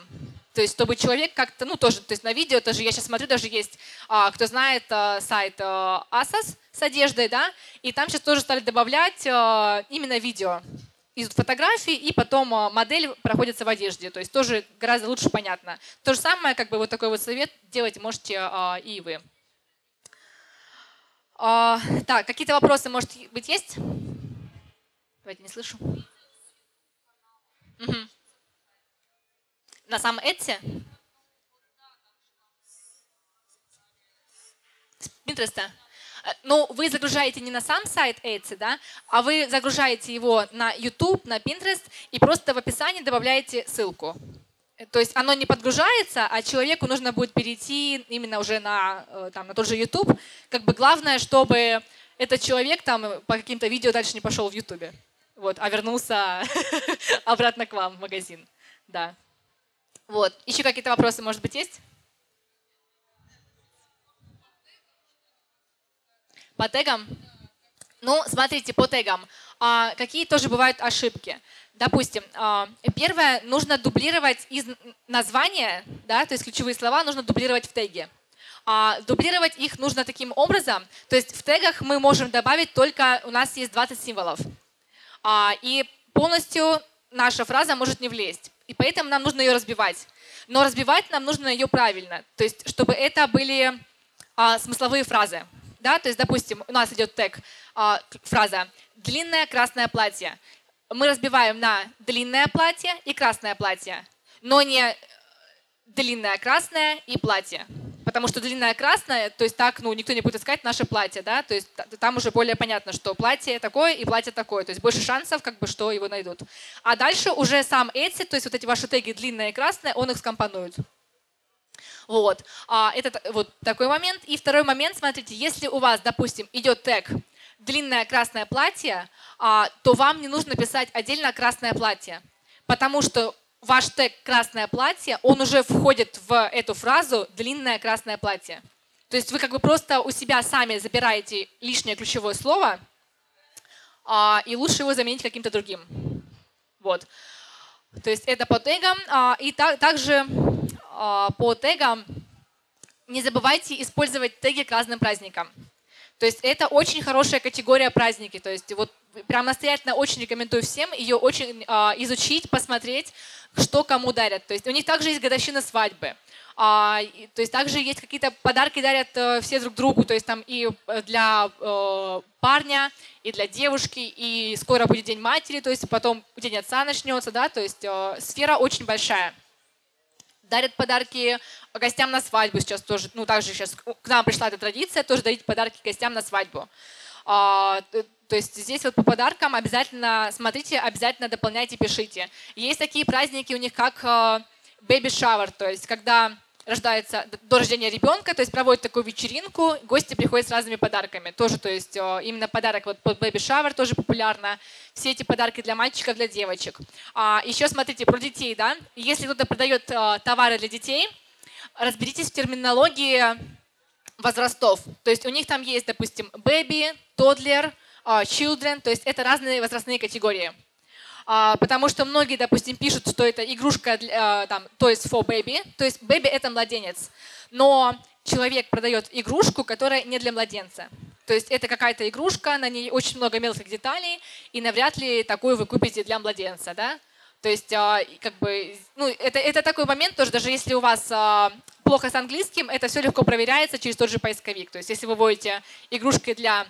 То 0.58 0.62
есть, 0.62 0.74
чтобы 0.74 0.96
человек 0.96 1.34
как-то, 1.34 1.64
ну, 1.66 1.76
тоже, 1.76 2.00
то 2.00 2.10
есть 2.10 2.24
на 2.24 2.32
видео 2.32 2.60
тоже, 2.60 2.82
я 2.82 2.90
сейчас 2.90 3.04
смотрю, 3.04 3.28
даже 3.28 3.46
есть, 3.46 3.78
а, 4.08 4.28
кто 4.32 4.48
знает 4.48 4.82
а, 4.90 5.20
сайт 5.20 5.54
а, 5.60 6.04
Asos 6.10 6.56
с 6.72 6.82
одеждой, 6.82 7.28
да, 7.28 7.52
и 7.82 7.92
там 7.92 8.08
сейчас 8.08 8.22
тоже 8.22 8.40
стали 8.40 8.58
добавлять 8.58 9.24
а, 9.28 9.84
именно 9.88 10.18
видео 10.18 10.60
из 11.14 11.28
фотографий, 11.28 11.94
и 11.94 12.12
потом 12.12 12.48
модель 12.48 13.08
проходится 13.22 13.64
в 13.64 13.68
одежде. 13.68 14.10
То 14.10 14.18
есть 14.18 14.32
тоже 14.32 14.64
гораздо 14.80 15.08
лучше 15.08 15.30
понятно. 15.30 15.78
То 16.02 16.12
же 16.12 16.18
самое, 16.18 16.56
как 16.56 16.70
бы 16.70 16.78
вот 16.78 16.90
такой 16.90 17.08
вот 17.08 17.20
совет 17.20 17.52
делать 17.70 17.96
можете 18.02 18.38
а, 18.40 18.80
и 18.82 19.00
вы. 19.00 19.20
А, 21.36 21.80
так, 22.04 22.26
какие-то 22.26 22.54
вопросы, 22.54 22.88
может 22.88 23.10
быть, 23.30 23.48
есть? 23.48 23.76
Давайте, 25.22 25.40
не 25.40 25.48
слышу. 25.48 25.78
Угу. 27.78 27.94
На 29.88 29.98
самом 29.98 30.22
Etsy? 30.22 30.54
Pinterest? 35.26 35.58
Э, 35.58 36.30
ну, 36.42 36.66
вы 36.70 36.90
загружаете 36.90 37.40
не 37.40 37.50
на 37.50 37.62
сам 37.62 37.84
сайт 37.86 38.18
Etsy, 38.22 38.56
да, 38.56 38.78
а 39.08 39.22
вы 39.22 39.48
загружаете 39.48 40.14
его 40.14 40.44
на 40.52 40.72
YouTube, 40.72 41.24
на 41.24 41.38
Pinterest 41.38 41.82
и 42.10 42.18
просто 42.18 42.52
в 42.52 42.58
описании 42.58 43.02
добавляете 43.02 43.66
ссылку. 43.66 44.14
Э, 44.76 44.84
то 44.84 44.98
есть 44.98 45.12
оно 45.16 45.32
не 45.32 45.46
подгружается, 45.46 46.26
а 46.26 46.42
человеку 46.42 46.86
нужно 46.86 47.12
будет 47.12 47.32
перейти 47.32 47.96
именно 48.10 48.40
уже 48.40 48.60
на, 48.60 49.06
э, 49.08 49.30
там, 49.32 49.46
на 49.46 49.54
тот 49.54 49.66
же 49.66 49.74
YouTube. 49.74 50.20
Как 50.50 50.64
бы 50.64 50.74
главное, 50.74 51.18
чтобы 51.18 51.82
этот 52.18 52.42
человек 52.42 52.82
там 52.82 53.22
по 53.26 53.38
каким-то 53.38 53.68
видео 53.68 53.90
дальше 53.92 54.12
не 54.12 54.20
пошел 54.20 54.50
в 54.50 54.52
YouTube, 54.52 54.84
вот, 55.34 55.56
а 55.58 55.70
вернулся 55.70 56.42
обратно 57.24 57.64
к 57.64 57.72
вам 57.72 57.96
в 57.96 58.00
магазин. 58.00 58.46
Да. 58.86 59.16
Вот. 60.08 60.34
Еще 60.46 60.62
какие-то 60.62 60.90
вопросы, 60.90 61.22
может 61.22 61.42
быть, 61.42 61.54
есть? 61.54 61.80
По 66.56 66.68
тегам? 66.68 67.06
Ну, 68.00 68.22
смотрите, 68.26 68.72
по 68.72 68.88
тегам. 68.88 69.26
А, 69.60 69.94
какие 69.96 70.24
тоже 70.24 70.48
бывают 70.48 70.80
ошибки? 70.80 71.38
Допустим, 71.74 72.24
а, 72.34 72.68
первое, 72.96 73.42
нужно 73.42 73.76
дублировать 73.76 74.46
из 74.48 74.64
названия, 75.06 75.84
да, 76.06 76.24
то 76.24 76.34
есть 76.34 76.42
ключевые 76.42 76.74
слова 76.74 77.04
нужно 77.04 77.22
дублировать 77.22 77.66
в 77.66 77.72
теге. 77.72 78.08
А, 78.64 79.00
дублировать 79.02 79.58
их 79.58 79.78
нужно 79.78 80.04
таким 80.04 80.32
образом, 80.34 80.86
то 81.08 81.16
есть 81.16 81.36
в 81.36 81.42
тегах 81.42 81.80
мы 81.82 82.00
можем 82.00 82.30
добавить 82.30 82.72
только, 82.72 83.20
у 83.24 83.30
нас 83.30 83.56
есть 83.56 83.72
20 83.72 84.00
символов. 84.00 84.40
А, 85.22 85.52
и 85.62 85.84
полностью 86.14 86.80
наша 87.10 87.44
фраза 87.44 87.76
может 87.76 88.00
не 88.00 88.08
влезть. 88.08 88.50
И 88.68 88.74
поэтому 88.74 89.10
нам 89.10 89.22
нужно 89.24 89.40
ее 89.40 89.52
разбивать. 89.52 90.06
Но 90.46 90.62
разбивать 90.62 91.10
нам 91.10 91.24
нужно 91.24 91.48
ее 91.48 91.66
правильно, 91.66 92.24
то 92.36 92.44
есть 92.44 92.68
чтобы 92.68 92.92
это 92.92 93.26
были 93.26 93.78
а, 94.36 94.58
смысловые 94.58 95.02
фразы. 95.02 95.44
Да? 95.80 95.98
То 95.98 96.08
есть, 96.08 96.18
допустим, 96.18 96.62
у 96.68 96.72
нас 96.72 96.92
идет 96.92 97.14
тег, 97.14 97.38
а, 97.74 98.00
фраза 98.22 98.68
«длинное 98.94 99.46
красное 99.46 99.88
платье». 99.88 100.38
Мы 100.90 101.06
разбиваем 101.06 101.60
на 101.60 101.84
длинное 101.98 102.46
платье 102.46 102.94
и 103.04 103.12
красное 103.12 103.54
платье, 103.54 104.06
но 104.40 104.62
не 104.62 104.96
длинное 105.86 106.38
красное 106.38 106.96
и 107.06 107.18
платье. 107.18 107.66
Потому 108.18 108.30
что 108.30 108.40
длинное 108.40 108.74
красное, 108.74 109.30
то 109.30 109.44
есть 109.44 109.56
так, 109.56 109.78
ну, 109.78 109.92
никто 109.92 110.12
не 110.12 110.22
будет 110.22 110.34
искать 110.34 110.64
наше 110.64 110.84
платье, 110.84 111.22
да, 111.22 111.44
то 111.44 111.54
есть 111.54 111.68
там 112.00 112.16
уже 112.16 112.32
более 112.32 112.56
понятно, 112.56 112.92
что 112.92 113.14
платье 113.14 113.60
такое 113.60 113.92
и 113.92 114.04
платье 114.04 114.32
такое, 114.32 114.64
то 114.64 114.70
есть 114.70 114.82
больше 114.82 115.00
шансов, 115.00 115.40
как 115.40 115.60
бы, 115.60 115.68
что 115.68 115.92
его 115.92 116.08
найдут. 116.08 116.40
А 116.82 116.96
дальше 116.96 117.30
уже 117.30 117.62
сам 117.62 117.90
Etsy, 117.94 118.24
то 118.24 118.34
есть 118.34 118.44
вот 118.44 118.56
эти 118.56 118.66
ваши 118.66 118.88
теги 118.88 119.12
длинное 119.12 119.50
и 119.50 119.52
красное, 119.52 119.94
он 119.94 120.10
их 120.10 120.18
скомпонует. 120.18 120.74
Вот. 122.08 122.44
А, 122.66 122.92
это 122.96 123.20
вот 123.30 123.54
такой 123.62 123.86
момент. 123.86 124.24
И 124.24 124.36
второй 124.36 124.64
момент, 124.64 124.98
смотрите, 124.98 125.36
если 125.36 125.68
у 125.68 125.78
вас, 125.78 126.00
допустим, 126.00 126.48
идет 126.52 126.82
тег 126.82 127.08
длинное 127.60 128.04
красное 128.04 128.46
платье, 128.46 129.08
а, 129.38 129.68
то 129.84 129.92
вам 129.92 130.20
не 130.22 130.26
нужно 130.26 130.56
писать 130.56 130.88
отдельно 130.92 131.32
красное 131.32 131.72
платье, 131.72 132.20
потому 132.66 133.00
что 133.00 133.36
ваш 133.60 133.90
тег 133.90 134.12
красное 134.22 134.66
платье, 134.68 135.18
он 135.22 135.40
уже 135.40 135.62
входит 135.62 136.20
в 136.26 136.48
эту 136.48 136.74
фразу 136.74 137.28
длинное 137.36 137.78
красное 137.78 138.16
платье. 138.16 138.62
То 139.08 139.16
есть 139.16 139.32
вы 139.32 139.38
как 139.38 139.50
бы 139.50 139.58
просто 139.58 140.00
у 140.00 140.10
себя 140.10 140.42
сами 140.42 140.78
забираете 140.78 141.48
лишнее 141.60 141.96
ключевое 141.96 142.34
слово, 142.34 142.78
а, 144.04 144.42
и 144.46 144.56
лучше 144.56 144.82
его 144.82 144.94
заменить 144.94 145.22
каким-то 145.22 145.50
другим. 145.50 145.80
Вот. 146.80 147.06
То 148.02 148.10
есть 148.10 148.24
это 148.26 148.46
по 148.46 148.58
тегам. 148.58 148.98
А, 149.08 149.36
и 149.38 149.52
также 149.52 150.26
а, 150.90 151.30
по 151.32 151.54
тегам, 151.54 152.04
не 153.06 153.22
забывайте 153.22 153.80
использовать 153.80 154.40
теги 154.40 154.62
к 154.62 154.70
разным 154.70 154.98
праздникам. 154.98 155.50
То 156.18 156.26
есть 156.26 156.40
это 156.42 156.66
очень 156.66 157.02
хорошая 157.02 157.40
категория 157.40 157.90
праздники. 157.90 158.38
То 158.38 158.50
есть 158.50 158.72
вот 158.74 158.92
прям 159.26 159.46
настоятельно 159.46 159.94
очень 159.94 160.20
рекомендую 160.20 160.62
всем 160.62 160.92
ее 160.92 161.16
очень 161.16 161.64
э, 161.66 161.72
изучить, 161.98 162.50
посмотреть, 162.50 163.12
что 163.56 163.84
кому 163.84 164.12
дарят. 164.12 164.46
То 164.46 164.54
есть 164.54 164.66
у 164.66 164.70
них 164.70 164.84
также 164.84 165.10
есть 165.10 165.20
годовщина 165.20 165.62
свадьбы. 165.62 166.16
А, 166.60 167.00
и, 167.02 167.28
то 167.28 167.40
есть 167.40 167.52
также 167.52 167.78
есть 167.78 168.00
какие-то 168.00 168.32
подарки 168.42 168.82
дарят 168.82 169.08
э, 169.14 169.40
все 169.42 169.60
друг 169.60 169.74
другу, 169.74 170.04
то 170.04 170.12
есть 170.12 170.26
там 170.26 170.42
и 170.48 170.68
э, 170.88 171.02
для 171.02 171.52
э, 171.60 172.20
парня, 172.40 172.90
и 173.22 173.30
для 173.30 173.46
девушки, 173.46 174.00
и 174.00 174.56
скоро 174.56 174.86
будет 174.86 175.04
День 175.04 175.20
матери, 175.20 175.60
то 175.60 175.70
есть 175.70 175.88
потом 175.88 176.24
День 176.36 176.56
отца 176.56 176.84
начнется, 176.84 177.30
да, 177.30 177.48
то 177.48 177.60
есть 177.60 177.84
э, 177.84 178.16
сфера 178.18 178.56
очень 178.56 178.86
большая 178.86 179.32
дарят 180.48 180.74
подарки 180.74 181.38
гостям 181.74 182.10
на 182.10 182.20
свадьбу 182.20 182.60
сейчас 182.60 182.82
тоже, 182.82 183.10
ну 183.14 183.26
также 183.26 183.52
сейчас 183.52 183.74
к 183.74 184.08
нам 184.08 184.24
пришла 184.24 184.48
эта 184.48 184.58
традиция 184.58 185.02
тоже 185.02 185.22
дарить 185.22 185.44
подарки 185.44 185.78
гостям 185.84 186.12
на 186.14 186.22
свадьбу. 186.22 186.68
А, 187.24 187.80
то 188.28 188.36
есть 188.36 188.56
здесь 188.56 188.84
вот 188.84 188.94
по 188.94 189.02
подаркам 189.02 189.54
обязательно 189.54 190.30
смотрите, 190.32 190.78
обязательно 190.78 191.28
дополняйте, 191.28 191.76
пишите. 191.76 192.28
Есть 192.56 192.78
такие 192.78 193.04
праздники 193.04 193.52
у 193.52 193.58
них 193.58 193.72
как 193.72 194.02
э, 194.02 194.40
baby 194.86 195.06
shower, 195.06 195.52
то 195.56 195.68
есть 195.68 195.86
когда 195.86 196.36
рождается 196.68 197.26
до 197.42 197.58
рождения 197.58 197.88
ребенка, 197.88 198.34
то 198.34 198.42
есть 198.42 198.52
проводят 198.52 198.82
такую 198.82 199.02
вечеринку, 199.02 199.76
гости 199.84 200.14
приходят 200.14 200.46
с 200.46 200.50
разными 200.50 200.76
подарками. 200.76 201.30
Тоже, 201.30 201.58
то 201.58 201.70
есть 201.70 201.96
именно 201.96 202.46
подарок 202.46 202.84
вот 202.86 202.98
под 202.98 203.18
baby 203.18 203.36
shower 203.36 203.72
тоже 203.72 203.94
популярно. 203.94 204.58
Все 204.92 205.12
эти 205.12 205.22
подарки 205.22 205.62
для 205.62 205.74
мальчиков, 205.74 206.16
для 206.16 206.28
девочек. 206.28 206.78
А, 207.14 207.42
еще 207.46 207.68
смотрите, 207.68 208.04
про 208.04 208.18
детей, 208.18 208.54
да. 208.54 208.76
Если 208.96 209.24
кто-то 209.24 209.46
продает 209.46 209.90
а, 209.90 210.18
товары 210.18 210.58
для 210.58 210.68
детей, 210.68 211.08
разберитесь 211.74 212.30
в 212.30 212.34
терминологии 212.34 213.24
возрастов. 214.18 214.80
То 215.04 215.10
есть 215.10 215.24
у 215.24 215.30
них 215.30 215.46
там 215.46 215.62
есть, 215.62 215.86
допустим, 215.86 216.30
baby, 216.34 216.94
toddler, 217.16 217.72
children, 218.04 218.80
то 218.80 218.90
есть 218.90 219.02
это 219.04 219.22
разные 219.22 219.60
возрастные 219.60 219.98
категории. 219.98 220.52
А, 221.30 221.58
потому 221.58 221.90
что 221.90 222.06
многие, 222.06 222.36
допустим, 222.36 222.74
пишут, 222.76 223.06
что 223.06 223.22
это 223.22 223.44
игрушка, 223.44 223.98
а, 224.10 224.46
там, 224.46 224.66
то 224.78 224.88
есть 224.88 225.04
for 225.04 225.22
baby, 225.26 225.58
то 225.76 225.84
есть 225.84 226.02
baby 226.02 226.26
это 226.26 226.48
младенец. 226.48 227.10
Но 227.50 227.94
человек 228.24 228.70
продает 228.70 229.08
игрушку, 229.12 229.62
которая 229.62 230.04
не 230.04 230.18
для 230.18 230.32
младенца. 230.32 230.88
То 231.26 231.34
есть 231.34 231.48
это 231.50 231.68
какая-то 231.68 232.08
игрушка, 232.08 232.56
на 232.56 232.70
ней 232.70 232.90
очень 232.90 233.18
много 233.18 233.40
мелких 233.40 233.68
деталей, 233.68 234.18
и 234.54 234.62
навряд 234.62 234.96
ли 234.96 235.22
такую 235.22 235.58
вы 235.58 235.66
купите 235.66 236.02
для 236.02 236.18
младенца, 236.18 236.72
да? 236.72 236.98
То 237.42 237.50
есть, 237.50 237.74
а, 237.74 238.00
как 238.22 238.32
бы, 238.38 238.74
ну, 238.96 239.06
это, 239.06 239.38
это 239.38 239.60
такой 239.60 239.84
момент 239.84 240.16
тоже, 240.16 240.30
даже 240.30 240.50
если 240.50 240.72
у 240.72 240.80
вас 240.80 241.12
плохо 241.84 242.08
с 242.08 242.14
английским, 242.14 242.70
это 242.70 242.88
все 242.88 243.02
легко 243.02 243.22
проверяется 243.22 243.78
через 243.78 243.96
тот 243.96 244.08
же 244.08 244.18
поисковик. 244.18 244.70
То 244.70 244.78
есть, 244.78 244.88
если 244.88 245.04
вы 245.04 245.14
вводите 245.14 245.62
игрушки 245.90 246.32
для 246.32 246.66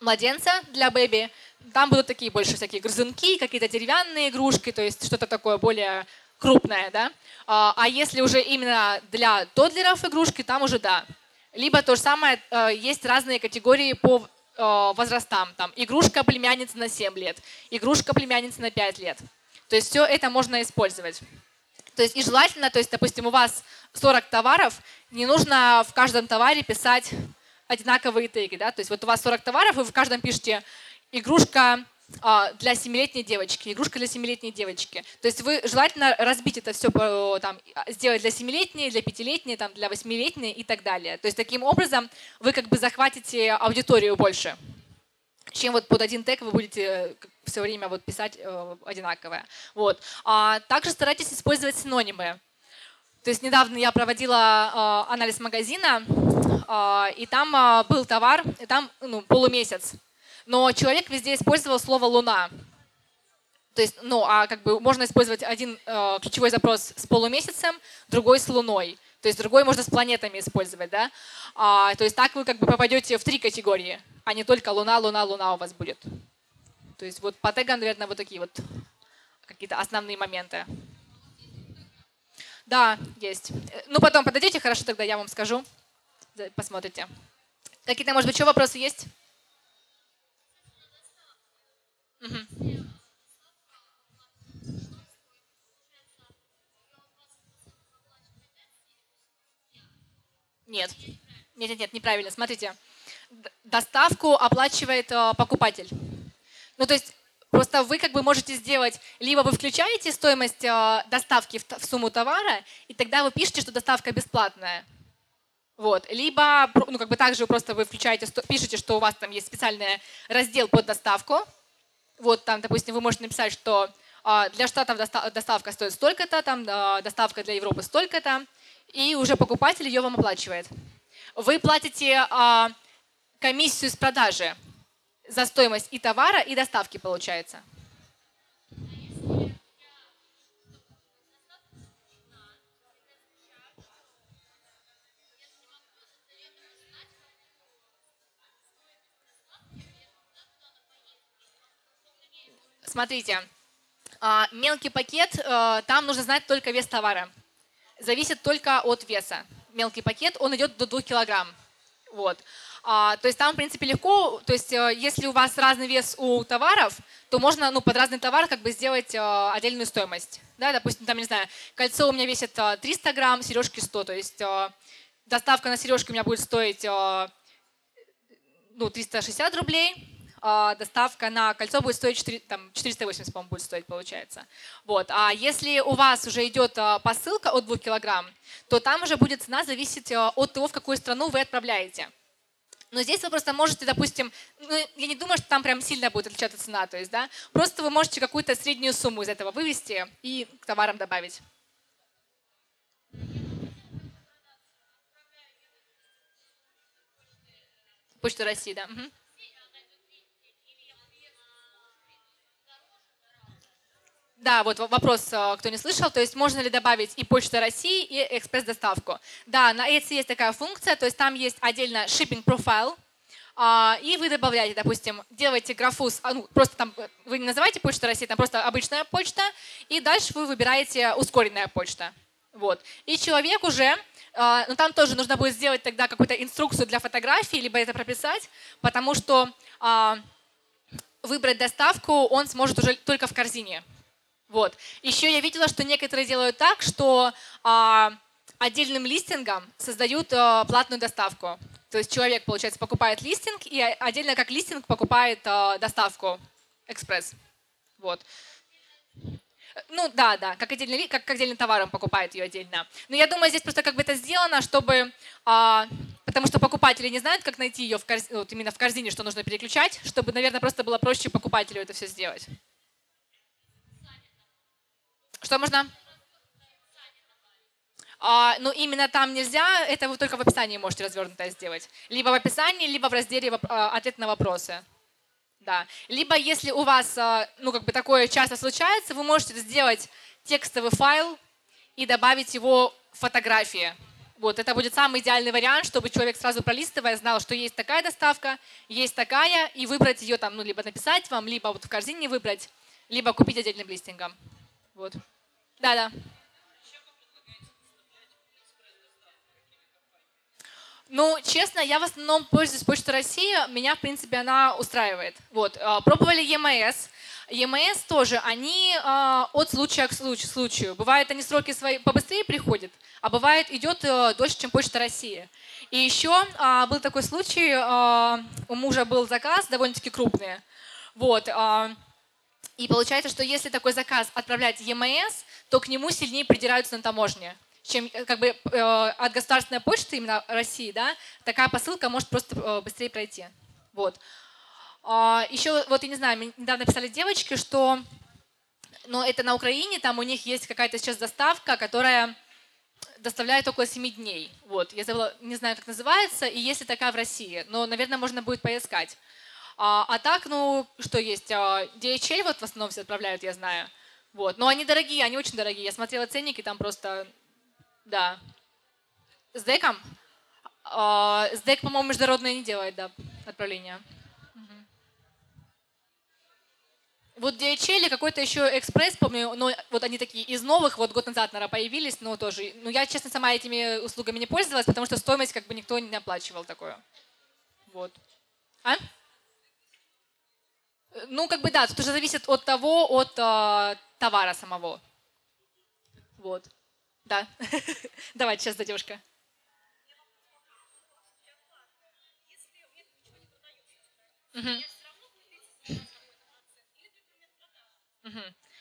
младенца, 0.00 0.50
для 0.72 0.90
бэби, 0.90 1.30
там 1.72 1.90
будут 1.90 2.06
такие 2.06 2.30
больше 2.30 2.54
всякие 2.54 2.80
грызунки, 2.80 3.38
какие-то 3.38 3.68
деревянные 3.68 4.30
игрушки, 4.30 4.72
то 4.72 4.82
есть 4.82 5.04
что-то 5.04 5.26
такое 5.26 5.58
более 5.58 6.06
крупное, 6.38 6.90
да. 6.90 7.12
А, 7.46 7.74
а 7.76 7.88
если 7.88 8.20
уже 8.20 8.40
именно 8.40 9.00
для 9.10 9.46
тодлеров 9.54 10.04
игрушки, 10.04 10.42
там 10.42 10.62
уже 10.62 10.78
да. 10.78 11.04
Либо 11.52 11.82
то 11.82 11.96
же 11.96 12.02
самое, 12.02 12.40
э, 12.50 12.70
есть 12.76 13.04
разные 13.06 13.40
категории 13.40 13.94
по 13.94 14.28
э, 14.56 14.92
возрастам. 14.94 15.48
Там 15.56 15.72
игрушка 15.76 16.22
племянница 16.22 16.76
на 16.78 16.88
7 16.88 17.16
лет, 17.16 17.38
игрушка 17.70 18.12
племянница 18.12 18.60
на 18.60 18.70
5 18.70 18.98
лет. 18.98 19.18
То 19.68 19.76
есть 19.76 19.88
все 19.88 20.04
это 20.04 20.28
можно 20.30 20.60
использовать. 20.62 21.20
То 21.94 22.02
есть 22.02 22.14
и 22.14 22.22
желательно, 22.22 22.70
то 22.70 22.78
есть, 22.78 22.90
допустим, 22.90 23.26
у 23.26 23.30
вас 23.30 23.64
40 23.94 24.28
товаров, 24.28 24.80
не 25.10 25.24
нужно 25.24 25.82
в 25.88 25.94
каждом 25.94 26.26
товаре 26.26 26.62
писать 26.62 27.10
одинаковые 27.68 28.28
теги, 28.28 28.56
да, 28.56 28.70
то 28.70 28.80
есть 28.80 28.90
вот 28.90 29.02
у 29.02 29.06
вас 29.06 29.22
40 29.22 29.40
товаров, 29.40 29.76
вы 29.76 29.84
в 29.84 29.92
каждом 29.92 30.20
пишете 30.20 30.62
игрушка 31.12 31.84
а, 32.22 32.52
для 32.54 32.74
семилетней 32.74 33.24
девочки, 33.24 33.72
игрушка 33.72 33.98
для 33.98 34.06
семилетней 34.06 34.52
девочки. 34.52 35.02
То 35.20 35.26
есть 35.26 35.42
вы 35.42 35.60
желательно 35.64 36.14
разбить 36.18 36.56
это 36.56 36.72
все, 36.72 36.88
там, 37.40 37.58
сделать 37.88 38.22
для 38.22 38.30
семилетней, 38.30 38.90
для 38.90 39.02
пятилетней, 39.02 39.56
там, 39.56 39.72
для 39.74 39.88
восьмилетней 39.88 40.52
и 40.52 40.62
так 40.62 40.82
далее. 40.82 41.18
То 41.18 41.26
есть 41.26 41.36
таким 41.36 41.62
образом 41.62 42.08
вы 42.38 42.52
как 42.52 42.68
бы 42.68 42.78
захватите 42.78 43.52
аудиторию 43.52 44.16
больше, 44.16 44.56
чем 45.52 45.72
вот 45.72 45.88
под 45.88 46.00
один 46.00 46.22
тег 46.22 46.42
вы 46.42 46.52
будете 46.52 46.82
э, 46.82 47.14
все 47.44 47.60
время 47.60 47.88
вот 47.88 48.04
писать 48.04 48.38
э, 48.38 48.76
одинаковое. 48.84 49.44
Вот. 49.74 50.00
А 50.24 50.60
также 50.60 50.90
старайтесь 50.90 51.32
использовать 51.32 51.76
синонимы. 51.76 52.38
То 53.24 53.30
есть 53.30 53.42
недавно 53.42 53.78
я 53.78 53.90
проводила 53.90 55.06
э, 55.08 55.12
анализ 55.12 55.40
магазина, 55.40 56.04
э, 56.06 57.14
и 57.16 57.26
там 57.26 57.84
был 57.88 58.04
товар, 58.04 58.44
и 58.60 58.66
там 58.66 58.90
ну, 59.00 59.22
полумесяц 59.22 59.94
но 60.46 60.72
человек 60.72 61.10
везде 61.10 61.34
использовал 61.34 61.78
слово 61.78 62.06
«луна». 62.06 62.48
То 63.74 63.82
есть, 63.82 63.96
ну, 64.00 64.24
а 64.24 64.46
как 64.46 64.62
бы 64.62 64.80
можно 64.80 65.04
использовать 65.04 65.42
один 65.42 65.78
э, 65.84 66.18
ключевой 66.22 66.48
запрос 66.48 66.94
с 66.96 67.06
полумесяцем, 67.06 67.78
другой 68.08 68.40
с 68.40 68.48
Луной. 68.48 68.98
То 69.20 69.28
есть 69.28 69.38
другой 69.38 69.64
можно 69.64 69.82
с 69.82 69.90
планетами 69.90 70.38
использовать, 70.38 70.88
да. 70.88 71.10
А, 71.54 71.94
то 71.94 72.04
есть 72.04 72.16
так 72.16 72.34
вы 72.34 72.46
как 72.46 72.58
бы 72.58 72.66
попадете 72.66 73.18
в 73.18 73.24
три 73.24 73.38
категории, 73.38 74.00
а 74.24 74.32
не 74.32 74.44
только 74.44 74.70
Луна, 74.70 74.98
Луна, 74.98 75.24
Луна 75.24 75.52
у 75.52 75.56
вас 75.58 75.74
будет. 75.74 75.98
То 76.96 77.04
есть 77.04 77.20
вот 77.20 77.36
по 77.36 77.52
тегам, 77.52 77.80
наверное, 77.80 78.06
вот 78.06 78.16
такие 78.16 78.40
вот 78.40 78.50
какие-то 79.44 79.78
основные 79.78 80.16
моменты. 80.16 80.64
Да, 82.64 82.98
есть. 83.20 83.52
Ну, 83.88 84.00
потом 84.00 84.24
подойдите, 84.24 84.58
хорошо, 84.58 84.84
тогда 84.84 85.04
я 85.04 85.18
вам 85.18 85.28
скажу. 85.28 85.62
Посмотрите. 86.54 87.06
Какие-то, 87.84 88.14
может 88.14 88.26
быть, 88.26 88.36
еще 88.36 88.44
вопросы 88.44 88.78
есть? 88.78 89.06
Нет. 100.66 100.90
Нет, 101.54 101.70
нет, 101.70 101.78
нет, 101.78 101.92
неправильно. 101.92 102.30
Смотрите, 102.30 102.74
доставку 103.64 104.34
оплачивает 104.34 105.10
э, 105.10 105.32
покупатель. 105.38 105.88
Ну, 106.76 106.86
то 106.86 106.94
есть 106.94 107.14
просто 107.50 107.82
вы 107.82 107.98
как 107.98 108.12
бы 108.12 108.22
можете 108.22 108.54
сделать, 108.54 109.00
либо 109.20 109.40
вы 109.40 109.52
включаете 109.52 110.12
стоимость 110.12 110.64
э, 110.64 111.04
доставки 111.08 111.58
в, 111.58 111.84
сумму 111.84 112.10
товара, 112.10 112.64
и 112.88 112.94
тогда 112.94 113.24
вы 113.24 113.30
пишете, 113.30 113.60
что 113.60 113.72
доставка 113.72 114.12
бесплатная. 114.12 114.84
Вот. 115.76 116.10
Либо, 116.10 116.70
ну, 116.74 116.98
как 116.98 117.08
бы 117.08 117.16
также 117.16 117.46
просто 117.46 117.74
вы 117.74 117.84
включаете, 117.84 118.26
пишете, 118.48 118.76
что 118.76 118.96
у 118.96 119.00
вас 119.00 119.14
там 119.14 119.30
есть 119.30 119.46
специальный 119.46 120.00
раздел 120.28 120.68
под 120.68 120.86
доставку, 120.86 121.46
вот 122.18 122.44
там, 122.44 122.60
допустим, 122.60 122.94
вы 122.94 123.00
можете 123.00 123.24
написать, 123.24 123.52
что 123.52 123.90
а, 124.24 124.48
для 124.50 124.66
Штатов 124.66 124.98
доставка 125.32 125.72
стоит 125.72 125.92
столько-то, 125.92 126.42
там 126.42 126.64
доставка 127.02 127.44
для 127.44 127.54
Европы 127.54 127.82
столько-то, 127.82 128.44
и 128.92 129.14
уже 129.14 129.36
покупатель 129.36 129.86
ее 129.86 130.00
вам 130.00 130.14
оплачивает. 130.14 130.66
Вы 131.34 131.58
платите 131.58 132.26
а, 132.30 132.70
комиссию 133.38 133.90
с 133.90 133.96
продажи 133.96 134.56
за 135.28 135.44
стоимость 135.44 135.88
и 135.90 135.98
товара, 135.98 136.40
и 136.40 136.54
доставки, 136.54 136.98
получается. 136.98 137.62
Смотрите, 152.96 153.46
а, 154.22 154.48
мелкий 154.52 154.88
пакет, 154.88 155.38
э, 155.38 155.82
там 155.86 156.06
нужно 156.06 156.22
знать 156.22 156.46
только 156.46 156.70
вес 156.70 156.86
товара. 156.86 157.30
Зависит 158.00 158.40
только 158.40 158.80
от 158.80 159.06
веса. 159.06 159.44
Мелкий 159.74 160.00
пакет, 160.00 160.38
он 160.40 160.56
идет 160.56 160.78
до 160.78 160.86
2 160.86 161.02
килограмм. 161.02 161.46
Вот. 162.14 162.38
А, 162.82 163.18
то 163.18 163.28
есть 163.28 163.36
там, 163.36 163.52
в 163.52 163.56
принципе, 163.56 163.84
легко, 163.84 164.40
то 164.46 164.54
есть 164.54 164.72
э, 164.72 164.94
если 164.96 165.26
у 165.26 165.32
вас 165.32 165.58
разный 165.58 165.88
вес 165.88 166.14
у 166.16 166.42
товаров, 166.44 166.96
то 167.28 167.38
можно 167.38 167.70
ну, 167.70 167.82
под 167.82 167.98
разный 167.98 168.18
товар 168.18 168.48
как 168.48 168.60
бы 168.60 168.70
сделать 168.70 169.14
э, 169.14 169.50
отдельную 169.52 169.84
стоимость. 169.84 170.40
Да, 170.56 170.72
допустим, 170.72 171.04
там, 171.04 171.18
не 171.18 171.24
знаю, 171.24 171.46
кольцо 171.74 172.08
у 172.08 172.12
меня 172.12 172.24
весит 172.24 172.54
300 172.54 173.12
грамм, 173.12 173.42
сережки 173.42 173.80
100, 173.80 174.04
то 174.04 174.14
есть 174.14 174.40
доставка 175.26 175.68
на 175.68 175.76
сережки 175.76 176.12
у 176.12 176.14
меня 176.14 176.24
будет 176.24 176.40
стоить 176.40 176.82
ну, 176.82 177.28
360 178.88 179.54
рублей, 179.54 179.92
а, 179.94 180.15
доставка 180.78 181.28
на 181.30 181.54
кольцо 181.54 181.80
будет 181.80 181.96
стоить 181.96 182.16
4, 182.18 182.38
там, 182.40 182.70
480, 182.72 183.32
по-моему, 183.32 183.50
будет 183.50 183.62
стоить, 183.62 183.86
получается. 183.86 184.46
Вот. 184.84 185.10
А 185.10 185.32
если 185.32 185.80
у 185.80 185.94
вас 185.94 186.26
уже 186.26 186.46
идет 186.46 186.78
а, 186.78 187.00
посылка 187.00 187.50
от 187.50 187.66
2 187.66 187.78
килограмм, 187.78 188.26
то 188.68 188.78
там 188.78 189.02
уже 189.02 189.16
будет 189.16 189.42
цена 189.42 189.64
зависеть 189.64 190.12
а, 190.12 190.30
от 190.30 190.52
того, 190.52 190.68
в 190.68 190.72
какую 190.72 190.98
страну 190.98 191.28
вы 191.30 191.40
отправляете. 191.40 192.08
Но 192.92 193.02
здесь 193.02 193.22
вы 193.22 193.30
просто 193.30 193.52
можете, 193.52 193.84
допустим, 193.84 194.32
ну, 194.60 194.76
я 194.96 195.06
не 195.08 195.16
думаю, 195.16 195.36
что 195.36 195.48
там 195.48 195.62
прям 195.62 195.80
сильно 195.80 196.10
будет 196.10 196.28
отличаться 196.28 196.62
цена, 196.62 196.86
то 196.86 196.96
есть, 196.96 197.10
да, 197.10 197.28
просто 197.52 197.82
вы 197.82 197.90
можете 197.90 198.20
какую-то 198.20 198.54
среднюю 198.54 198.92
сумму 198.92 199.22
из 199.22 199.28
этого 199.28 199.50
вывести 199.50 200.06
и 200.22 200.46
к 200.60 200.66
товарам 200.66 200.96
добавить. 200.96 201.40
Почта 208.20 208.44
России, 208.44 208.72
да. 208.72 208.84
Угу. 208.84 209.10
Да, 214.46 214.62
вот 214.62 214.78
вопрос, 214.78 215.32
э, 215.32 215.56
кто 215.58 215.70
не 215.70 215.76
слышал, 215.76 216.08
то 216.08 216.20
есть 216.20 216.36
можно 216.36 216.60
ли 216.60 216.70
добавить 216.70 217.10
и 217.16 217.24
Почта 217.24 217.58
России, 217.58 218.04
и 218.04 218.38
экспресс-доставку. 218.38 219.18
Да, 219.44 219.72
на 219.72 219.88
Etsy 219.88 220.14
есть 220.14 220.28
такая 220.28 220.52
функция, 220.52 220.94
то 220.94 221.04
есть 221.04 221.16
там 221.16 221.34
есть 221.34 221.56
отдельно 221.58 222.04
shipping 222.04 222.44
profile, 222.44 222.96
а, 223.56 223.98
и 224.02 224.16
вы 224.16 224.28
добавляете, 224.28 224.76
допустим, 224.76 225.20
делаете 225.30 225.74
графу, 225.74 226.08
а, 226.22 226.32
ну, 226.32 226.48
просто 226.54 226.76
там, 226.76 226.94
э, 226.96 227.08
вы 227.24 227.40
не 227.40 227.44
называете 227.44 227.80
Почта 227.80 228.06
России, 228.06 228.24
там 228.26 228.36
просто 228.36 228.62
обычная 228.62 229.02
почта, 229.02 229.42
и 229.88 229.98
дальше 229.98 230.32
вы 230.32 230.46
выбираете 230.46 231.14
ускоренная 231.14 231.66
почта. 231.66 232.12
Вот. 232.52 232.80
И 233.04 233.18
человек 233.18 233.64
уже, 233.64 233.96
э, 234.34 234.64
ну 234.68 234.76
там 234.76 234.92
тоже 234.92 235.16
нужно 235.16 235.36
будет 235.36 235.54
сделать 235.54 235.82
тогда 235.82 236.06
какую-то 236.06 236.34
инструкцию 236.34 236.86
для 236.86 237.00
фотографии, 237.00 237.56
либо 237.56 237.80
это 237.80 237.92
прописать, 237.92 238.48
потому 238.80 239.16
что 239.16 239.50
а, 239.80 240.20
выбрать 241.22 241.58
доставку 241.58 242.12
он 242.26 242.46
сможет 242.46 242.78
уже 242.78 242.94
только 242.94 243.26
в 243.26 243.34
корзине. 243.34 243.82
Вот. 244.48 244.76
Еще 245.02 245.32
я 245.32 245.40
видела, 245.40 245.68
что 245.68 245.84
некоторые 245.84 246.26
делают 246.26 246.56
так, 246.56 246.82
что 246.82 247.32
а, 247.62 248.12
отдельным 248.58 249.04
листингом 249.04 249.64
создают 249.76 250.32
а, 250.32 250.64
платную 250.64 251.00
доставку. 251.00 251.58
То 251.90 251.98
есть 251.98 252.12
человек, 252.12 252.44
получается, 252.44 252.78
покупает 252.78 253.22
листинг 253.22 253.66
и 253.66 253.80
отдельно 253.80 254.34
как 254.34 254.50
листинг 254.50 254.86
покупает 254.86 255.40
а, 255.44 255.78
доставку 255.78 256.38
экспресс. 256.86 257.32
Вот. 257.98 258.24
Ну 259.90 260.10
да, 260.14 260.36
да, 260.36 260.56
как 260.56 260.72
отдельный, 260.72 261.06
как, 261.06 261.24
как 261.24 261.36
отдельный 261.36 261.56
товар 261.56 261.82
он 261.82 261.90
покупает 261.90 262.34
ее 262.34 262.44
отдельно. 262.44 262.86
Но 263.08 263.16
я 263.16 263.26
думаю, 263.26 263.50
здесь 263.50 263.62
просто 263.62 263.82
как 263.82 263.94
бы 263.94 264.02
это 264.02 264.14
сделано, 264.14 264.62
чтобы, 264.62 265.12
а, 265.44 265.86
потому 266.24 266.46
что 266.46 266.58
покупатели 266.58 267.08
не 267.08 267.18
знают, 267.18 267.42
как 267.42 267.58
найти 267.58 267.82
ее 267.82 267.98
в 267.98 268.04
корзине, 268.04 268.38
вот 268.38 268.52
именно 268.52 268.70
в 268.70 268.78
корзине, 268.78 269.10
что 269.10 269.22
нужно 269.22 269.44
переключать, 269.44 270.00
чтобы, 270.04 270.32
наверное, 270.32 270.60
просто 270.60 270.82
было 270.82 270.98
проще 270.98 271.28
покупателю 271.28 271.82
это 271.82 271.92
все 271.92 272.06
сделать. 272.06 272.46
Что 275.46 275.60
можно? 275.60 275.88
А, 278.18 278.56
ну, 278.58 278.72
именно 278.72 279.06
там 279.06 279.32
нельзя, 279.32 279.86
это 279.86 280.08
вы 280.08 280.16
только 280.16 280.36
в 280.36 280.40
описании 280.40 280.76
можете 280.76 281.04
развернутое 281.04 281.50
сделать. 281.50 281.88
Либо 282.08 282.30
в 282.30 282.32
описании, 282.32 282.88
либо 282.88 283.08
в 283.08 283.12
разделе 283.12 283.56
а, 283.68 283.90
«Ответ 283.90 284.18
на 284.18 284.26
вопросы». 284.26 284.84
Да. 285.60 285.86
Либо 286.08 286.34
если 286.34 286.72
у 286.72 286.82
вас, 286.82 287.16
а, 287.16 287.48
ну, 287.58 287.70
как 287.70 287.84
бы 287.84 287.92
такое 287.92 288.26
часто 288.26 288.56
случается, 288.56 289.14
вы 289.14 289.22
можете 289.22 289.54
сделать 289.54 290.08
текстовый 290.42 290.90
файл 290.90 291.38
и 291.94 292.06
добавить 292.06 292.52
его 292.54 292.92
фотографии. 293.12 293.94
Вот, 294.38 294.58
это 294.58 294.74
будет 294.74 294.94
самый 294.94 295.20
идеальный 295.20 295.52
вариант, 295.52 295.86
чтобы 295.86 296.10
человек 296.10 296.36
сразу 296.36 296.60
пролистывая 296.60 297.16
знал, 297.16 297.38
что 297.38 297.54
есть 297.54 297.76
такая 297.76 298.02
доставка, 298.02 298.58
есть 298.88 299.14
такая, 299.14 299.68
и 299.76 299.86
выбрать 299.86 300.22
ее 300.22 300.38
там, 300.38 300.56
ну, 300.56 300.64
либо 300.64 300.82
написать 300.82 301.30
вам, 301.30 301.46
либо 301.46 301.68
вот 301.68 301.84
в 301.84 301.88
корзине 301.88 302.28
выбрать, 302.28 302.68
либо 303.08 303.32
купить 303.32 303.58
отдельным 303.58 303.86
листингом. 303.86 304.34
Вот. 304.96 305.12
Да-да. 305.78 306.10
Ну, 311.08 311.38
честно, 311.44 311.80
я 311.80 312.00
в 312.00 312.02
основном 312.02 312.44
пользуюсь 312.44 312.82
Почтой 312.82 313.14
России. 313.14 313.70
Меня, 313.70 313.94
в 313.94 314.00
принципе, 314.00 314.38
она 314.38 314.74
устраивает. 314.74 315.36
Вот. 315.52 315.78
А, 315.80 316.00
пробовали 316.00 316.44
EMS. 316.44 317.08
EMS 317.48 318.06
тоже, 318.08 318.38
они 318.38 318.92
э, 318.92 319.44
от 319.52 319.70
случая 319.70 320.08
к 320.08 320.12
случаю, 320.12 320.48
случаю. 320.48 320.94
Бывает, 320.96 321.30
они 321.30 321.42
сроки 321.42 321.72
свои 321.72 321.98
побыстрее 321.98 322.42
приходят, 322.42 322.90
а 323.20 323.28
бывает, 323.28 323.70
идет 323.70 324.04
э, 324.04 324.34
дольше, 324.34 324.58
чем 324.58 324.70
Почта 324.70 324.98
России. 324.98 325.48
И 325.92 325.98
еще 325.98 326.34
э, 326.58 326.86
был 326.86 326.98
такой 326.98 327.22
случай, 327.22 327.70
э, 327.70 328.44
у 328.66 328.74
мужа 328.74 329.04
был 329.04 329.28
заказ 329.28 329.68
довольно-таки 329.68 330.10
крупный. 330.10 330.56
Вот. 331.14 331.46
Э, 331.46 331.94
и 332.76 332.88
получается, 332.88 333.30
что 333.30 333.42
если 333.42 333.68
такой 333.68 333.92
заказ 333.92 334.30
отправлять 334.34 334.80
EMS, 334.80 335.44
то 335.70 335.80
к 335.80 335.88
нему 335.88 336.10
сильнее 336.10 336.44
придираются 336.44 336.96
на 336.96 337.02
таможне 337.02 337.56
чем 337.86 338.10
э, 338.12 338.24
как 338.24 338.38
бы 338.38 338.48
э, 338.48 338.80
от 338.80 339.32
государственной 339.32 339.80
почты 339.80 340.16
именно 340.16 340.44
России, 340.48 340.92
да, 340.92 341.14
такая 341.44 341.68
посылка 341.68 342.08
может 342.08 342.28
просто 342.28 342.56
э, 342.58 342.80
быстрее 342.82 343.10
пройти. 343.10 343.46
Вот. 343.92 344.18
А, 345.02 345.46
еще, 345.50 345.84
вот 345.88 346.02
я 346.02 346.08
не 346.08 346.16
знаю, 346.16 346.52
недавно 346.56 346.84
писали 346.84 347.08
девочки, 347.08 347.56
что, 347.56 348.00
но 349.06 349.24
это 349.24 349.42
на 349.42 349.54
Украине, 349.54 350.00
там 350.00 350.18
у 350.18 350.22
них 350.22 350.46
есть 350.46 350.66
какая-то 350.66 350.98
сейчас 350.98 351.16
доставка, 351.16 351.76
которая 351.76 352.34
доставляет 353.18 353.68
около 353.68 353.86
7 353.86 354.10
дней. 354.16 354.50
Вот, 354.66 354.92
я 354.92 355.04
забыла, 355.04 355.32
не 355.40 355.56
знаю, 355.56 355.76
как 355.76 355.86
называется, 355.86 356.46
и 356.46 356.58
есть 356.58 356.80
ли 356.80 356.86
такая 356.86 357.12
в 357.12 357.16
России, 357.16 357.64
но, 357.68 357.86
наверное, 357.86 358.18
можно 358.18 358.42
будет 358.42 358.62
поискать. 358.62 359.16
А, 359.76 360.06
а 360.08 360.18
так, 360.18 360.46
ну, 360.46 360.86
что 360.98 361.18
есть? 361.18 361.50
А, 361.52 361.84
DHL 361.96 362.44
вот 362.44 362.56
в 362.56 362.62
основном 362.62 362.90
все 362.90 363.02
отправляют, 363.02 363.42
я 363.42 363.52
знаю. 363.52 363.88
Вот. 364.32 364.58
Но 364.58 364.68
они 364.68 364.84
дорогие, 364.84 365.24
они 365.24 365.36
очень 365.36 365.56
дорогие. 365.56 365.84
Я 365.84 365.92
смотрела 365.92 366.26
ценники, 366.26 366.62
там 366.62 366.78
просто 366.78 367.26
да. 368.06 368.38
С 369.52 369.64
деком? 369.64 369.98
А, 370.84 371.48
с 371.52 371.62
дек, 371.62 371.80
по-моему, 371.80 372.08
международное 372.08 372.54
не 372.54 372.62
делает, 372.62 372.94
да, 372.94 373.10
отправление. 373.46 374.00
Вот 377.36 377.56
DHL 377.56 378.08
какой-то 378.08 378.40
еще 378.40 378.60
экспресс, 378.78 379.14
помню, 379.18 379.52
но 379.56 379.70
вот 379.90 380.04
они 380.04 380.16
такие 380.16 380.42
из 380.44 380.62
новых, 380.62 380.96
вот 380.96 381.12
год 381.12 381.26
назад, 381.26 381.52
наверное, 381.52 381.70
появились, 381.70 382.22
но 382.22 382.38
тоже. 382.38 382.72
Ну, 382.76 382.88
я, 382.88 383.04
честно, 383.04 383.28
сама 383.28 383.52
этими 383.52 383.98
услугами 383.98 384.38
не 384.38 384.46
пользовалась, 384.46 384.86
потому 384.86 385.04
что 385.04 385.18
стоимость 385.18 385.52
как 385.52 385.66
бы 385.66 385.74
никто 385.74 385.98
не 385.98 386.16
оплачивал 386.16 386.64
такое. 386.64 386.98
Вот. 387.92 388.10
А? 388.84 388.96
Ну, 391.28 391.48
как 391.48 391.62
бы 391.62 391.70
да, 391.70 391.86
тут 391.86 391.98
уже 391.98 392.12
зависит 392.12 392.48
от 392.48 392.64
того, 392.64 393.06
от 393.10 393.38
э, 393.38 393.96
товара 394.18 394.54
самого. 394.54 395.00
Вот. 396.36 396.68
Да. 397.24 397.46
Давайте, 398.34 398.64
сейчас 398.64 398.76
девушка. 398.86 399.20
А, 408.24 408.30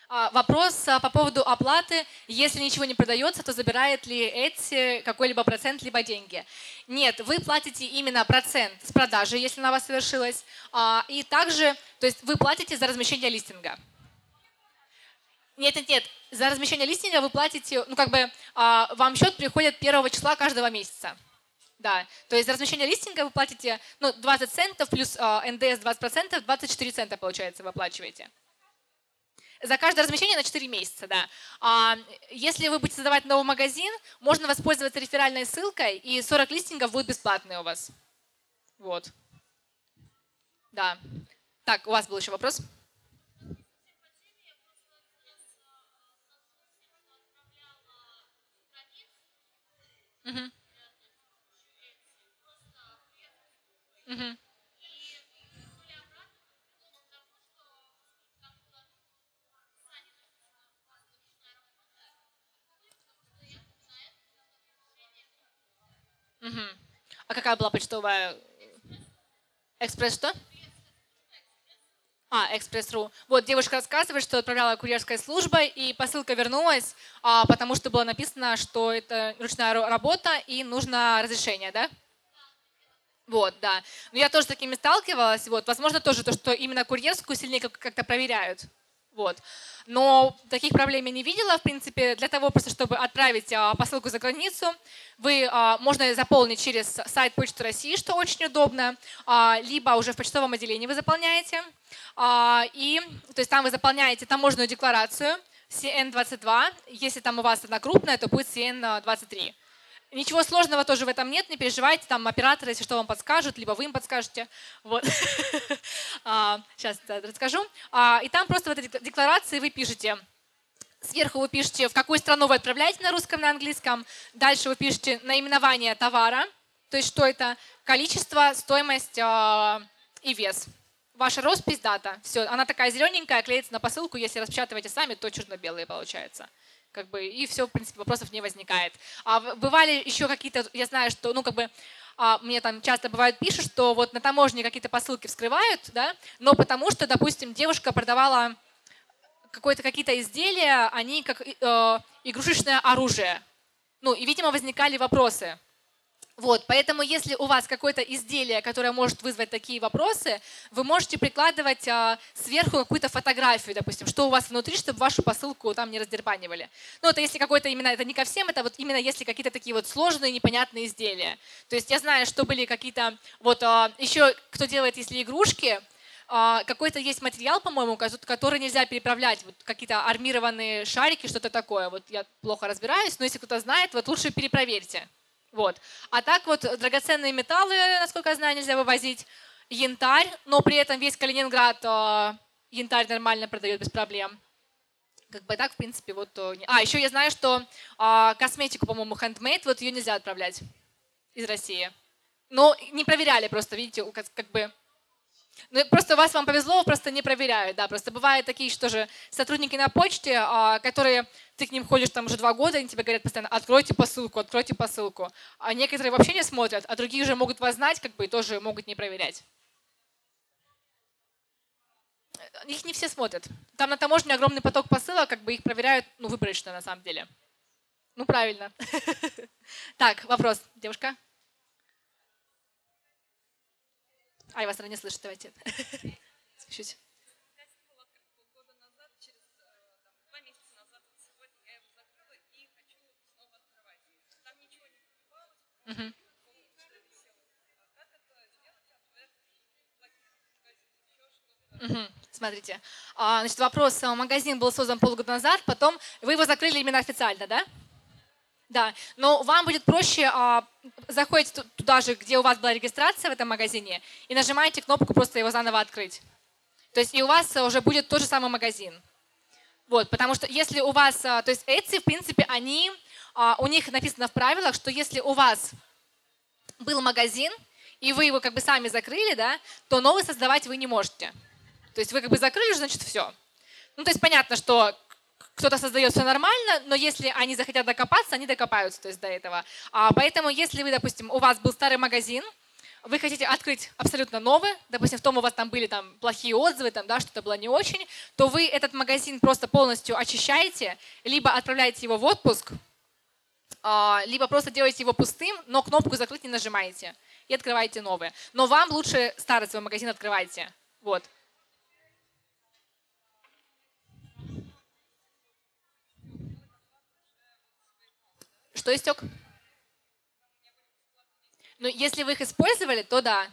вопрос 0.09 0.87
а, 0.87 0.99
по 0.99 1.09
поводу 1.09 1.41
оплаты. 1.41 2.05
Если 2.27 2.59
ничего 2.59 2.85
не 2.85 2.93
продается, 2.93 3.43
то 3.43 3.53
забирает 3.53 4.05
ли 4.05 4.19
эти 4.19 5.01
какой-либо 5.01 5.43
процент, 5.43 5.81
либо 5.81 6.03
деньги? 6.03 6.45
Нет, 6.87 7.19
вы 7.21 7.39
платите 7.39 7.85
именно 7.85 8.23
процент 8.25 8.73
с 8.83 8.91
продажи, 8.91 9.37
если 9.37 9.61
она 9.61 9.69
у 9.69 9.71
вас 9.73 9.85
совершилась. 9.85 10.45
А, 10.71 11.03
и 11.07 11.23
также, 11.23 11.75
то 11.99 12.05
есть 12.05 12.23
вы 12.23 12.35
платите 12.35 12.77
за 12.77 12.87
размещение 12.87 13.29
листинга. 13.29 13.77
Нет, 15.57 15.75
нет, 15.75 15.87
нет. 15.89 16.03
За 16.31 16.49
размещение 16.49 16.85
листинга 16.85 17.21
вы 17.21 17.29
платите, 17.29 17.83
ну 17.87 17.95
как 17.95 18.09
бы 18.09 18.29
а, 18.55 18.93
вам 18.95 19.15
счет 19.15 19.37
приходит 19.37 19.79
первого 19.79 20.09
числа 20.09 20.35
каждого 20.35 20.69
месяца. 20.69 21.17
Да, 21.79 22.05
то 22.29 22.35
есть 22.35 22.47
за 22.47 22.53
размещение 22.53 22.87
листинга 22.87 23.25
вы 23.25 23.31
платите 23.31 23.79
ну, 23.99 24.11
20 24.13 24.49
центов 24.49 24.89
плюс 24.89 25.17
а, 25.19 25.43
НДС 25.49 25.79
20%, 25.81 26.41
24 26.41 26.91
цента 26.91 27.17
получается 27.17 27.63
вы 27.63 27.69
оплачиваете. 27.69 28.29
За 29.63 29.77
каждое 29.77 30.03
размещение 30.03 30.37
на 30.37 30.43
4 30.43 30.67
месяца, 30.67 31.07
да. 31.07 31.27
А 31.59 31.97
если 32.29 32.67
вы 32.67 32.79
будете 32.79 32.95
создавать 32.95 33.25
новый 33.25 33.45
магазин, 33.45 33.91
можно 34.19 34.47
воспользоваться 34.47 34.99
реферальной 34.99 35.45
ссылкой, 35.45 35.97
и 35.97 36.21
40 36.21 36.51
листингов 36.51 36.91
будут 36.91 37.07
бесплатные 37.07 37.59
у 37.59 37.63
вас. 37.63 37.91
Вот. 38.77 39.11
Да. 40.71 40.97
Так, 41.63 41.87
у 41.87 41.91
вас 41.91 42.07
был 42.07 42.17
еще 42.17 42.31
вопрос? 42.31 42.61
Угу. 50.25 50.51
Угу. 54.07 54.37
А 67.27 67.33
какая 67.33 67.55
была 67.55 67.69
почтовая? 67.69 68.35
Экспресс 69.79 70.13
что? 70.15 70.31
А, 72.29 72.55
Экспресс.ру. 72.55 73.11
Вот 73.27 73.45
девушка 73.45 73.77
рассказывает, 73.77 74.23
что 74.23 74.37
отправляла 74.37 74.75
курьерская 74.75 75.17
служба, 75.17 75.63
и 75.63 75.93
посылка 75.93 76.33
вернулась, 76.33 76.95
а, 77.23 77.45
потому 77.45 77.75
что 77.75 77.89
было 77.89 78.03
написано, 78.03 78.57
что 78.57 78.91
это 78.91 79.35
ручная 79.39 79.73
работа 79.73 80.37
и 80.47 80.63
нужно 80.63 81.21
разрешение, 81.23 81.71
да? 81.71 81.89
Вот, 83.27 83.55
да. 83.59 83.81
Но 84.11 84.19
я 84.19 84.29
тоже 84.29 84.43
с 84.43 84.47
такими 84.47 84.75
сталкивалась. 84.75 85.47
Вот, 85.47 85.65
возможно, 85.67 85.99
тоже 85.99 86.23
то, 86.23 86.33
что 86.33 86.51
именно 86.51 86.83
курьерскую 86.83 87.35
сильнее 87.35 87.61
как-то 87.61 88.03
проверяют. 88.03 88.65
Вот. 89.15 89.37
Но 89.87 90.35
таких 90.49 90.73
проблем 90.73 91.05
я 91.05 91.11
не 91.11 91.23
видела. 91.23 91.57
В 91.57 91.61
принципе, 91.61 92.15
для 92.15 92.27
того, 92.27 92.49
просто 92.49 92.69
чтобы 92.69 92.97
отправить 92.97 93.53
а, 93.53 93.73
посылку 93.75 94.09
за 94.09 94.19
границу, 94.19 94.65
вы 95.17 95.47
а, 95.49 95.77
можно 95.79 96.13
заполнить 96.13 96.61
через 96.61 96.99
сайт 97.05 97.33
Почты 97.33 97.63
России, 97.63 97.95
что 97.95 98.13
очень 98.15 98.45
удобно, 98.45 98.97
а, 99.25 99.59
либо 99.63 99.91
уже 99.91 100.11
в 100.11 100.17
почтовом 100.17 100.53
отделении 100.53 100.85
вы 100.85 100.95
заполняете. 100.95 101.63
И, 102.73 103.01
то 103.33 103.39
есть 103.39 103.49
там 103.49 103.63
вы 103.63 103.71
заполняете 103.71 104.25
таможенную 104.25 104.67
декларацию 104.67 105.37
CN22. 105.69 106.73
Если 106.91 107.19
там 107.19 107.39
у 107.39 107.41
вас 107.41 107.63
одна 107.63 107.79
крупная, 107.79 108.17
то 108.17 108.29
будет 108.29 108.47
CN23. 108.47 109.53
Ничего 110.15 110.43
сложного 110.43 110.85
тоже 110.85 111.03
в 111.03 111.09
этом 111.09 111.29
нет, 111.29 111.49
не 111.49 111.57
переживайте, 111.57 112.05
там 112.07 112.25
операторы, 112.25 112.71
если 112.71 112.85
что, 112.85 112.95
вам 112.95 113.05
подскажут, 113.05 113.57
либо 113.57 113.71
вы 113.73 113.83
им 113.83 113.91
подскажете. 113.91 114.47
Вот. 114.81 115.03
Сейчас 116.77 116.97
расскажу. 117.07 117.59
А, 117.91 118.21
и 118.23 118.29
там 118.29 118.47
просто 118.47 118.69
в 118.69 118.77
этой 118.77 118.87
декларации 119.01 119.59
вы 119.59 119.69
пишете, 119.69 120.17
Сверху 121.01 121.39
вы 121.39 121.49
пишете, 121.49 121.89
в 121.89 121.93
какую 121.93 122.17
страну 122.17 122.47
вы 122.47 122.55
отправляете 122.55 123.03
на 123.03 123.11
русском, 123.11 123.41
на 123.41 123.49
английском. 123.49 124.05
Дальше 124.33 124.69
вы 124.69 124.77
пишете 124.77 125.19
наименование 125.23 125.93
товара, 125.95 126.45
то 126.89 126.95
есть 126.95 127.09
что 127.09 127.25
это, 127.25 127.57
количество, 127.83 128.53
стоимость 128.55 129.19
а, 129.19 129.81
и 130.21 130.33
вес. 130.33 130.67
Ваша 131.15 131.41
роспись, 131.41 131.79
дата. 131.79 132.21
Все, 132.23 132.43
она 132.45 132.63
такая 132.65 132.89
зелененькая, 132.89 133.41
клеится 133.41 133.73
на 133.73 133.81
посылку. 133.81 134.15
Если 134.15 134.39
распечатываете 134.39 134.87
сами, 134.87 135.15
то 135.15 135.29
черно-белые 135.29 135.85
получается 135.85 136.47
как 136.95 137.09
бы, 137.09 137.27
и 137.27 137.45
все, 137.45 137.67
в 137.67 137.71
принципе, 137.71 137.99
вопросов 137.99 138.31
не 138.31 138.39
возникает. 138.39 138.93
А 139.25 139.41
бывали 139.55 140.01
еще 140.05 140.29
какие-то, 140.29 140.65
я 140.71 140.85
знаю, 140.85 141.11
что, 141.11 141.33
ну, 141.33 141.43
как 141.43 141.53
бы, 141.53 141.69
а, 142.15 142.39
мне 142.41 142.61
там 142.61 142.81
часто 142.81 143.09
бывает 143.09 143.37
пишут, 143.37 143.65
что 143.65 143.93
вот 143.93 144.13
на 144.13 144.21
таможне 144.21 144.63
какие-то 144.63 144.87
посылки 144.87 145.27
вскрывают, 145.27 145.81
да, 145.93 146.15
но 146.39 146.53
потому 146.53 146.89
что, 146.91 147.05
допустим, 147.05 147.53
девушка 147.53 147.91
продавала 147.91 148.55
какое-то 149.51 149.83
какие-то 149.83 150.17
изделия, 150.21 150.87
они 150.93 151.21
как 151.21 151.41
э, 151.41 151.99
игрушечное 152.23 152.79
оружие. 152.79 153.41
Ну, 153.99 154.13
и, 154.13 154.25
видимо, 154.25 154.51
возникали 154.51 154.97
вопросы. 154.97 155.59
Вот, 156.37 156.65
поэтому 156.67 157.01
если 157.01 157.33
у 157.35 157.45
вас 157.45 157.65
какое-то 157.65 158.01
изделие, 158.01 158.61
которое 158.61 158.91
может 158.91 159.21
вызвать 159.23 159.49
такие 159.49 159.79
вопросы, 159.79 160.41
вы 160.71 160.83
можете 160.83 161.17
прикладывать 161.17 161.87
а, 161.87 162.19
сверху 162.33 162.71
какую-то 162.79 163.07
фотографию, 163.07 163.73
допустим, 163.73 164.05
что 164.05 164.27
у 164.27 164.29
вас 164.29 164.49
внутри, 164.49 164.75
чтобы 164.75 164.99
вашу 164.99 165.23
посылку 165.23 165.73
там 165.73 165.91
не 165.91 165.99
раздербанивали. 165.99 166.69
Ну, 167.01 167.09
это 167.09 167.21
если 167.21 167.37
какое-то 167.37 167.69
именно, 167.69 167.87
это 167.87 168.03
не 168.03 168.13
ко 168.13 168.25
всем, 168.25 168.49
это 168.49 168.63
вот 168.63 168.73
именно 168.77 168.97
если 168.97 169.23
какие-то 169.23 169.49
такие 169.49 169.73
вот 169.73 169.87
сложные, 169.87 170.33
непонятные 170.33 170.87
изделия. 170.87 171.37
То 171.69 171.77
есть 171.77 171.89
я 171.89 171.99
знаю, 171.99 172.25
что 172.25 172.43
были 172.43 172.65
какие-то, 172.65 173.17
вот 173.39 173.63
а, 173.63 173.93
еще 173.97 174.35
кто 174.49 174.65
делает, 174.65 174.97
если 174.97 175.21
игрушки, 175.21 175.79
а, 176.27 176.65
какой-то 176.65 176.99
есть 176.99 177.21
материал, 177.21 177.61
по-моему, 177.61 177.95
который 177.95 178.59
нельзя 178.59 178.85
переправлять, 178.85 179.39
вот 179.45 179.55
какие-то 179.63 180.03
армированные 180.03 180.83
шарики, 180.83 181.27
что-то 181.27 181.49
такое. 181.49 181.89
Вот 181.89 182.03
я 182.09 182.25
плохо 182.41 182.67
разбираюсь, 182.67 183.19
но 183.19 183.23
если 183.23 183.37
кто-то 183.37 183.61
знает, 183.61 183.93
вот 183.93 184.05
лучше 184.09 184.31
перепроверьте. 184.31 185.07
Вот. 185.55 185.79
А 186.09 186.21
так 186.21 186.45
вот 186.47 186.65
драгоценные 186.79 187.31
металлы, 187.31 187.75
насколько 188.01 188.27
я 188.27 188.35
знаю, 188.35 188.57
нельзя 188.57 188.75
вывозить. 188.75 189.25
Янтарь, 189.69 190.29
но 190.43 190.59
при 190.61 190.75
этом 190.75 190.99
весь 190.99 191.15
Калининград 191.15 191.77
а, 191.85 192.37
янтарь 192.71 193.07
нормально 193.07 193.47
продает 193.47 193.79
без 193.79 193.89
проблем. 193.89 194.37
Как 195.31 195.43
бы 195.43 195.55
так, 195.55 195.71
в 195.71 195.77
принципе, 195.77 196.13
вот... 196.13 196.37
А, 196.37 196.81
еще 196.81 196.99
я 196.99 197.07
знаю, 197.07 197.31
что 197.31 197.65
а, 197.97 198.35
косметику, 198.35 198.85
по-моему, 198.85 199.15
handmade, 199.15 199.61
вот 199.63 199.79
ее 199.79 199.91
нельзя 199.91 200.15
отправлять 200.15 200.59
из 201.33 201.45
России. 201.45 201.89
Но 202.49 202.75
не 202.91 203.05
проверяли 203.05 203.47
просто, 203.47 203.77
видите, 203.77 204.03
как 204.11 204.51
бы 204.51 204.69
ну, 205.71 205.85
просто 205.89 206.15
вас 206.15 206.33
вам 206.33 206.45
повезло, 206.45 206.83
просто 206.83 207.11
не 207.11 207.21
проверяют, 207.21 207.77
да. 207.77 207.87
Просто 207.87 208.11
бывают 208.11 208.45
такие, 208.45 208.69
что 208.69 208.89
же 208.89 209.07
сотрудники 209.29 209.75
на 209.75 209.89
почте, 209.89 210.37
а, 210.37 210.79
которые 210.79 211.25
ты 211.55 211.67
к 211.67 211.71
ним 211.71 211.85
ходишь 211.85 212.09
там 212.09 212.25
уже 212.25 212.37
два 212.37 212.53
года, 212.53 212.77
они 212.77 212.87
тебе 212.87 213.03
говорят 213.03 213.23
постоянно, 213.23 213.49
откройте 213.49 213.93
посылку, 213.93 214.39
откройте 214.39 214.75
посылку. 214.75 215.29
А 215.57 215.73
некоторые 215.73 216.11
вообще 216.11 216.33
не 216.33 216.43
смотрят, 216.43 216.85
а 216.87 216.95
другие 216.95 217.25
же 217.25 217.35
могут 217.35 217.59
вас 217.59 217.75
знать, 217.75 217.99
как 217.99 218.15
бы, 218.15 218.25
и 218.25 218.27
тоже 218.27 218.59
могут 218.59 218.87
не 218.87 218.95
проверять. 218.95 219.43
Их 222.67 222.85
не 222.85 222.93
все 222.93 223.09
смотрят. 223.09 223.47
Там 223.77 223.89
на 223.89 223.97
таможне 223.97 224.33
огромный 224.33 224.61
поток 224.61 224.87
посылок, 224.89 225.29
как 225.29 225.41
бы 225.41 225.53
их 225.53 225.63
проверяют, 225.63 226.05
ну, 226.17 226.27
выборочно 226.27 226.71
на 226.71 226.81
самом 226.81 227.03
деле. 227.03 227.27
Ну, 228.15 228.25
правильно. 228.25 228.71
Так, 229.97 230.23
вопрос, 230.25 230.61
девушка. 230.75 231.15
А, 234.55 234.61
я 234.61 234.67
вас 234.67 234.79
не 234.79 234.95
слышу, 234.95 235.17
давайте. 235.21 235.51
Чуть. 236.69 236.97
Угу. 245.85 246.13
Угу. 251.81 251.97
Смотрите, 252.31 252.81
а, 253.15 253.41
значит, 253.41 253.59
вопрос. 253.59 254.01
Магазин 254.03 254.57
был 254.57 254.71
создан 254.71 254.99
полгода 254.99 255.33
назад, 255.33 255.61
потом 255.65 255.99
вы 256.21 256.31
его 256.31 256.45
закрыли 256.45 256.79
именно 256.79 256.99
официально, 256.99 257.45
да? 257.45 257.65
Да, 258.75 258.93
но 259.15 259.41
вам 259.43 259.63
будет 259.63 259.85
проще, 259.85 260.29
а, 260.33 260.67
заходите 261.07 261.63
туда 261.77 262.01
же, 262.01 262.15
где 262.15 262.37
у 262.37 262.41
вас 262.41 262.57
была 262.57 262.73
регистрация 262.73 263.29
в 263.29 263.31
этом 263.31 263.47
магазине, 263.47 264.01
и 264.27 264.35
нажимаете 264.35 264.81
кнопку 264.81 265.13
просто 265.13 265.39
его 265.39 265.49
заново 265.49 265.79
открыть. 265.79 266.21
То 266.93 266.99
есть 266.99 267.15
и 267.15 267.23
у 267.23 267.27
вас 267.27 267.55
уже 267.55 267.79
будет 267.79 268.09
тот 268.09 268.19
же 268.19 268.27
самый 268.27 268.49
магазин. 268.49 269.01
Вот, 269.87 270.09
потому 270.09 270.35
что 270.35 270.45
если 270.47 270.81
у 270.81 270.91
вас, 270.91 271.23
а, 271.23 271.41
то 271.41 271.51
есть 271.51 271.63
Etsy, 271.67 272.01
в 272.01 272.03
принципе, 272.03 272.45
они, 272.49 272.91
а, 273.33 273.55
у 273.59 273.67
них 273.67 273.89
написано 273.93 274.27
в 274.27 274.33
правилах, 274.33 274.75
что 274.75 274.91
если 274.91 275.21
у 275.21 275.31
вас 275.31 275.71
был 276.79 276.99
магазин, 277.01 277.53
и 278.01 278.11
вы 278.11 278.25
его 278.25 278.41
как 278.41 278.53
бы 278.53 278.59
сами 278.59 278.89
закрыли, 278.89 279.35
да, 279.35 279.57
то 279.87 280.01
новый 280.01 280.25
создавать 280.25 280.67
вы 280.67 280.75
не 280.75 280.85
можете. 280.85 281.31
То 281.93 282.01
есть 282.01 282.11
вы 282.11 282.19
как 282.19 282.29
бы 282.29 282.37
закрыли, 282.37 282.73
значит 282.73 283.01
все. 283.03 283.33
Ну, 283.95 284.03
то 284.03 284.09
есть 284.09 284.19
понятно, 284.19 284.57
что 284.57 284.93
кто-то 285.55 285.77
создает 285.77 286.11
все 286.11 286.23
нормально, 286.23 286.83
но 286.85 286.95
если 286.95 287.33
они 287.35 287.55
захотят 287.55 287.85
докопаться, 287.85 288.35
они 288.35 288.45
докопаются 288.45 289.01
то 289.01 289.07
есть, 289.07 289.19
до 289.19 289.27
этого. 289.27 289.63
А, 289.91 290.11
поэтому 290.13 290.49
если 290.49 290.83
вы, 290.83 290.91
допустим, 290.91 291.31
у 291.31 291.39
вас 291.39 291.59
был 291.59 291.71
старый 291.71 291.97
магазин, 291.97 292.43
вы 293.03 293.19
хотите 293.19 293.45
открыть 293.45 293.91
абсолютно 293.97 294.39
новый, 294.39 294.71
допустим, 294.89 295.19
в 295.19 295.21
том 295.21 295.37
у 295.37 295.41
вас 295.41 295.53
там 295.53 295.69
были 295.69 295.87
там 295.87 296.17
плохие 296.19 296.55
отзывы, 296.55 296.91
там, 296.91 297.07
да, 297.07 297.19
что-то 297.19 297.41
было 297.41 297.57
не 297.57 297.69
очень, 297.69 298.05
то 298.35 298.47
вы 298.47 298.67
этот 298.67 298.93
магазин 298.93 299.39
просто 299.39 299.67
полностью 299.67 300.17
очищаете, 300.17 300.97
либо 301.23 301.51
отправляете 301.51 302.01
его 302.03 302.17
в 302.17 302.25
отпуск, 302.25 302.71
а, 303.81 304.23
либо 304.25 304.47
просто 304.47 304.71
делаете 304.71 305.03
его 305.03 305.13
пустым, 305.13 305.55
но 305.67 305.83
кнопку 305.83 306.15
закрыть 306.15 306.43
не 306.43 306.49
нажимаете 306.49 307.15
и 307.47 307.53
открываете 307.53 308.01
новый. 308.01 308.31
Но 308.53 308.65
вам 308.65 308.91
лучше 308.91 309.33
старый 309.37 309.69
свой 309.69 309.83
магазин 309.83 310.09
открывайте. 310.09 310.73
Вот. 311.01 311.23
Что 318.75 318.93
истек? 318.93 319.23
Ну, 321.79 321.87
если 321.87 322.23
вы 322.23 322.33
их 322.33 322.41
использовали, 322.41 323.01
то 323.03 323.21
да. 323.21 323.49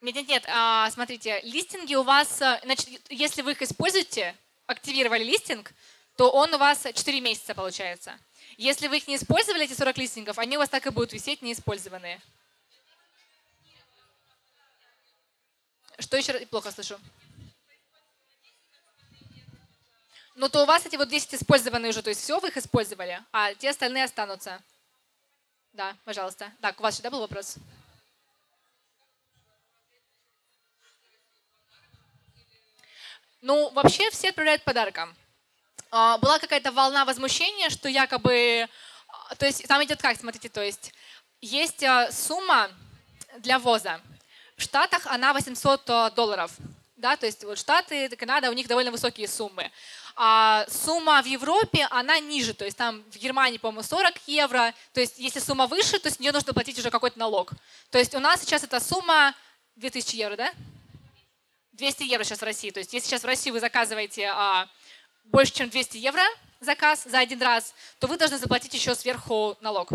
Нет, 0.00 0.14
нет, 0.16 0.28
нет, 0.28 0.44
а, 0.48 0.90
смотрите, 0.90 1.40
листинги 1.42 1.94
у 1.94 2.02
вас, 2.02 2.40
э, 2.40 2.60
значит, 2.64 2.88
если 3.10 3.42
вы 3.42 3.52
их 3.52 3.62
используете, 3.62 4.34
активировали 4.66 5.22
листинг, 5.22 5.72
то 6.16 6.30
он 6.30 6.52
у 6.54 6.58
вас 6.58 6.86
4 6.94 7.20
месяца 7.20 7.54
получается. 7.54 8.18
Если 8.56 8.88
вы 8.88 8.96
их 8.96 9.08
не 9.08 9.16
использовали, 9.16 9.64
эти 9.64 9.74
40 9.74 9.98
листингов, 9.98 10.38
они 10.38 10.56
у 10.56 10.60
вас 10.60 10.70
так 10.70 10.86
и 10.86 10.90
будут 10.90 11.12
висеть 11.12 11.42
неиспользованные. 11.42 12.20
Что 15.98 16.16
еще 16.16 16.32
раз? 16.32 16.42
Плохо 16.46 16.72
слышу. 16.72 16.98
Ну, 20.40 20.48
то 20.48 20.62
у 20.62 20.64
вас 20.64 20.86
эти 20.86 20.96
вот 20.96 21.10
10 21.10 21.34
использованные 21.34 21.90
уже, 21.90 22.00
то 22.00 22.08
есть 22.08 22.22
все 22.22 22.40
вы 22.40 22.48
их 22.48 22.56
использовали, 22.56 23.22
а 23.30 23.52
те 23.52 23.68
остальные 23.68 24.04
останутся. 24.04 24.58
Да, 25.74 25.94
пожалуйста. 26.06 26.50
Так, 26.62 26.80
у 26.80 26.82
вас 26.82 26.96
сюда 26.96 27.10
был 27.10 27.20
вопрос? 27.20 27.56
Ну, 33.42 33.68
вообще 33.72 34.08
все 34.08 34.30
отправляют 34.30 34.64
подарком. 34.64 35.14
А, 35.90 36.16
была 36.16 36.38
какая-то 36.38 36.72
волна 36.72 37.04
возмущения, 37.04 37.68
что 37.68 37.90
якобы... 37.90 38.66
А, 39.08 39.34
то 39.34 39.44
есть 39.44 39.68
там 39.68 39.84
идет 39.84 40.00
как, 40.00 40.16
смотрите, 40.16 40.48
то 40.48 40.62
есть 40.62 40.94
есть 41.42 41.82
а, 41.82 42.10
сумма 42.10 42.70
для 43.40 43.58
ввоза. 43.58 44.00
В 44.56 44.62
Штатах 44.62 45.06
она 45.06 45.34
800 45.34 46.14
долларов. 46.14 46.50
Да, 46.96 47.16
то 47.16 47.26
есть 47.26 47.44
вот 47.44 47.58
Штаты, 47.58 48.08
Канада, 48.16 48.48
у 48.48 48.54
них 48.54 48.68
довольно 48.68 48.90
высокие 48.90 49.28
суммы. 49.28 49.70
А 50.22 50.66
сумма 50.68 51.22
в 51.22 51.24
Европе, 51.24 51.88
она 51.90 52.20
ниже, 52.20 52.52
то 52.52 52.66
есть 52.66 52.76
там 52.76 53.02
в 53.10 53.16
Германии, 53.16 53.56
по-моему, 53.56 53.82
40 53.82 54.12
евро, 54.26 54.74
то 54.92 55.00
есть 55.00 55.18
если 55.18 55.40
сумма 55.40 55.66
выше, 55.66 55.98
то 55.98 56.10
с 56.10 56.20
нее 56.20 56.30
нужно 56.30 56.52
платить 56.52 56.78
уже 56.78 56.90
какой-то 56.90 57.18
налог. 57.18 57.52
То 57.90 57.98
есть 57.98 58.14
у 58.14 58.20
нас 58.20 58.42
сейчас 58.42 58.62
эта 58.62 58.80
сумма 58.80 59.34
2000 59.76 60.16
евро, 60.16 60.36
да? 60.36 60.52
200 61.72 62.02
евро 62.02 62.24
сейчас 62.24 62.40
в 62.40 62.44
России. 62.44 62.68
То 62.68 62.80
есть 62.80 62.92
если 62.92 63.08
сейчас 63.08 63.22
в 63.22 63.26
России 63.26 63.50
вы 63.50 63.60
заказываете 63.60 64.26
а, 64.26 64.68
больше, 65.24 65.54
чем 65.54 65.70
200 65.70 65.96
евро 65.96 66.22
заказ 66.60 67.04
за 67.04 67.18
один 67.18 67.40
раз, 67.40 67.72
то 67.98 68.06
вы 68.06 68.18
должны 68.18 68.36
заплатить 68.36 68.74
еще 68.74 68.94
сверху 68.94 69.56
налог. 69.62 69.88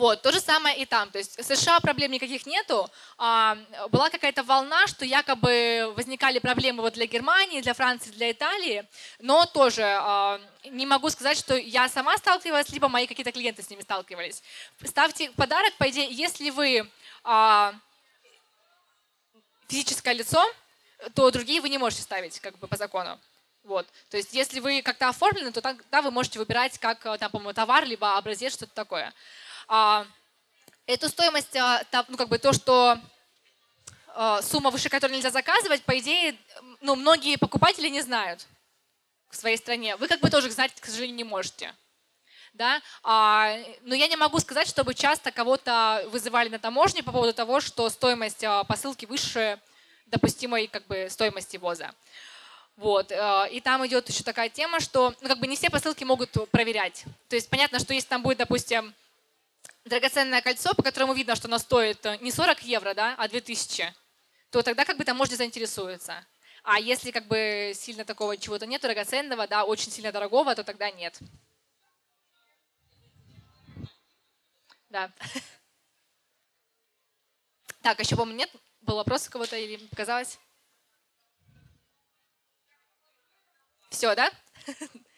Вот, 0.00 0.22
то 0.22 0.32
же 0.32 0.40
самое 0.40 0.78
и 0.78 0.86
там. 0.86 1.10
То 1.10 1.18
есть 1.18 1.38
в 1.38 1.42
США 1.44 1.78
проблем 1.78 2.10
никаких 2.10 2.46
нету. 2.46 2.88
А, 3.18 3.58
была 3.90 4.08
какая-то 4.08 4.42
волна, 4.42 4.86
что 4.86 5.04
якобы 5.04 5.92
возникали 5.94 6.38
проблемы 6.38 6.80
вот 6.80 6.94
для 6.94 7.04
Германии, 7.04 7.60
для 7.60 7.74
Франции, 7.74 8.10
для 8.12 8.30
Италии, 8.30 8.88
но 9.18 9.44
тоже 9.44 9.82
а, 9.84 10.40
не 10.64 10.86
могу 10.86 11.10
сказать, 11.10 11.36
что 11.36 11.54
я 11.54 11.86
сама 11.90 12.16
сталкивалась, 12.16 12.70
либо 12.70 12.88
мои 12.88 13.06
какие-то 13.06 13.30
клиенты 13.30 13.62
с 13.62 13.68
ними 13.68 13.82
сталкивались. 13.82 14.42
Ставьте 14.82 15.30
подарок, 15.32 15.74
по 15.76 15.90
идее, 15.90 16.08
если 16.10 16.48
вы 16.48 16.90
а, 17.22 17.74
физическое 19.68 20.14
лицо, 20.14 20.42
то 21.14 21.30
другие 21.30 21.60
вы 21.60 21.68
не 21.68 21.76
можете 21.76 22.00
ставить 22.00 22.40
как 22.40 22.58
бы 22.58 22.68
по 22.68 22.76
закону. 22.78 23.20
Вот. 23.64 23.86
То 24.08 24.16
есть 24.16 24.32
если 24.32 24.60
вы 24.60 24.80
как-то 24.80 25.10
оформлены, 25.10 25.52
то 25.52 25.60
тогда 25.60 26.00
вы 26.00 26.10
можете 26.10 26.38
выбирать 26.38 26.78
как, 26.78 27.02
там, 27.02 27.30
по-моему, 27.30 27.52
товар, 27.52 27.84
либо 27.84 28.16
образец, 28.16 28.54
что-то 28.54 28.72
такое. 28.72 29.12
А, 29.72 30.04
эту 30.86 31.08
стоимость, 31.08 31.54
а, 31.56 31.80
ну 32.08 32.16
как 32.16 32.28
бы 32.28 32.38
то, 32.38 32.52
что 32.52 32.98
а, 34.08 34.42
сумма 34.42 34.70
выше 34.70 34.88
которой 34.88 35.12
нельзя 35.12 35.30
заказывать, 35.30 35.84
по 35.84 35.96
идее, 35.96 36.36
ну, 36.80 36.96
многие 36.96 37.36
покупатели 37.38 37.88
не 37.88 38.00
знают 38.00 38.44
в 39.30 39.36
своей 39.36 39.56
стране. 39.56 39.94
Вы 39.94 40.08
как 40.08 40.18
бы 40.18 40.28
тоже 40.28 40.50
знать, 40.50 40.72
к 40.74 40.84
сожалению, 40.84 41.18
не 41.18 41.22
можете. 41.22 41.72
Да? 42.52 42.82
А, 43.04 43.56
но 43.82 43.94
я 43.94 44.08
не 44.08 44.16
могу 44.16 44.40
сказать, 44.40 44.66
чтобы 44.66 44.92
часто 44.92 45.30
кого-то 45.30 46.04
вызывали 46.08 46.48
на 46.48 46.58
таможне 46.58 47.04
по 47.04 47.12
поводу 47.12 47.32
того, 47.32 47.60
что 47.60 47.88
стоимость 47.90 48.44
посылки 48.66 49.06
выше 49.06 49.60
допустимой 50.06 50.66
как 50.66 50.84
бы, 50.88 51.06
стоимости 51.08 51.58
ввоза. 51.58 51.94
Вот. 52.74 53.12
И 53.52 53.60
там 53.60 53.86
идет 53.86 54.08
еще 54.08 54.24
такая 54.24 54.48
тема, 54.48 54.80
что 54.80 55.14
ну, 55.20 55.28
как 55.28 55.38
бы 55.38 55.46
не 55.46 55.54
все 55.54 55.70
посылки 55.70 56.02
могут 56.02 56.50
проверять. 56.50 57.04
То 57.28 57.36
есть 57.36 57.48
понятно, 57.48 57.78
что 57.78 57.94
если 57.94 58.08
там 58.08 58.22
будет, 58.22 58.38
допустим, 58.38 58.92
драгоценное 59.84 60.42
кольцо, 60.42 60.74
по 60.74 60.82
которому 60.82 61.14
видно, 61.14 61.36
что 61.36 61.48
оно 61.48 61.58
стоит 61.58 62.04
э, 62.06 62.18
не 62.20 62.30
40 62.30 62.62
евро, 62.62 62.94
да, 62.94 63.14
а 63.16 63.28
2000, 63.28 63.94
то 64.50 64.62
тогда 64.62 64.84
как 64.84 64.96
бы 64.96 65.04
там 65.04 65.16
можно 65.16 65.36
заинтересуется. 65.36 66.26
А 66.62 66.78
если 66.78 67.10
как 67.10 67.26
бы 67.26 67.72
сильно 67.74 68.04
такого 68.04 68.36
чего-то 68.36 68.66
нет, 68.66 68.82
драгоценного, 68.82 69.46
да, 69.46 69.64
очень 69.64 69.90
сильно 69.90 70.12
дорогого, 70.12 70.54
то 70.54 70.64
тогда 70.64 70.90
нет. 70.90 71.18
Да. 74.88 75.10
Так, 77.82 77.98
еще, 77.98 78.14
по-моему, 78.14 78.40
нет? 78.40 78.50
Был 78.82 78.96
вопрос 78.96 79.26
у 79.26 79.30
кого-то 79.30 79.56
или 79.56 79.78
показалось? 79.86 80.38
Все, 83.88 84.14
да? 84.14 84.30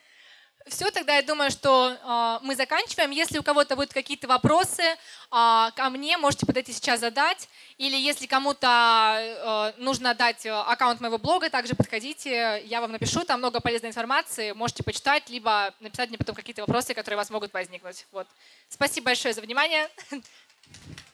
Все, 0.67 0.91
тогда 0.91 1.17
я 1.17 1.23
думаю, 1.23 1.51
что 1.51 1.91
э, 1.91 2.39
мы 2.47 2.55
заканчиваем. 2.55 3.11
Если 3.11 3.39
у 3.39 3.43
кого-то 3.43 3.75
будут 3.75 3.93
какие-то 3.93 4.29
вопросы 4.29 4.83
э, 4.83 4.97
ко 5.31 5.91
мне, 5.91 6.17
можете 6.19 6.47
подойти 6.47 6.73
сейчас 6.73 7.01
задать. 7.01 7.49
Или 7.79 7.97
если 7.97 8.27
кому-то 8.27 9.73
э, 9.77 9.81
нужно 9.83 10.15
дать 10.15 10.47
аккаунт 10.47 11.01
моего 11.01 11.19
блога, 11.19 11.51
также 11.51 11.75
подходите, 11.75 12.63
я 12.65 12.81
вам 12.81 12.93
напишу, 12.93 13.25
там 13.25 13.41
много 13.41 13.61
полезной 13.61 13.91
информации, 13.91 14.53
можете 14.53 14.83
почитать, 14.85 15.29
либо 15.31 15.75
написать 15.81 16.11
мне 16.11 16.19
потом 16.19 16.35
какие-то 16.35 16.63
вопросы, 16.63 16.95
которые 16.95 17.17
у 17.17 17.21
вас 17.21 17.31
могут 17.31 17.53
возникнуть. 17.53 18.07
Вот. 18.13 18.27
Спасибо 18.69 19.07
большое 19.07 19.35
за 19.35 19.41
внимание. 19.41 19.89